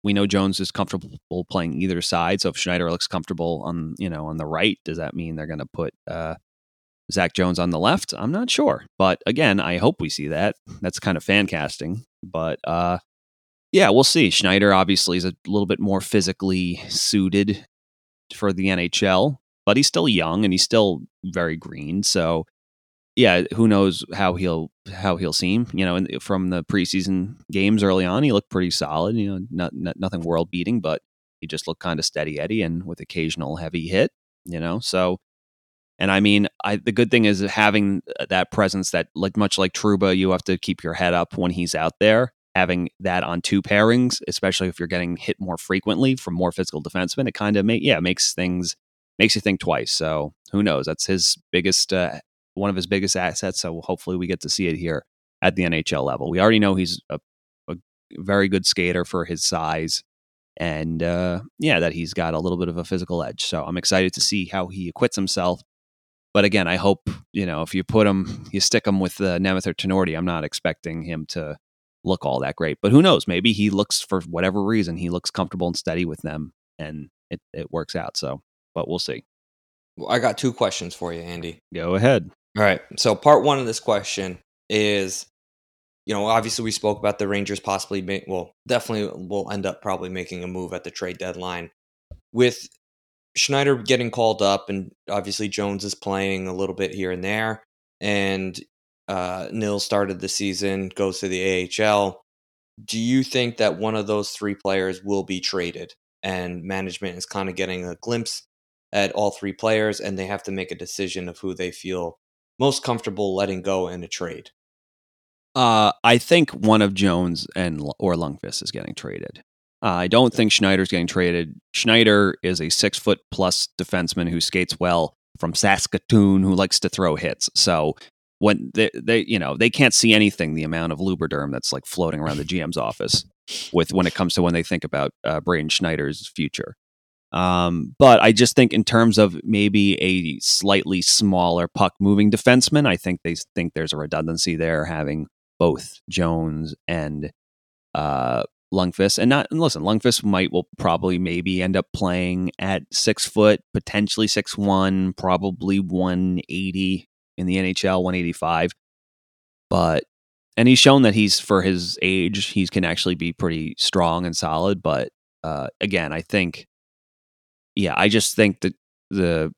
we 0.02 0.12
know 0.12 0.26
Jones 0.26 0.60
is 0.60 0.70
comfortable 0.70 1.44
playing 1.50 1.74
either 1.82 2.00
side, 2.00 2.40
so 2.40 2.50
if 2.50 2.56
Schneider 2.56 2.90
looks 2.90 3.08
comfortable 3.08 3.62
on 3.64 3.94
you 3.98 4.08
know 4.08 4.26
on 4.26 4.36
the 4.36 4.46
right, 4.46 4.78
does 4.84 4.98
that 4.98 5.14
mean 5.14 5.36
they're 5.36 5.46
going 5.46 5.58
to 5.58 5.66
put 5.66 5.94
uh, 6.06 6.34
Zach 7.12 7.34
Jones 7.34 7.58
on 7.58 7.70
the 7.70 7.78
left? 7.78 8.14
I'm 8.16 8.32
not 8.32 8.50
sure, 8.50 8.84
but 8.98 9.20
again, 9.26 9.60
I 9.60 9.78
hope 9.78 10.00
we 10.00 10.08
see 10.08 10.28
that. 10.28 10.56
That's 10.80 10.98
kind 10.98 11.16
of 11.16 11.24
fan 11.24 11.46
casting, 11.46 12.04
but 12.22 12.58
uh, 12.64 12.98
yeah, 13.72 13.90
we'll 13.90 14.04
see. 14.04 14.30
Schneider 14.30 14.72
obviously 14.72 15.16
is 15.16 15.24
a 15.24 15.34
little 15.46 15.66
bit 15.66 15.80
more 15.80 16.00
physically 16.00 16.80
suited 16.88 17.66
for 18.34 18.52
the 18.52 18.66
NHL, 18.66 19.36
but 19.64 19.76
he's 19.76 19.86
still 19.86 20.08
young 20.08 20.44
and 20.44 20.52
he's 20.52 20.62
still 20.62 21.00
very 21.24 21.56
green. 21.56 22.02
So 22.02 22.46
yeah, 23.16 23.44
who 23.54 23.66
knows 23.66 24.04
how 24.14 24.34
he'll 24.34 24.70
how 24.92 25.16
he'll 25.16 25.32
seem? 25.32 25.66
You 25.72 25.86
know, 25.86 26.06
from 26.20 26.50
the 26.50 26.64
preseason 26.64 27.36
games 27.50 27.82
early 27.82 28.04
on, 28.04 28.22
he 28.22 28.32
looked 28.32 28.50
pretty 28.50 28.70
solid. 28.70 29.16
You 29.16 29.34
know, 29.34 29.46
not, 29.50 29.72
not 29.74 29.98
nothing 29.98 30.20
world 30.20 30.50
beating, 30.50 30.80
but 30.80 31.00
he 31.40 31.46
just 31.46 31.66
looked 31.66 31.80
kind 31.80 31.98
of 31.98 32.04
steady 32.04 32.38
Eddie 32.38 32.62
and 32.62 32.84
with 32.84 33.00
occasional 33.00 33.56
heavy 33.56 33.88
hit. 33.88 34.10
You 34.44 34.60
know, 34.60 34.80
so 34.80 35.18
and 35.98 36.10
I 36.10 36.20
mean, 36.20 36.48
I 36.64 36.76
the 36.76 36.92
good 36.92 37.10
thing 37.10 37.24
is 37.24 37.40
having 37.40 38.02
that 38.28 38.50
presence 38.50 38.90
that 38.90 39.08
like 39.14 39.36
much 39.36 39.58
like 39.58 39.72
Trouba, 39.72 40.16
you 40.16 40.30
have 40.30 40.44
to 40.44 40.58
keep 40.58 40.82
your 40.82 40.94
head 40.94 41.14
up 41.14 41.36
when 41.36 41.50
he's 41.50 41.74
out 41.74 41.94
there. 42.00 42.32
Having 42.54 42.88
that 43.00 43.22
on 43.22 43.42
two 43.42 43.60
pairings, 43.60 44.22
especially 44.28 44.68
if 44.68 44.78
you're 44.78 44.86
getting 44.86 45.18
hit 45.18 45.36
more 45.38 45.58
frequently 45.58 46.16
from 46.16 46.32
more 46.32 46.52
physical 46.52 46.82
defensemen, 46.82 47.28
it 47.28 47.34
kind 47.34 47.56
of 47.56 47.66
make 47.66 47.82
yeah 47.82 48.00
makes 48.00 48.32
things 48.34 48.76
makes 49.18 49.34
you 49.34 49.40
think 49.40 49.60
twice. 49.60 49.92
So 49.92 50.32
who 50.52 50.62
knows? 50.62 50.86
That's 50.86 51.06
his 51.06 51.36
biggest 51.52 51.92
uh, 51.92 52.20
one 52.54 52.70
of 52.70 52.76
his 52.76 52.86
biggest 52.86 53.16
assets. 53.16 53.60
So 53.60 53.80
hopefully 53.82 54.16
we 54.16 54.26
get 54.26 54.40
to 54.40 54.48
see 54.48 54.66
it 54.68 54.76
here 54.76 55.04
at 55.42 55.56
the 55.56 55.64
NHL 55.64 56.04
level. 56.04 56.30
We 56.30 56.40
already 56.40 56.58
know 56.58 56.74
he's 56.74 57.00
a, 57.10 57.20
a 57.68 57.76
very 58.18 58.48
good 58.48 58.66
skater 58.66 59.04
for 59.04 59.24
his 59.24 59.44
size. 59.44 60.02
And 60.56 61.02
uh, 61.02 61.42
yeah, 61.58 61.80
that 61.80 61.92
he's 61.92 62.14
got 62.14 62.32
a 62.32 62.38
little 62.38 62.58
bit 62.58 62.68
of 62.68 62.78
a 62.78 62.84
physical 62.84 63.22
edge. 63.22 63.44
So 63.44 63.62
I'm 63.64 63.76
excited 63.76 64.14
to 64.14 64.20
see 64.20 64.46
how 64.46 64.68
he 64.68 64.88
acquits 64.88 65.16
himself. 65.16 65.60
But 66.36 66.44
again, 66.44 66.68
I 66.68 66.76
hope, 66.76 67.08
you 67.32 67.46
know, 67.46 67.62
if 67.62 67.74
you 67.74 67.82
put 67.82 68.06
him, 68.06 68.44
you 68.52 68.60
stick 68.60 68.86
him 68.86 69.00
with 69.00 69.18
uh, 69.22 69.38
Nemeth 69.38 69.66
or 69.66 69.72
Tinordi, 69.72 70.14
I'm 70.14 70.26
not 70.26 70.44
expecting 70.44 71.02
him 71.02 71.24
to 71.28 71.56
look 72.04 72.26
all 72.26 72.40
that 72.40 72.56
great. 72.56 72.76
But 72.82 72.92
who 72.92 73.00
knows? 73.00 73.26
Maybe 73.26 73.54
he 73.54 73.70
looks, 73.70 74.02
for 74.02 74.20
whatever 74.20 74.62
reason, 74.62 74.98
he 74.98 75.08
looks 75.08 75.30
comfortable 75.30 75.66
and 75.66 75.74
steady 75.74 76.04
with 76.04 76.20
them 76.20 76.52
and 76.78 77.08
it, 77.30 77.40
it 77.54 77.72
works 77.72 77.96
out. 77.96 78.18
So, 78.18 78.42
but 78.74 78.86
we'll 78.86 78.98
see. 78.98 79.24
I 80.06 80.18
got 80.18 80.36
two 80.36 80.52
questions 80.52 80.94
for 80.94 81.10
you, 81.10 81.22
Andy. 81.22 81.60
Go 81.74 81.94
ahead. 81.94 82.30
All 82.54 82.62
right. 82.62 82.82
So 82.98 83.14
part 83.14 83.42
one 83.42 83.58
of 83.58 83.64
this 83.64 83.80
question 83.80 84.38
is, 84.68 85.24
you 86.04 86.12
know, 86.12 86.26
obviously 86.26 86.64
we 86.64 86.70
spoke 86.70 86.98
about 86.98 87.18
the 87.18 87.28
Rangers 87.28 87.60
possibly, 87.60 88.02
make, 88.02 88.24
well, 88.28 88.52
definitely 88.68 89.26
will 89.26 89.50
end 89.50 89.64
up 89.64 89.80
probably 89.80 90.10
making 90.10 90.44
a 90.44 90.48
move 90.48 90.74
at 90.74 90.84
the 90.84 90.90
trade 90.90 91.16
deadline. 91.16 91.70
With 92.34 92.68
Schneider 93.36 93.76
getting 93.76 94.10
called 94.10 94.42
up, 94.42 94.68
and 94.68 94.92
obviously 95.10 95.48
Jones 95.48 95.84
is 95.84 95.94
playing 95.94 96.48
a 96.48 96.54
little 96.54 96.74
bit 96.74 96.94
here 96.94 97.10
and 97.10 97.22
there, 97.22 97.62
and 98.00 98.58
uh, 99.08 99.48
Nils 99.52 99.84
started 99.84 100.20
the 100.20 100.28
season, 100.28 100.90
goes 100.94 101.20
to 101.20 101.28
the 101.28 101.70
AHL. 101.80 102.22
Do 102.84 102.98
you 102.98 103.22
think 103.22 103.56
that 103.56 103.78
one 103.78 103.94
of 103.94 104.06
those 104.06 104.30
three 104.30 104.54
players 104.54 105.02
will 105.02 105.22
be 105.22 105.40
traded? 105.40 105.92
And 106.22 106.64
management 106.64 107.16
is 107.16 107.26
kind 107.26 107.48
of 107.48 107.56
getting 107.56 107.86
a 107.86 107.96
glimpse 108.00 108.42
at 108.92 109.12
all 109.12 109.30
three 109.30 109.52
players, 109.52 110.00
and 110.00 110.18
they 110.18 110.26
have 110.26 110.42
to 110.44 110.52
make 110.52 110.70
a 110.70 110.76
decision 110.76 111.28
of 111.28 111.38
who 111.38 111.54
they 111.54 111.70
feel 111.70 112.18
most 112.58 112.82
comfortable 112.82 113.34
letting 113.34 113.62
go 113.62 113.88
in 113.88 114.02
a 114.02 114.08
trade? 114.08 114.50
Uh, 115.54 115.92
I 116.04 116.18
think 116.18 116.50
one 116.50 116.82
of 116.82 116.94
Jones 116.94 117.46
and 117.56 117.80
or 117.98 118.14
Lundkvist 118.14 118.62
is 118.62 118.70
getting 118.70 118.94
traded. 118.94 119.42
Uh, 119.82 119.88
I 119.88 120.08
don't 120.08 120.32
think 120.32 120.52
Schneider's 120.52 120.88
getting 120.88 121.06
traded. 121.06 121.54
Schneider 121.72 122.36
is 122.42 122.60
a 122.60 122.70
six 122.70 122.98
foot 122.98 123.20
plus 123.30 123.68
defenseman 123.78 124.28
who 124.28 124.40
skates 124.40 124.80
well 124.80 125.14
from 125.38 125.54
Saskatoon, 125.54 126.42
who 126.42 126.54
likes 126.54 126.80
to 126.80 126.88
throw 126.88 127.16
hits. 127.16 127.50
So 127.54 127.94
when 128.38 128.70
they, 128.74 128.90
they 128.94 129.24
you 129.26 129.38
know 129.38 129.56
they 129.56 129.70
can't 129.70 129.94
see 129.94 130.12
anything 130.12 130.54
the 130.54 130.62
amount 130.62 130.92
of 130.92 130.98
lubriderm 130.98 131.52
that's 131.52 131.72
like 131.72 131.86
floating 131.86 132.20
around 132.20 132.38
the 132.38 132.44
GM's 132.52 132.76
office 132.76 133.24
with 133.72 133.92
when 133.92 134.06
it 134.06 134.14
comes 134.14 134.34
to 134.34 134.42
when 134.42 134.54
they 134.54 134.62
think 134.62 134.84
about 134.84 135.10
uh, 135.24 135.40
Braden 135.40 135.68
Schneider's 135.68 136.28
future. 136.34 136.74
Um, 137.32 137.94
but 137.98 138.20
I 138.22 138.32
just 138.32 138.54
think 138.54 138.72
in 138.72 138.84
terms 138.84 139.18
of 139.18 139.36
maybe 139.42 140.00
a 140.00 140.38
slightly 140.40 141.02
smaller 141.02 141.68
puck 141.68 141.92
moving 142.00 142.30
defenseman, 142.30 142.86
I 142.86 142.96
think 142.96 143.20
they 143.24 143.34
think 143.54 143.74
there's 143.74 143.92
a 143.92 143.96
redundancy 143.96 144.56
there 144.56 144.84
having 144.84 145.26
both 145.58 146.00
Jones 146.08 146.74
and 146.86 147.30
uh, 147.94 148.44
Lundkvist. 148.72 149.18
And 149.18 149.28
not 149.28 149.46
and 149.50 149.60
listen, 149.60 149.82
Lundkvist 149.82 150.24
might 150.24 150.52
will 150.52 150.68
probably 150.78 151.18
maybe 151.18 151.62
end 151.62 151.76
up 151.76 151.86
playing 151.92 152.50
at 152.58 152.82
six 152.92 153.26
foot, 153.26 153.60
potentially 153.72 154.26
six 154.26 154.56
one, 154.56 155.12
probably 155.12 155.78
one 155.78 156.40
eighty 156.48 157.08
in 157.36 157.46
the 157.46 157.56
NHL, 157.56 158.02
one 158.02 158.14
eighty 158.14 158.32
five. 158.32 158.72
But 159.70 160.04
and 160.56 160.68
he's 160.68 160.78
shown 160.78 161.02
that 161.02 161.14
he's 161.14 161.38
for 161.38 161.62
his 161.62 161.98
age, 162.02 162.46
he 162.46 162.66
can 162.66 162.84
actually 162.84 163.14
be 163.14 163.32
pretty 163.32 163.74
strong 163.78 164.24
and 164.24 164.36
solid. 164.36 164.82
But 164.82 165.10
uh, 165.44 165.68
again, 165.80 166.12
I 166.12 166.22
think 166.22 166.66
yeah, 167.74 167.94
I 167.96 168.08
just 168.08 168.34
think 168.34 168.60
that 168.60 168.74
the 169.10 169.52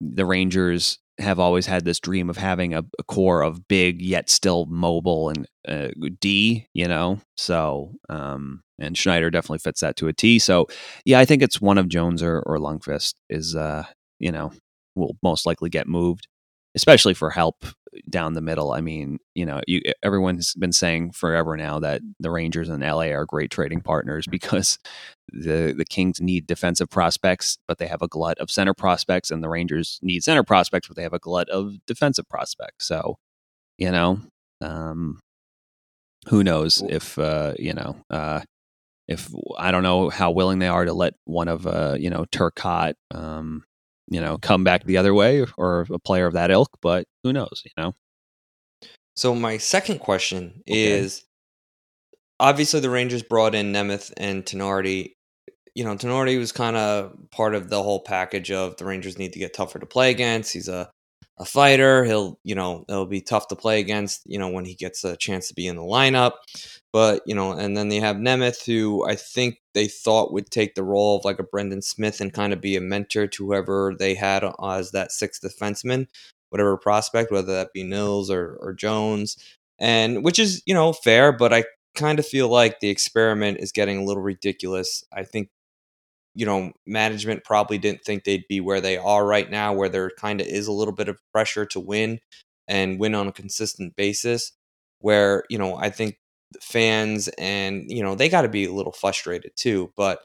the 0.00 0.24
Rangers 0.24 0.98
have 1.18 1.40
always 1.40 1.66
had 1.66 1.84
this 1.84 2.00
dream 2.00 2.30
of 2.30 2.36
having 2.36 2.74
a, 2.74 2.84
a 2.98 3.02
core 3.04 3.42
of 3.42 3.66
big 3.68 4.00
yet 4.00 4.30
still 4.30 4.66
mobile 4.66 5.30
and 5.30 5.46
uh, 5.66 5.88
D, 6.20 6.66
you 6.74 6.86
know. 6.86 7.20
So, 7.36 7.92
um, 8.08 8.62
and 8.78 8.96
Schneider 8.96 9.30
definitely 9.30 9.58
fits 9.58 9.80
that 9.80 9.96
to 9.96 10.08
a 10.08 10.12
T. 10.12 10.38
So, 10.38 10.66
yeah, 11.04 11.18
I 11.18 11.24
think 11.24 11.42
it's 11.42 11.60
one 11.60 11.78
of 11.78 11.88
Jones 11.88 12.22
or, 12.22 12.40
or 12.46 12.58
Lundkvist 12.58 13.14
is, 13.28 13.56
uh, 13.56 13.84
you 14.18 14.30
know, 14.30 14.52
will 14.94 15.16
most 15.22 15.46
likely 15.46 15.70
get 15.70 15.88
moved 15.88 16.28
especially 16.78 17.12
for 17.12 17.30
help 17.30 17.64
down 18.08 18.34
the 18.34 18.40
middle. 18.40 18.70
I 18.70 18.80
mean, 18.80 19.18
you 19.34 19.44
know, 19.44 19.60
you, 19.66 19.82
everyone's 20.00 20.54
been 20.54 20.72
saying 20.72 21.10
forever 21.10 21.56
now 21.56 21.80
that 21.80 22.02
the 22.20 22.30
Rangers 22.30 22.68
and 22.68 22.80
LA 22.80 23.10
are 23.10 23.26
great 23.26 23.50
trading 23.50 23.80
partners 23.80 24.28
because 24.30 24.78
the 25.32 25.74
the 25.76 25.84
Kings 25.84 26.20
need 26.20 26.46
defensive 26.46 26.88
prospects, 26.88 27.58
but 27.66 27.78
they 27.78 27.88
have 27.88 28.00
a 28.00 28.06
glut 28.06 28.38
of 28.38 28.48
center 28.48 28.74
prospects, 28.74 29.32
and 29.32 29.42
the 29.42 29.48
Rangers 29.48 29.98
need 30.02 30.22
center 30.22 30.44
prospects, 30.44 30.86
but 30.86 30.96
they 30.96 31.02
have 31.02 31.12
a 31.12 31.18
glut 31.18 31.48
of 31.48 31.84
defensive 31.84 32.28
prospects. 32.28 32.86
So, 32.86 33.16
you 33.76 33.90
know, 33.90 34.20
um, 34.60 35.18
who 36.28 36.44
knows 36.44 36.80
if 36.88 37.18
uh, 37.18 37.54
you 37.58 37.74
know. 37.74 37.96
Uh, 38.08 38.42
if 39.08 39.32
I 39.56 39.70
don't 39.70 39.82
know 39.82 40.10
how 40.10 40.30
willing 40.32 40.58
they 40.58 40.68
are 40.68 40.84
to 40.84 40.92
let 40.92 41.14
one 41.24 41.48
of 41.48 41.66
uh, 41.66 41.96
you 41.98 42.10
know 42.10 42.26
Turcotte, 42.26 42.92
um, 43.10 43.64
you 44.10 44.20
know, 44.20 44.38
come 44.38 44.64
back 44.64 44.84
the 44.84 44.96
other 44.96 45.14
way 45.14 45.44
or 45.56 45.86
a 45.92 45.98
player 45.98 46.26
of 46.26 46.34
that 46.34 46.50
ilk, 46.50 46.70
but 46.80 47.06
who 47.22 47.32
knows, 47.32 47.62
you 47.64 47.70
know? 47.76 47.94
So 49.16 49.34
my 49.34 49.58
second 49.58 49.98
question 49.98 50.62
okay. 50.68 50.80
is 50.82 51.24
obviously 52.38 52.80
the 52.80 52.90
Rangers 52.90 53.22
brought 53.22 53.54
in 53.54 53.72
Nemeth 53.72 54.12
and 54.16 54.44
Tinordi. 54.44 55.12
You 55.74 55.84
know, 55.84 55.94
Tinordi 55.94 56.38
was 56.38 56.52
kind 56.52 56.76
of 56.76 57.16
part 57.30 57.54
of 57.54 57.68
the 57.68 57.82
whole 57.82 58.00
package 58.00 58.50
of 58.50 58.76
the 58.76 58.84
Rangers 58.84 59.18
need 59.18 59.32
to 59.32 59.38
get 59.38 59.54
tougher 59.54 59.78
to 59.78 59.86
play 59.86 60.10
against. 60.10 60.52
He's 60.52 60.68
a 60.68 60.90
a 61.38 61.44
fighter. 61.44 62.04
He'll, 62.04 62.38
you 62.42 62.54
know, 62.54 62.84
it'll 62.88 63.06
be 63.06 63.20
tough 63.20 63.48
to 63.48 63.56
play 63.56 63.80
against, 63.80 64.22
you 64.26 64.38
know, 64.38 64.48
when 64.48 64.64
he 64.64 64.74
gets 64.74 65.04
a 65.04 65.16
chance 65.16 65.48
to 65.48 65.54
be 65.54 65.66
in 65.66 65.76
the 65.76 65.82
lineup. 65.82 66.32
But, 66.92 67.22
you 67.26 67.34
know, 67.34 67.52
and 67.52 67.76
then 67.76 67.88
they 67.88 68.00
have 68.00 68.16
Nemeth, 68.16 68.64
who 68.64 69.04
I 69.06 69.14
think 69.14 69.58
they 69.74 69.88
thought 69.88 70.32
would 70.32 70.50
take 70.50 70.74
the 70.74 70.82
role 70.82 71.18
of 71.18 71.24
like 71.24 71.38
a 71.38 71.42
Brendan 71.44 71.82
Smith 71.82 72.20
and 72.20 72.32
kind 72.32 72.52
of 72.52 72.60
be 72.60 72.76
a 72.76 72.80
mentor 72.80 73.26
to 73.26 73.46
whoever 73.46 73.94
they 73.98 74.14
had 74.14 74.42
uh, 74.42 74.52
as 74.62 74.92
that 74.92 75.12
sixth 75.12 75.42
defenseman, 75.42 76.06
whatever 76.50 76.76
prospect, 76.78 77.30
whether 77.30 77.52
that 77.52 77.72
be 77.74 77.82
Nils 77.82 78.30
or, 78.30 78.58
or 78.62 78.72
Jones. 78.72 79.36
And 79.78 80.24
which 80.24 80.38
is, 80.38 80.62
you 80.66 80.74
know, 80.74 80.92
fair, 80.92 81.30
but 81.30 81.52
I 81.52 81.64
kind 81.94 82.18
of 82.18 82.26
feel 82.26 82.48
like 82.48 82.80
the 82.80 82.88
experiment 82.88 83.58
is 83.60 83.70
getting 83.72 83.98
a 83.98 84.04
little 84.04 84.22
ridiculous. 84.22 85.04
I 85.12 85.24
think 85.24 85.50
you 86.34 86.46
know, 86.46 86.72
management 86.86 87.44
probably 87.44 87.78
didn't 87.78 88.04
think 88.04 88.22
they'd 88.24 88.46
be 88.48 88.60
where 88.60 88.80
they 88.80 88.96
are 88.96 89.26
right 89.26 89.50
now, 89.50 89.72
where 89.72 89.88
there 89.88 90.10
kind 90.18 90.40
of 90.40 90.46
is 90.46 90.68
a 90.68 90.72
little 90.72 90.94
bit 90.94 91.08
of 91.08 91.18
pressure 91.32 91.66
to 91.66 91.80
win 91.80 92.20
and 92.68 93.00
win 93.00 93.14
on 93.14 93.26
a 93.26 93.32
consistent 93.32 93.96
basis. 93.96 94.52
Where, 95.00 95.44
you 95.50 95.58
know, 95.58 95.76
I 95.76 95.90
think 95.90 96.18
fans 96.60 97.28
and, 97.38 97.90
you 97.90 98.02
know, 98.02 98.14
they 98.14 98.28
got 98.28 98.42
to 98.42 98.48
be 98.48 98.64
a 98.64 98.72
little 98.72 98.92
frustrated 98.92 99.52
too. 99.56 99.92
But 99.96 100.20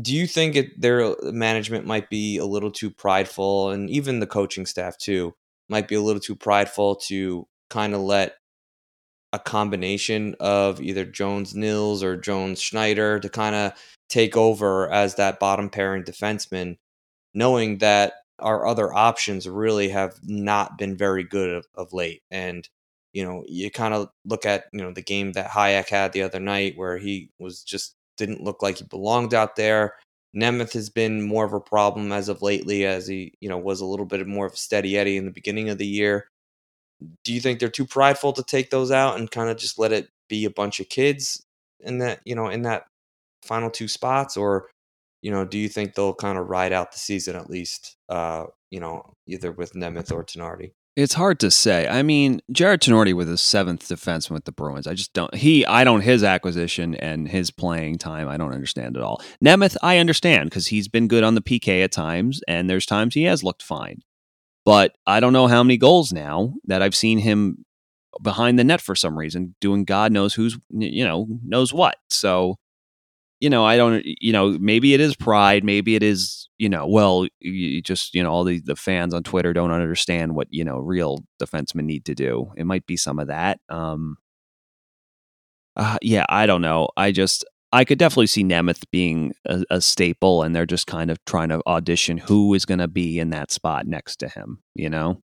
do 0.00 0.14
you 0.14 0.26
think 0.26 0.56
it, 0.56 0.80
their 0.80 1.16
management 1.22 1.86
might 1.86 2.10
be 2.10 2.38
a 2.38 2.46
little 2.46 2.70
too 2.70 2.90
prideful 2.90 3.70
and 3.70 3.90
even 3.90 4.20
the 4.20 4.26
coaching 4.26 4.66
staff 4.66 4.96
too 4.98 5.34
might 5.68 5.88
be 5.88 5.94
a 5.94 6.02
little 6.02 6.20
too 6.20 6.36
prideful 6.36 6.96
to 6.96 7.46
kind 7.70 7.94
of 7.94 8.00
let 8.00 8.34
a 9.32 9.38
combination 9.38 10.34
of 10.40 10.80
either 10.80 11.04
Jones 11.04 11.54
Nils 11.54 12.02
or 12.02 12.16
Jones 12.16 12.60
Schneider 12.60 13.20
to 13.20 13.28
kind 13.28 13.54
of 13.54 13.72
take 14.08 14.36
over 14.36 14.90
as 14.90 15.14
that 15.14 15.38
bottom 15.38 15.70
pairing 15.70 16.02
defenseman, 16.02 16.76
knowing 17.32 17.78
that 17.78 18.14
our 18.40 18.66
other 18.66 18.92
options 18.92 19.48
really 19.48 19.88
have 19.90 20.14
not 20.24 20.78
been 20.78 20.96
very 20.96 21.22
good 21.22 21.50
of, 21.50 21.66
of 21.74 21.92
late. 21.92 22.22
And, 22.30 22.68
you 23.12 23.24
know, 23.24 23.44
you 23.48 23.70
kind 23.70 23.94
of 23.94 24.08
look 24.24 24.46
at, 24.46 24.66
you 24.72 24.80
know, 24.80 24.92
the 24.92 25.02
game 25.02 25.32
that 25.32 25.50
Hajek 25.50 25.88
had 25.88 26.12
the 26.12 26.22
other 26.22 26.40
night 26.40 26.74
where 26.76 26.98
he 26.98 27.30
was 27.38 27.62
just 27.62 27.94
didn't 28.16 28.42
look 28.42 28.62
like 28.62 28.78
he 28.78 28.84
belonged 28.84 29.34
out 29.34 29.56
there. 29.56 29.94
Nemeth 30.36 30.72
has 30.74 30.90
been 30.90 31.22
more 31.22 31.44
of 31.44 31.52
a 31.52 31.60
problem 31.60 32.12
as 32.12 32.28
of 32.28 32.42
lately, 32.42 32.84
as 32.86 33.06
he, 33.08 33.34
you 33.40 33.48
know, 33.48 33.58
was 33.58 33.80
a 33.80 33.86
little 33.86 34.06
bit 34.06 34.24
more 34.26 34.46
of 34.46 34.52
a 34.52 34.56
steady 34.56 34.96
Eddie 34.96 35.16
in 35.16 35.24
the 35.24 35.32
beginning 35.32 35.70
of 35.70 35.78
the 35.78 35.86
year. 35.86 36.28
Do 37.24 37.32
you 37.32 37.40
think 37.40 37.58
they're 37.58 37.68
too 37.68 37.86
prideful 37.86 38.32
to 38.34 38.42
take 38.42 38.70
those 38.70 38.90
out 38.90 39.18
and 39.18 39.30
kind 39.30 39.50
of 39.50 39.56
just 39.56 39.78
let 39.78 39.92
it 39.92 40.08
be 40.28 40.44
a 40.44 40.50
bunch 40.50 40.80
of 40.80 40.88
kids 40.88 41.42
in 41.80 41.98
that, 41.98 42.20
you 42.24 42.34
know, 42.34 42.48
in 42.48 42.62
that 42.62 42.84
final 43.42 43.70
two 43.70 43.88
spots, 43.88 44.36
or 44.36 44.68
you 45.22 45.30
know, 45.30 45.44
do 45.44 45.58
you 45.58 45.68
think 45.68 45.94
they'll 45.94 46.14
kind 46.14 46.38
of 46.38 46.48
ride 46.48 46.72
out 46.72 46.92
the 46.92 46.98
season 46.98 47.36
at 47.36 47.50
least, 47.50 47.96
uh, 48.08 48.46
you 48.70 48.80
know, 48.80 49.14
either 49.26 49.52
with 49.52 49.72
Nemeth 49.74 50.12
or 50.12 50.24
Tinordi? 50.24 50.72
It's 50.96 51.14
hard 51.14 51.38
to 51.40 51.50
say. 51.50 51.86
I 51.86 52.02
mean, 52.02 52.40
Jarred 52.50 52.82
Tinordi 52.82 53.14
with 53.14 53.28
his 53.28 53.40
seventh 53.40 53.88
defenseman 53.88 54.32
with 54.32 54.44
the 54.44 54.52
Bruins. 54.52 54.86
I 54.86 54.94
just 54.94 55.12
don't. 55.12 55.34
He, 55.34 55.64
I 55.64 55.84
don't. 55.84 56.00
His 56.00 56.24
acquisition 56.24 56.94
and 56.96 57.28
his 57.28 57.50
playing 57.50 57.98
time, 57.98 58.28
I 58.28 58.36
don't 58.36 58.52
understand 58.52 58.96
at 58.96 59.02
all. 59.02 59.22
Nemeth, 59.42 59.76
I 59.82 59.98
understand 59.98 60.50
because 60.50 60.66
he's 60.66 60.88
been 60.88 61.06
good 61.06 61.22
on 61.22 61.36
the 61.36 61.42
PK 61.42 61.84
at 61.84 61.92
times, 61.92 62.40
and 62.48 62.68
there's 62.68 62.86
times 62.86 63.14
he 63.14 63.22
has 63.24 63.44
looked 63.44 63.62
fine. 63.62 64.00
But 64.64 64.96
I 65.06 65.20
don't 65.20 65.32
know 65.32 65.46
how 65.46 65.62
many 65.62 65.78
goals 65.78 66.12
now 66.12 66.54
that 66.64 66.82
I've 66.82 66.94
seen 66.94 67.18
him 67.18 67.64
behind 68.20 68.58
the 68.58 68.64
net 68.64 68.80
for 68.80 68.94
some 68.94 69.18
reason, 69.18 69.54
doing 69.60 69.84
God 69.84 70.12
knows 70.12 70.34
who's, 70.34 70.58
you 70.70 71.04
know, 71.04 71.26
knows 71.44 71.72
what. 71.72 71.96
So 72.10 72.56
you 73.40 73.48
know, 73.48 73.64
I 73.64 73.76
don't, 73.76 74.02
you 74.04 74.32
know, 74.32 74.56
maybe 74.60 74.94
it 74.94 75.00
is 75.00 75.16
pride. 75.16 75.64
Maybe 75.64 75.94
it 75.94 76.02
is, 76.02 76.48
you 76.58 76.68
know, 76.68 76.86
well, 76.86 77.26
you 77.40 77.80
just, 77.80 78.14
you 78.14 78.22
know, 78.22 78.30
all 78.30 78.44
the, 78.44 78.60
the 78.60 78.76
fans 78.76 79.14
on 79.14 79.22
Twitter 79.22 79.52
don't 79.52 79.70
understand 79.70 80.34
what, 80.34 80.48
you 80.50 80.64
know, 80.64 80.78
real 80.78 81.24
defensemen 81.42 81.84
need 81.84 82.04
to 82.04 82.14
do. 82.14 82.52
It 82.56 82.66
might 82.66 82.86
be 82.86 82.98
some 82.98 83.18
of 83.18 83.28
that. 83.28 83.58
Um, 83.70 84.18
uh, 85.74 85.96
yeah, 86.02 86.26
I 86.28 86.44
don't 86.44 86.60
know. 86.60 86.90
I 86.98 87.12
just, 87.12 87.44
I 87.72 87.84
could 87.84 87.98
definitely 87.98 88.26
see 88.26 88.44
Nemeth 88.44 88.84
being 88.90 89.32
a, 89.46 89.64
a 89.70 89.80
staple, 89.80 90.42
and 90.42 90.54
they're 90.54 90.66
just 90.66 90.86
kind 90.86 91.10
of 91.10 91.24
trying 91.24 91.48
to 91.50 91.62
audition 91.66 92.18
who 92.18 92.52
is 92.54 92.66
going 92.66 92.80
to 92.80 92.88
be 92.88 93.18
in 93.18 93.30
that 93.30 93.50
spot 93.50 93.86
next 93.86 94.16
to 94.16 94.28
him, 94.28 94.62
you 94.74 94.90
know? 94.90 95.22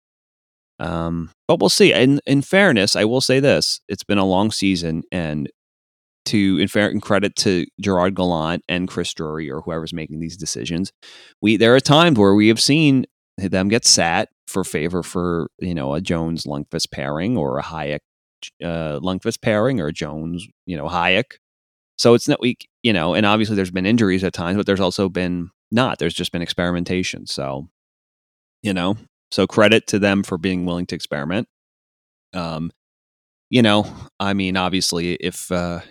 Um, 0.79 1.31
but 1.47 1.59
we'll 1.59 1.69
see. 1.69 1.91
In 1.91 2.21
in 2.25 2.41
fairness, 2.41 2.95
I 2.95 3.03
will 3.03 3.19
say 3.19 3.41
this: 3.41 3.81
it's 3.89 4.05
been 4.05 4.17
a 4.17 4.25
long 4.25 4.49
season, 4.49 5.03
and 5.11 5.49
to 6.29 6.59
in 6.59 6.67
fair 6.67 6.89
in 6.89 7.01
credit 7.01 7.35
to 7.37 7.65
Gerard 7.79 8.15
Gallant 8.15 8.63
and 8.67 8.87
Chris 8.87 9.13
Drury 9.13 9.49
or 9.49 9.61
whoever's 9.61 9.93
making 9.93 10.19
these 10.19 10.37
decisions, 10.37 10.91
we 11.41 11.57
there 11.57 11.75
are 11.75 11.79
times 11.79 12.17
where 12.17 12.33
we 12.33 12.47
have 12.47 12.59
seen 12.59 13.05
them 13.37 13.69
get 13.69 13.85
sat 13.85 14.29
for 14.47 14.63
favor 14.63 15.03
for 15.03 15.49
you 15.59 15.75
know 15.75 15.93
a 15.93 16.01
Jones 16.01 16.45
Lundkvist 16.45 16.91
pairing 16.91 17.37
or 17.37 17.59
a 17.59 17.63
Hajek 17.63 17.99
uh, 18.63 18.99
Lundkvist 18.99 19.41
pairing 19.41 19.79
or 19.79 19.91
Jones 19.91 20.47
you 20.65 20.77
know 20.77 20.87
Hajek. 20.87 21.37
So 21.97 22.13
it's 22.13 22.27
not 22.27 22.41
we 22.41 22.57
you 22.83 22.93
know, 22.93 23.13
and 23.13 23.25
obviously 23.25 23.55
there's 23.55 23.71
been 23.71 23.85
injuries 23.85 24.23
at 24.23 24.33
times, 24.33 24.57
but 24.57 24.65
there's 24.65 24.79
also 24.79 25.09
been 25.09 25.51
not. 25.71 25.99
There's 25.99 26.13
just 26.13 26.31
been 26.31 26.41
experimentation. 26.41 27.27
So 27.27 27.69
you 28.63 28.73
know, 28.73 28.97
so 29.31 29.47
credit 29.47 29.87
to 29.87 29.99
them 29.99 30.23
for 30.23 30.37
being 30.37 30.65
willing 30.65 30.85
to 30.87 30.95
experiment. 30.95 31.47
Um, 32.33 32.71
you 33.49 33.61
know, 33.61 33.91
I 34.19 34.33
mean, 34.33 34.57
obviously, 34.57 35.13
if 35.15 35.51
uh, 35.51 35.81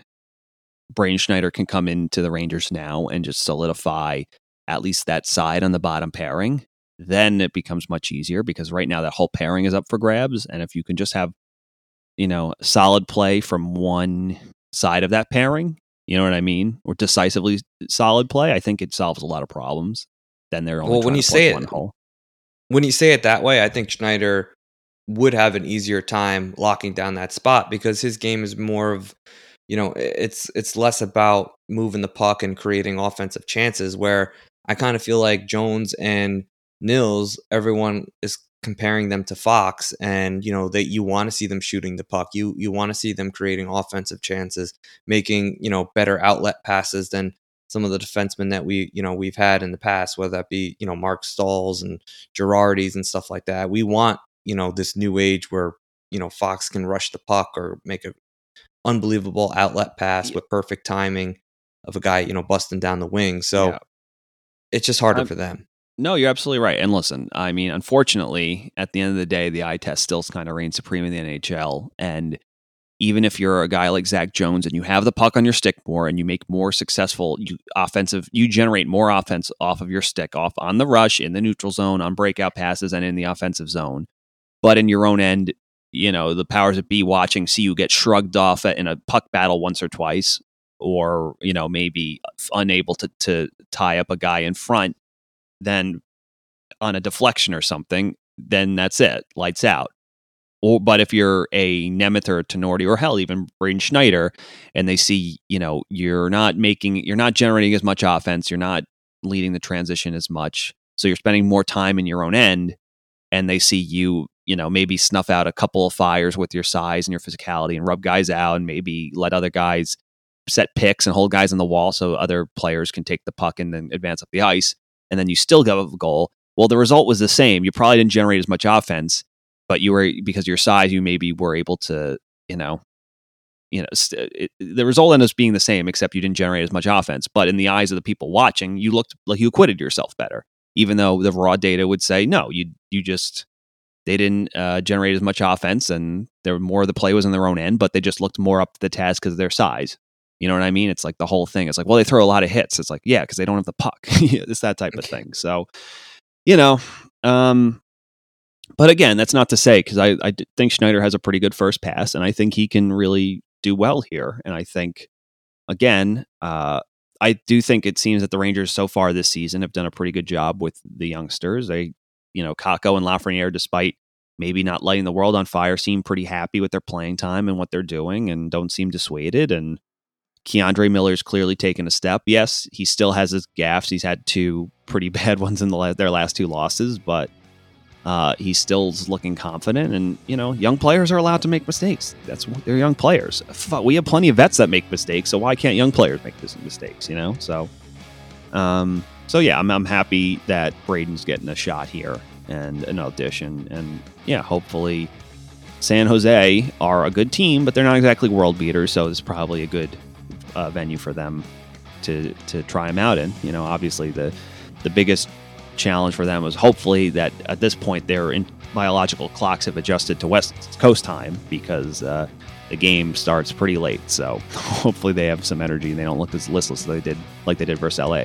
Braden 0.94 1.18
Schneider 1.18 1.50
can 1.50 1.66
come 1.66 1.88
into 1.88 2.22
the 2.22 2.30
Rangers 2.30 2.72
now 2.72 3.06
and 3.06 3.24
just 3.24 3.42
solidify 3.42 4.22
at 4.66 4.82
least 4.82 5.06
that 5.06 5.26
side 5.26 5.62
on 5.62 5.72
the 5.72 5.78
bottom 5.78 6.12
pairing, 6.12 6.64
then 6.98 7.40
it 7.40 7.52
becomes 7.52 7.88
much 7.88 8.12
easier 8.12 8.42
because 8.42 8.70
right 8.70 8.88
now 8.88 9.02
that 9.02 9.14
whole 9.14 9.30
pairing 9.32 9.64
is 9.64 9.74
up 9.74 9.84
for 9.88 9.98
grabs. 9.98 10.46
And 10.46 10.62
if 10.62 10.74
you 10.74 10.84
can 10.84 10.96
just 10.96 11.14
have, 11.14 11.32
you 12.16 12.28
know, 12.28 12.54
solid 12.60 13.08
play 13.08 13.40
from 13.40 13.74
one 13.74 14.38
side 14.72 15.04
of 15.04 15.10
that 15.10 15.30
pairing, 15.30 15.78
you 16.06 16.16
know 16.16 16.24
what 16.24 16.34
I 16.34 16.40
mean? 16.40 16.80
Or 16.84 16.94
decisively 16.94 17.60
solid 17.88 18.28
play, 18.28 18.52
I 18.52 18.60
think 18.60 18.82
it 18.82 18.94
solves 18.94 19.22
a 19.22 19.26
lot 19.26 19.42
of 19.42 19.48
problems. 19.48 20.06
Then 20.50 20.64
they're 20.64 20.82
only 20.82 20.96
well 20.96 21.02
when 21.02 21.14
you 21.14 21.22
say 21.22 21.48
it 21.48 21.64
hole. 21.64 21.92
when 22.68 22.84
you 22.84 22.92
say 22.92 23.12
it 23.12 23.22
that 23.22 23.42
way, 23.42 23.62
I 23.62 23.68
think 23.68 23.90
Schneider 23.90 24.54
would 25.06 25.34
have 25.34 25.54
an 25.54 25.64
easier 25.64 26.02
time 26.02 26.54
locking 26.58 26.92
down 26.92 27.14
that 27.14 27.32
spot 27.32 27.70
because 27.70 28.00
his 28.00 28.18
game 28.18 28.44
is 28.44 28.56
more 28.56 28.92
of 28.92 29.14
you 29.68 29.76
know, 29.76 29.92
it's 29.96 30.50
it's 30.54 30.76
less 30.76 31.00
about 31.02 31.52
moving 31.68 32.00
the 32.00 32.08
puck 32.08 32.42
and 32.42 32.56
creating 32.56 32.98
offensive 32.98 33.46
chances. 33.46 33.96
Where 33.96 34.32
I 34.66 34.74
kind 34.74 34.96
of 34.96 35.02
feel 35.02 35.20
like 35.20 35.46
Jones 35.46 35.94
and 35.94 36.44
Nils, 36.80 37.40
everyone 37.50 38.06
is 38.22 38.38
comparing 38.62 39.08
them 39.08 39.24
to 39.24 39.36
Fox, 39.36 39.92
and 40.00 40.44
you 40.44 40.50
know 40.52 40.68
that 40.70 40.88
you 40.88 41.02
want 41.02 41.28
to 41.28 41.36
see 41.36 41.46
them 41.46 41.60
shooting 41.60 41.96
the 41.96 42.04
puck. 42.04 42.30
You 42.34 42.54
you 42.56 42.72
want 42.72 42.90
to 42.90 42.94
see 42.94 43.12
them 43.12 43.30
creating 43.30 43.68
offensive 43.68 44.22
chances, 44.22 44.72
making 45.06 45.58
you 45.60 45.70
know 45.70 45.90
better 45.94 46.18
outlet 46.22 46.64
passes 46.64 47.10
than 47.10 47.34
some 47.68 47.84
of 47.84 47.90
the 47.90 47.98
defensemen 47.98 48.50
that 48.50 48.64
we 48.64 48.90
you 48.94 49.02
know 49.02 49.14
we've 49.14 49.36
had 49.36 49.62
in 49.62 49.72
the 49.72 49.78
past, 49.78 50.16
whether 50.16 50.32
that 50.32 50.48
be 50.48 50.76
you 50.78 50.86
know 50.86 50.96
Marc 50.96 51.24
Staals 51.24 51.82
and 51.82 52.00
Girardis 52.36 52.94
and 52.94 53.06
stuff 53.06 53.28
like 53.30 53.44
that. 53.44 53.70
We 53.70 53.82
want 53.82 54.18
you 54.44 54.54
know 54.54 54.72
this 54.72 54.96
new 54.96 55.18
age 55.18 55.50
where 55.50 55.74
you 56.10 56.18
know 56.18 56.30
Fox 56.30 56.70
can 56.70 56.86
rush 56.86 57.10
the 57.12 57.18
puck 57.18 57.50
or 57.56 57.80
make 57.84 58.04
a 58.06 58.14
unbelievable 58.84 59.52
outlet 59.56 59.96
pass 59.96 60.30
yeah. 60.30 60.36
with 60.36 60.48
perfect 60.48 60.86
timing 60.86 61.38
of 61.84 61.96
a 61.96 62.00
guy, 62.00 62.20
you 62.20 62.32
know, 62.32 62.42
busting 62.42 62.80
down 62.80 63.00
the 63.00 63.06
wing. 63.06 63.42
So 63.42 63.68
yeah. 63.68 63.78
it's 64.72 64.86
just 64.86 65.00
harder 65.00 65.24
for 65.24 65.34
them. 65.34 65.66
No, 66.00 66.14
you're 66.14 66.30
absolutely 66.30 66.60
right. 66.60 66.78
And 66.78 66.92
listen, 66.92 67.28
I 67.32 67.50
mean, 67.50 67.72
unfortunately, 67.72 68.72
at 68.76 68.92
the 68.92 69.00
end 69.00 69.10
of 69.10 69.16
the 69.16 69.26
day, 69.26 69.48
the 69.48 69.64
eye 69.64 69.78
test 69.78 70.04
still 70.04 70.22
kind 70.22 70.48
of 70.48 70.54
reigns 70.54 70.76
supreme 70.76 71.04
in 71.04 71.12
the 71.12 71.38
NHL. 71.40 71.88
And 71.98 72.38
even 73.00 73.24
if 73.24 73.40
you're 73.40 73.62
a 73.62 73.68
guy 73.68 73.88
like 73.88 74.06
Zach 74.06 74.32
Jones 74.32 74.64
and 74.64 74.74
you 74.74 74.82
have 74.82 75.04
the 75.04 75.12
puck 75.12 75.36
on 75.36 75.44
your 75.44 75.52
stick 75.52 75.76
more 75.86 76.06
and 76.06 76.18
you 76.18 76.24
make 76.24 76.48
more 76.48 76.70
successful 76.70 77.36
you, 77.40 77.58
offensive, 77.74 78.28
you 78.32 78.48
generate 78.48 78.86
more 78.86 79.10
offense 79.10 79.50
off 79.60 79.80
of 79.80 79.90
your 79.90 80.02
stick, 80.02 80.36
off 80.36 80.52
on 80.58 80.78
the 80.78 80.86
rush, 80.86 81.20
in 81.20 81.32
the 81.32 81.40
neutral 81.40 81.72
zone, 81.72 82.00
on 82.00 82.14
breakout 82.14 82.54
passes, 82.54 82.92
and 82.92 83.04
in 83.04 83.16
the 83.16 83.24
offensive 83.24 83.68
zone. 83.68 84.06
But 84.62 84.78
in 84.78 84.88
your 84.88 85.04
own 85.04 85.20
end, 85.20 85.52
you 85.92 86.12
know 86.12 86.34
the 86.34 86.44
powers 86.44 86.76
that 86.76 86.88
be 86.88 87.02
watching 87.02 87.46
see 87.46 87.62
you 87.62 87.74
get 87.74 87.90
shrugged 87.90 88.36
off 88.36 88.64
in 88.64 88.86
a 88.86 88.96
puck 89.06 89.30
battle 89.32 89.60
once 89.60 89.82
or 89.82 89.88
twice 89.88 90.40
or 90.80 91.34
you 91.40 91.52
know 91.52 91.68
maybe 91.68 92.20
unable 92.52 92.94
to 92.94 93.10
to 93.20 93.48
tie 93.70 93.98
up 93.98 94.10
a 94.10 94.16
guy 94.16 94.40
in 94.40 94.54
front 94.54 94.96
then 95.60 96.00
on 96.80 96.94
a 96.94 97.00
deflection 97.00 97.54
or 97.54 97.62
something 97.62 98.14
then 98.38 98.76
that's 98.76 99.00
it 99.00 99.24
lights 99.36 99.64
out. 99.64 99.90
Or 100.60 100.80
but 100.80 101.00
if 101.00 101.12
you're 101.12 101.46
a 101.52 101.88
Nemeth 101.90 102.28
or 102.28 102.40
a 102.40 102.44
Tinordi 102.44 102.88
or 102.88 102.96
hell 102.96 103.18
even 103.18 103.46
Braden 103.60 103.78
Schneider 103.78 104.32
and 104.74 104.88
they 104.88 104.96
see 104.96 105.38
you 105.48 105.58
know 105.58 105.82
you're 105.88 106.30
not 106.30 106.56
making 106.56 106.96
you're 107.04 107.16
not 107.16 107.34
generating 107.34 107.74
as 107.74 107.84
much 107.84 108.02
offense 108.02 108.50
you're 108.50 108.58
not 108.58 108.84
leading 109.22 109.52
the 109.52 109.60
transition 109.60 110.14
as 110.14 110.28
much 110.28 110.74
so 110.96 111.06
you're 111.06 111.16
spending 111.16 111.46
more 111.46 111.62
time 111.62 111.98
in 111.98 112.06
your 112.06 112.24
own 112.24 112.34
end 112.34 112.76
and 113.30 113.48
they 113.48 113.58
see 113.58 113.78
you 113.78 114.26
you 114.48 114.56
know, 114.56 114.70
maybe 114.70 114.96
snuff 114.96 115.28
out 115.28 115.46
a 115.46 115.52
couple 115.52 115.86
of 115.86 115.92
fires 115.92 116.38
with 116.38 116.54
your 116.54 116.62
size 116.62 117.06
and 117.06 117.12
your 117.12 117.20
physicality 117.20 117.76
and 117.76 117.86
rub 117.86 118.00
guys 118.00 118.30
out 118.30 118.56
and 118.56 118.64
maybe 118.64 119.12
let 119.14 119.34
other 119.34 119.50
guys 119.50 119.94
set 120.48 120.70
picks 120.74 121.06
and 121.06 121.12
hold 121.12 121.30
guys 121.30 121.52
on 121.52 121.58
the 121.58 121.66
wall 121.66 121.92
so 121.92 122.14
other 122.14 122.46
players 122.56 122.90
can 122.90 123.04
take 123.04 123.20
the 123.26 123.32
puck 123.32 123.60
and 123.60 123.74
then 123.74 123.90
advance 123.92 124.22
up 124.22 124.30
the 124.32 124.40
ice. 124.40 124.74
And 125.10 125.20
then 125.20 125.28
you 125.28 125.36
still 125.36 125.62
get 125.64 125.76
a 125.76 125.86
goal. 125.98 126.30
Well, 126.56 126.66
the 126.66 126.78
result 126.78 127.06
was 127.06 127.18
the 127.18 127.28
same. 127.28 127.62
You 127.62 127.70
probably 127.70 127.98
didn't 127.98 128.10
generate 128.10 128.38
as 128.38 128.48
much 128.48 128.64
offense, 128.64 129.22
but 129.68 129.82
you 129.82 129.92
were, 129.92 130.10
because 130.24 130.46
your 130.46 130.56
size, 130.56 130.94
you 130.94 131.02
maybe 131.02 131.34
were 131.34 131.54
able 131.54 131.76
to, 131.78 132.16
you 132.48 132.56
know, 132.56 132.80
you 133.70 133.82
know, 133.82 133.88
st- 133.92 134.22
uh, 134.22 134.28
it, 134.34 134.50
the 134.58 134.86
result 134.86 135.12
ended 135.12 135.30
up 135.30 135.36
being 135.36 135.52
the 135.52 135.60
same, 135.60 135.88
except 135.88 136.14
you 136.14 136.22
didn't 136.22 136.38
generate 136.38 136.62
as 136.64 136.72
much 136.72 136.86
offense. 136.86 137.28
But 137.28 137.48
in 137.48 137.58
the 137.58 137.68
eyes 137.68 137.92
of 137.92 137.96
the 137.96 138.02
people 138.02 138.32
watching, 138.32 138.78
you 138.78 138.92
looked 138.92 139.14
like 139.26 139.40
you 139.40 139.48
acquitted 139.48 139.78
yourself 139.78 140.16
better, 140.16 140.46
even 140.74 140.96
though 140.96 141.22
the 141.22 141.32
raw 141.32 141.56
data 141.56 141.86
would 141.86 142.00
say 142.00 142.24
no. 142.24 142.48
You 142.50 142.72
you 142.90 143.02
just 143.02 143.44
they 144.08 144.16
didn't 144.16 144.48
uh, 144.56 144.80
generate 144.80 145.14
as 145.14 145.20
much 145.20 145.42
offense, 145.42 145.90
and 145.90 146.28
there 146.42 146.58
more 146.58 146.80
of 146.80 146.86
the 146.86 146.94
play 146.94 147.12
was 147.12 147.26
in 147.26 147.32
their 147.32 147.46
own 147.46 147.58
end, 147.58 147.78
but 147.78 147.92
they 147.92 148.00
just 148.00 148.22
looked 148.22 148.38
more 148.38 148.58
up 148.58 148.72
to 148.72 148.80
the 148.80 148.88
task 148.88 149.20
because 149.20 149.34
of 149.34 149.38
their 149.38 149.50
size. 149.50 149.98
You 150.40 150.48
know 150.48 150.54
what 150.54 150.62
I 150.62 150.70
mean? 150.70 150.88
It's 150.88 151.04
like 151.04 151.18
the 151.18 151.26
whole 151.26 151.44
thing. 151.44 151.68
It's 151.68 151.76
like, 151.76 151.86
well, 151.86 151.98
they 151.98 152.04
throw 152.04 152.24
a 152.24 152.26
lot 152.26 152.42
of 152.42 152.48
hits. 152.48 152.78
It's 152.78 152.88
like, 152.88 153.02
yeah, 153.04 153.20
because 153.20 153.36
they 153.36 153.44
don't 153.44 153.56
have 153.56 153.66
the 153.66 153.74
puck. 153.74 153.98
it's 154.06 154.60
that 154.60 154.78
type 154.78 154.94
of 154.94 155.04
thing. 155.04 155.34
So, 155.34 155.66
you 156.46 156.56
know, 156.56 156.80
um, 157.22 157.82
but 158.78 158.88
again, 158.88 159.18
that's 159.18 159.34
not 159.34 159.50
to 159.50 159.58
say 159.58 159.80
because 159.80 159.98
I, 159.98 160.16
I 160.22 160.32
think 160.56 160.72
Schneider 160.72 161.02
has 161.02 161.12
a 161.12 161.18
pretty 161.18 161.38
good 161.38 161.54
first 161.54 161.82
pass, 161.82 162.14
and 162.14 162.24
I 162.24 162.32
think 162.32 162.54
he 162.54 162.66
can 162.66 162.90
really 162.90 163.42
do 163.62 163.74
well 163.74 164.02
here. 164.10 164.40
And 164.46 164.54
I 164.54 164.64
think, 164.64 165.08
again, 165.68 166.24
uh, 166.40 166.80
I 167.20 167.34
do 167.46 167.60
think 167.60 167.84
it 167.84 167.98
seems 167.98 168.22
that 168.22 168.30
the 168.30 168.38
Rangers 168.38 168.70
so 168.70 168.88
far 168.88 169.12
this 169.12 169.28
season 169.28 169.60
have 169.60 169.72
done 169.72 169.84
a 169.84 169.90
pretty 169.90 170.12
good 170.12 170.26
job 170.26 170.62
with 170.62 170.80
the 170.84 171.08
youngsters. 171.08 171.68
They 171.68 171.92
you 172.38 172.44
know, 172.44 172.54
Kakko 172.54 172.96
and 172.96 173.04
Lafreniere, 173.04 173.52
despite 173.52 173.96
maybe 174.38 174.62
not 174.62 174.84
lighting 174.84 175.04
the 175.04 175.10
world 175.10 175.34
on 175.34 175.44
fire, 175.44 175.76
seem 175.76 176.04
pretty 176.04 176.24
happy 176.24 176.60
with 176.60 176.70
their 176.70 176.80
playing 176.80 177.16
time 177.16 177.48
and 177.48 177.58
what 177.58 177.72
they're 177.72 177.82
doing 177.82 178.30
and 178.30 178.48
don't 178.48 178.70
seem 178.70 178.90
dissuaded. 178.90 179.50
And 179.50 179.80
K'Andre 180.44 180.88
Miller's 180.88 181.20
clearly 181.20 181.56
taken 181.56 181.88
a 181.88 181.90
step. 181.90 182.22
Yes, 182.26 182.68
he 182.70 182.84
still 182.84 183.10
has 183.10 183.32
his 183.32 183.48
gaffes. 183.58 183.90
He's 183.90 184.04
had 184.04 184.24
two 184.24 184.70
pretty 184.86 185.08
bad 185.20 185.40
ones 185.40 185.60
in 185.60 185.68
the 185.68 185.76
la- 185.76 185.94
their 185.94 186.10
last 186.10 186.36
two 186.36 186.46
losses, 186.46 186.96
but 187.00 187.28
uh, 188.06 188.36
he 188.38 188.54
still 188.54 188.94
looking 189.08 189.34
confident. 189.34 189.92
And 189.92 190.16
you 190.28 190.36
know, 190.36 190.52
young 190.52 190.78
players 190.78 191.10
are 191.10 191.16
allowed 191.16 191.42
to 191.42 191.48
make 191.48 191.66
mistakes. 191.66 192.14
That's 192.24 192.46
what 192.46 192.64
they're 192.64 192.76
young 192.76 192.94
players. 192.94 193.42
We 193.82 193.96
have 193.96 194.04
plenty 194.04 194.28
of 194.28 194.36
vets 194.36 194.58
that 194.58 194.68
make 194.68 194.88
mistakes, 194.92 195.28
so 195.30 195.38
why 195.38 195.56
can't 195.56 195.74
young 195.74 195.90
players 195.90 196.22
make 196.22 196.40
mistakes? 196.62 197.08
You 197.10 197.16
know, 197.16 197.34
so 197.40 197.68
um, 198.52 199.02
so 199.28 199.38
yeah, 199.38 199.58
I'm 199.58 199.70
I'm 199.70 199.84
happy 199.84 200.36
that 200.46 200.74
Braden's 200.86 201.24
getting 201.24 201.48
a 201.48 201.54
shot 201.54 201.88
here 201.88 202.20
and 202.48 202.82
an 202.84 202.98
audition, 202.98 203.68
and 203.70 204.00
yeah, 204.26 204.42
hopefully. 204.42 205.08
San 205.80 206.08
Jose 206.08 206.72
are 206.80 207.04
a 207.04 207.10
good 207.10 207.30
team, 207.30 207.64
but 207.64 207.72
they're 207.72 207.84
not 207.84 207.94
exactly 207.94 208.28
world 208.28 208.58
beaters, 208.58 208.90
so 208.90 209.06
it's 209.06 209.20
probably 209.20 209.62
a 209.62 209.66
good 209.68 209.88
uh, 210.56 210.70
venue 210.70 210.98
for 210.98 211.12
them 211.12 211.44
to 212.02 212.34
to 212.48 212.64
try 212.64 212.88
them 212.88 212.98
out 212.98 213.16
in. 213.16 213.32
You 213.44 213.52
know, 213.52 213.64
obviously 213.64 214.10
the 214.10 214.32
the 214.82 214.90
biggest 214.90 215.28
challenge 215.76 216.14
for 216.14 216.26
them 216.26 216.42
was 216.42 216.54
hopefully 216.54 217.10
that 217.10 217.32
at 217.46 217.60
this 217.60 217.74
point 217.74 218.06
their 218.06 218.34
biological 218.74 219.28
clocks 219.30 219.64
have 219.64 219.76
adjusted 219.76 220.20
to 220.20 220.26
West 220.26 220.78
Coast 220.78 221.04
time 221.04 221.38
because 221.48 222.02
uh, 222.02 222.28
the 222.68 222.76
game 222.76 223.14
starts 223.14 223.52
pretty 223.52 223.78
late. 223.78 224.00
So 224.10 224.40
hopefully 224.52 225.12
they 225.12 225.26
have 225.26 225.44
some 225.44 225.62
energy 225.62 225.90
and 225.90 225.98
they 225.98 226.04
don't 226.04 226.18
look 226.18 226.34
as 226.34 226.48
listless 226.48 226.80
as 226.80 226.86
they 226.86 227.00
did 227.00 227.16
like 227.46 227.58
they 227.58 227.64
did 227.64 227.78
versus 227.78 227.98
LA. 227.98 228.24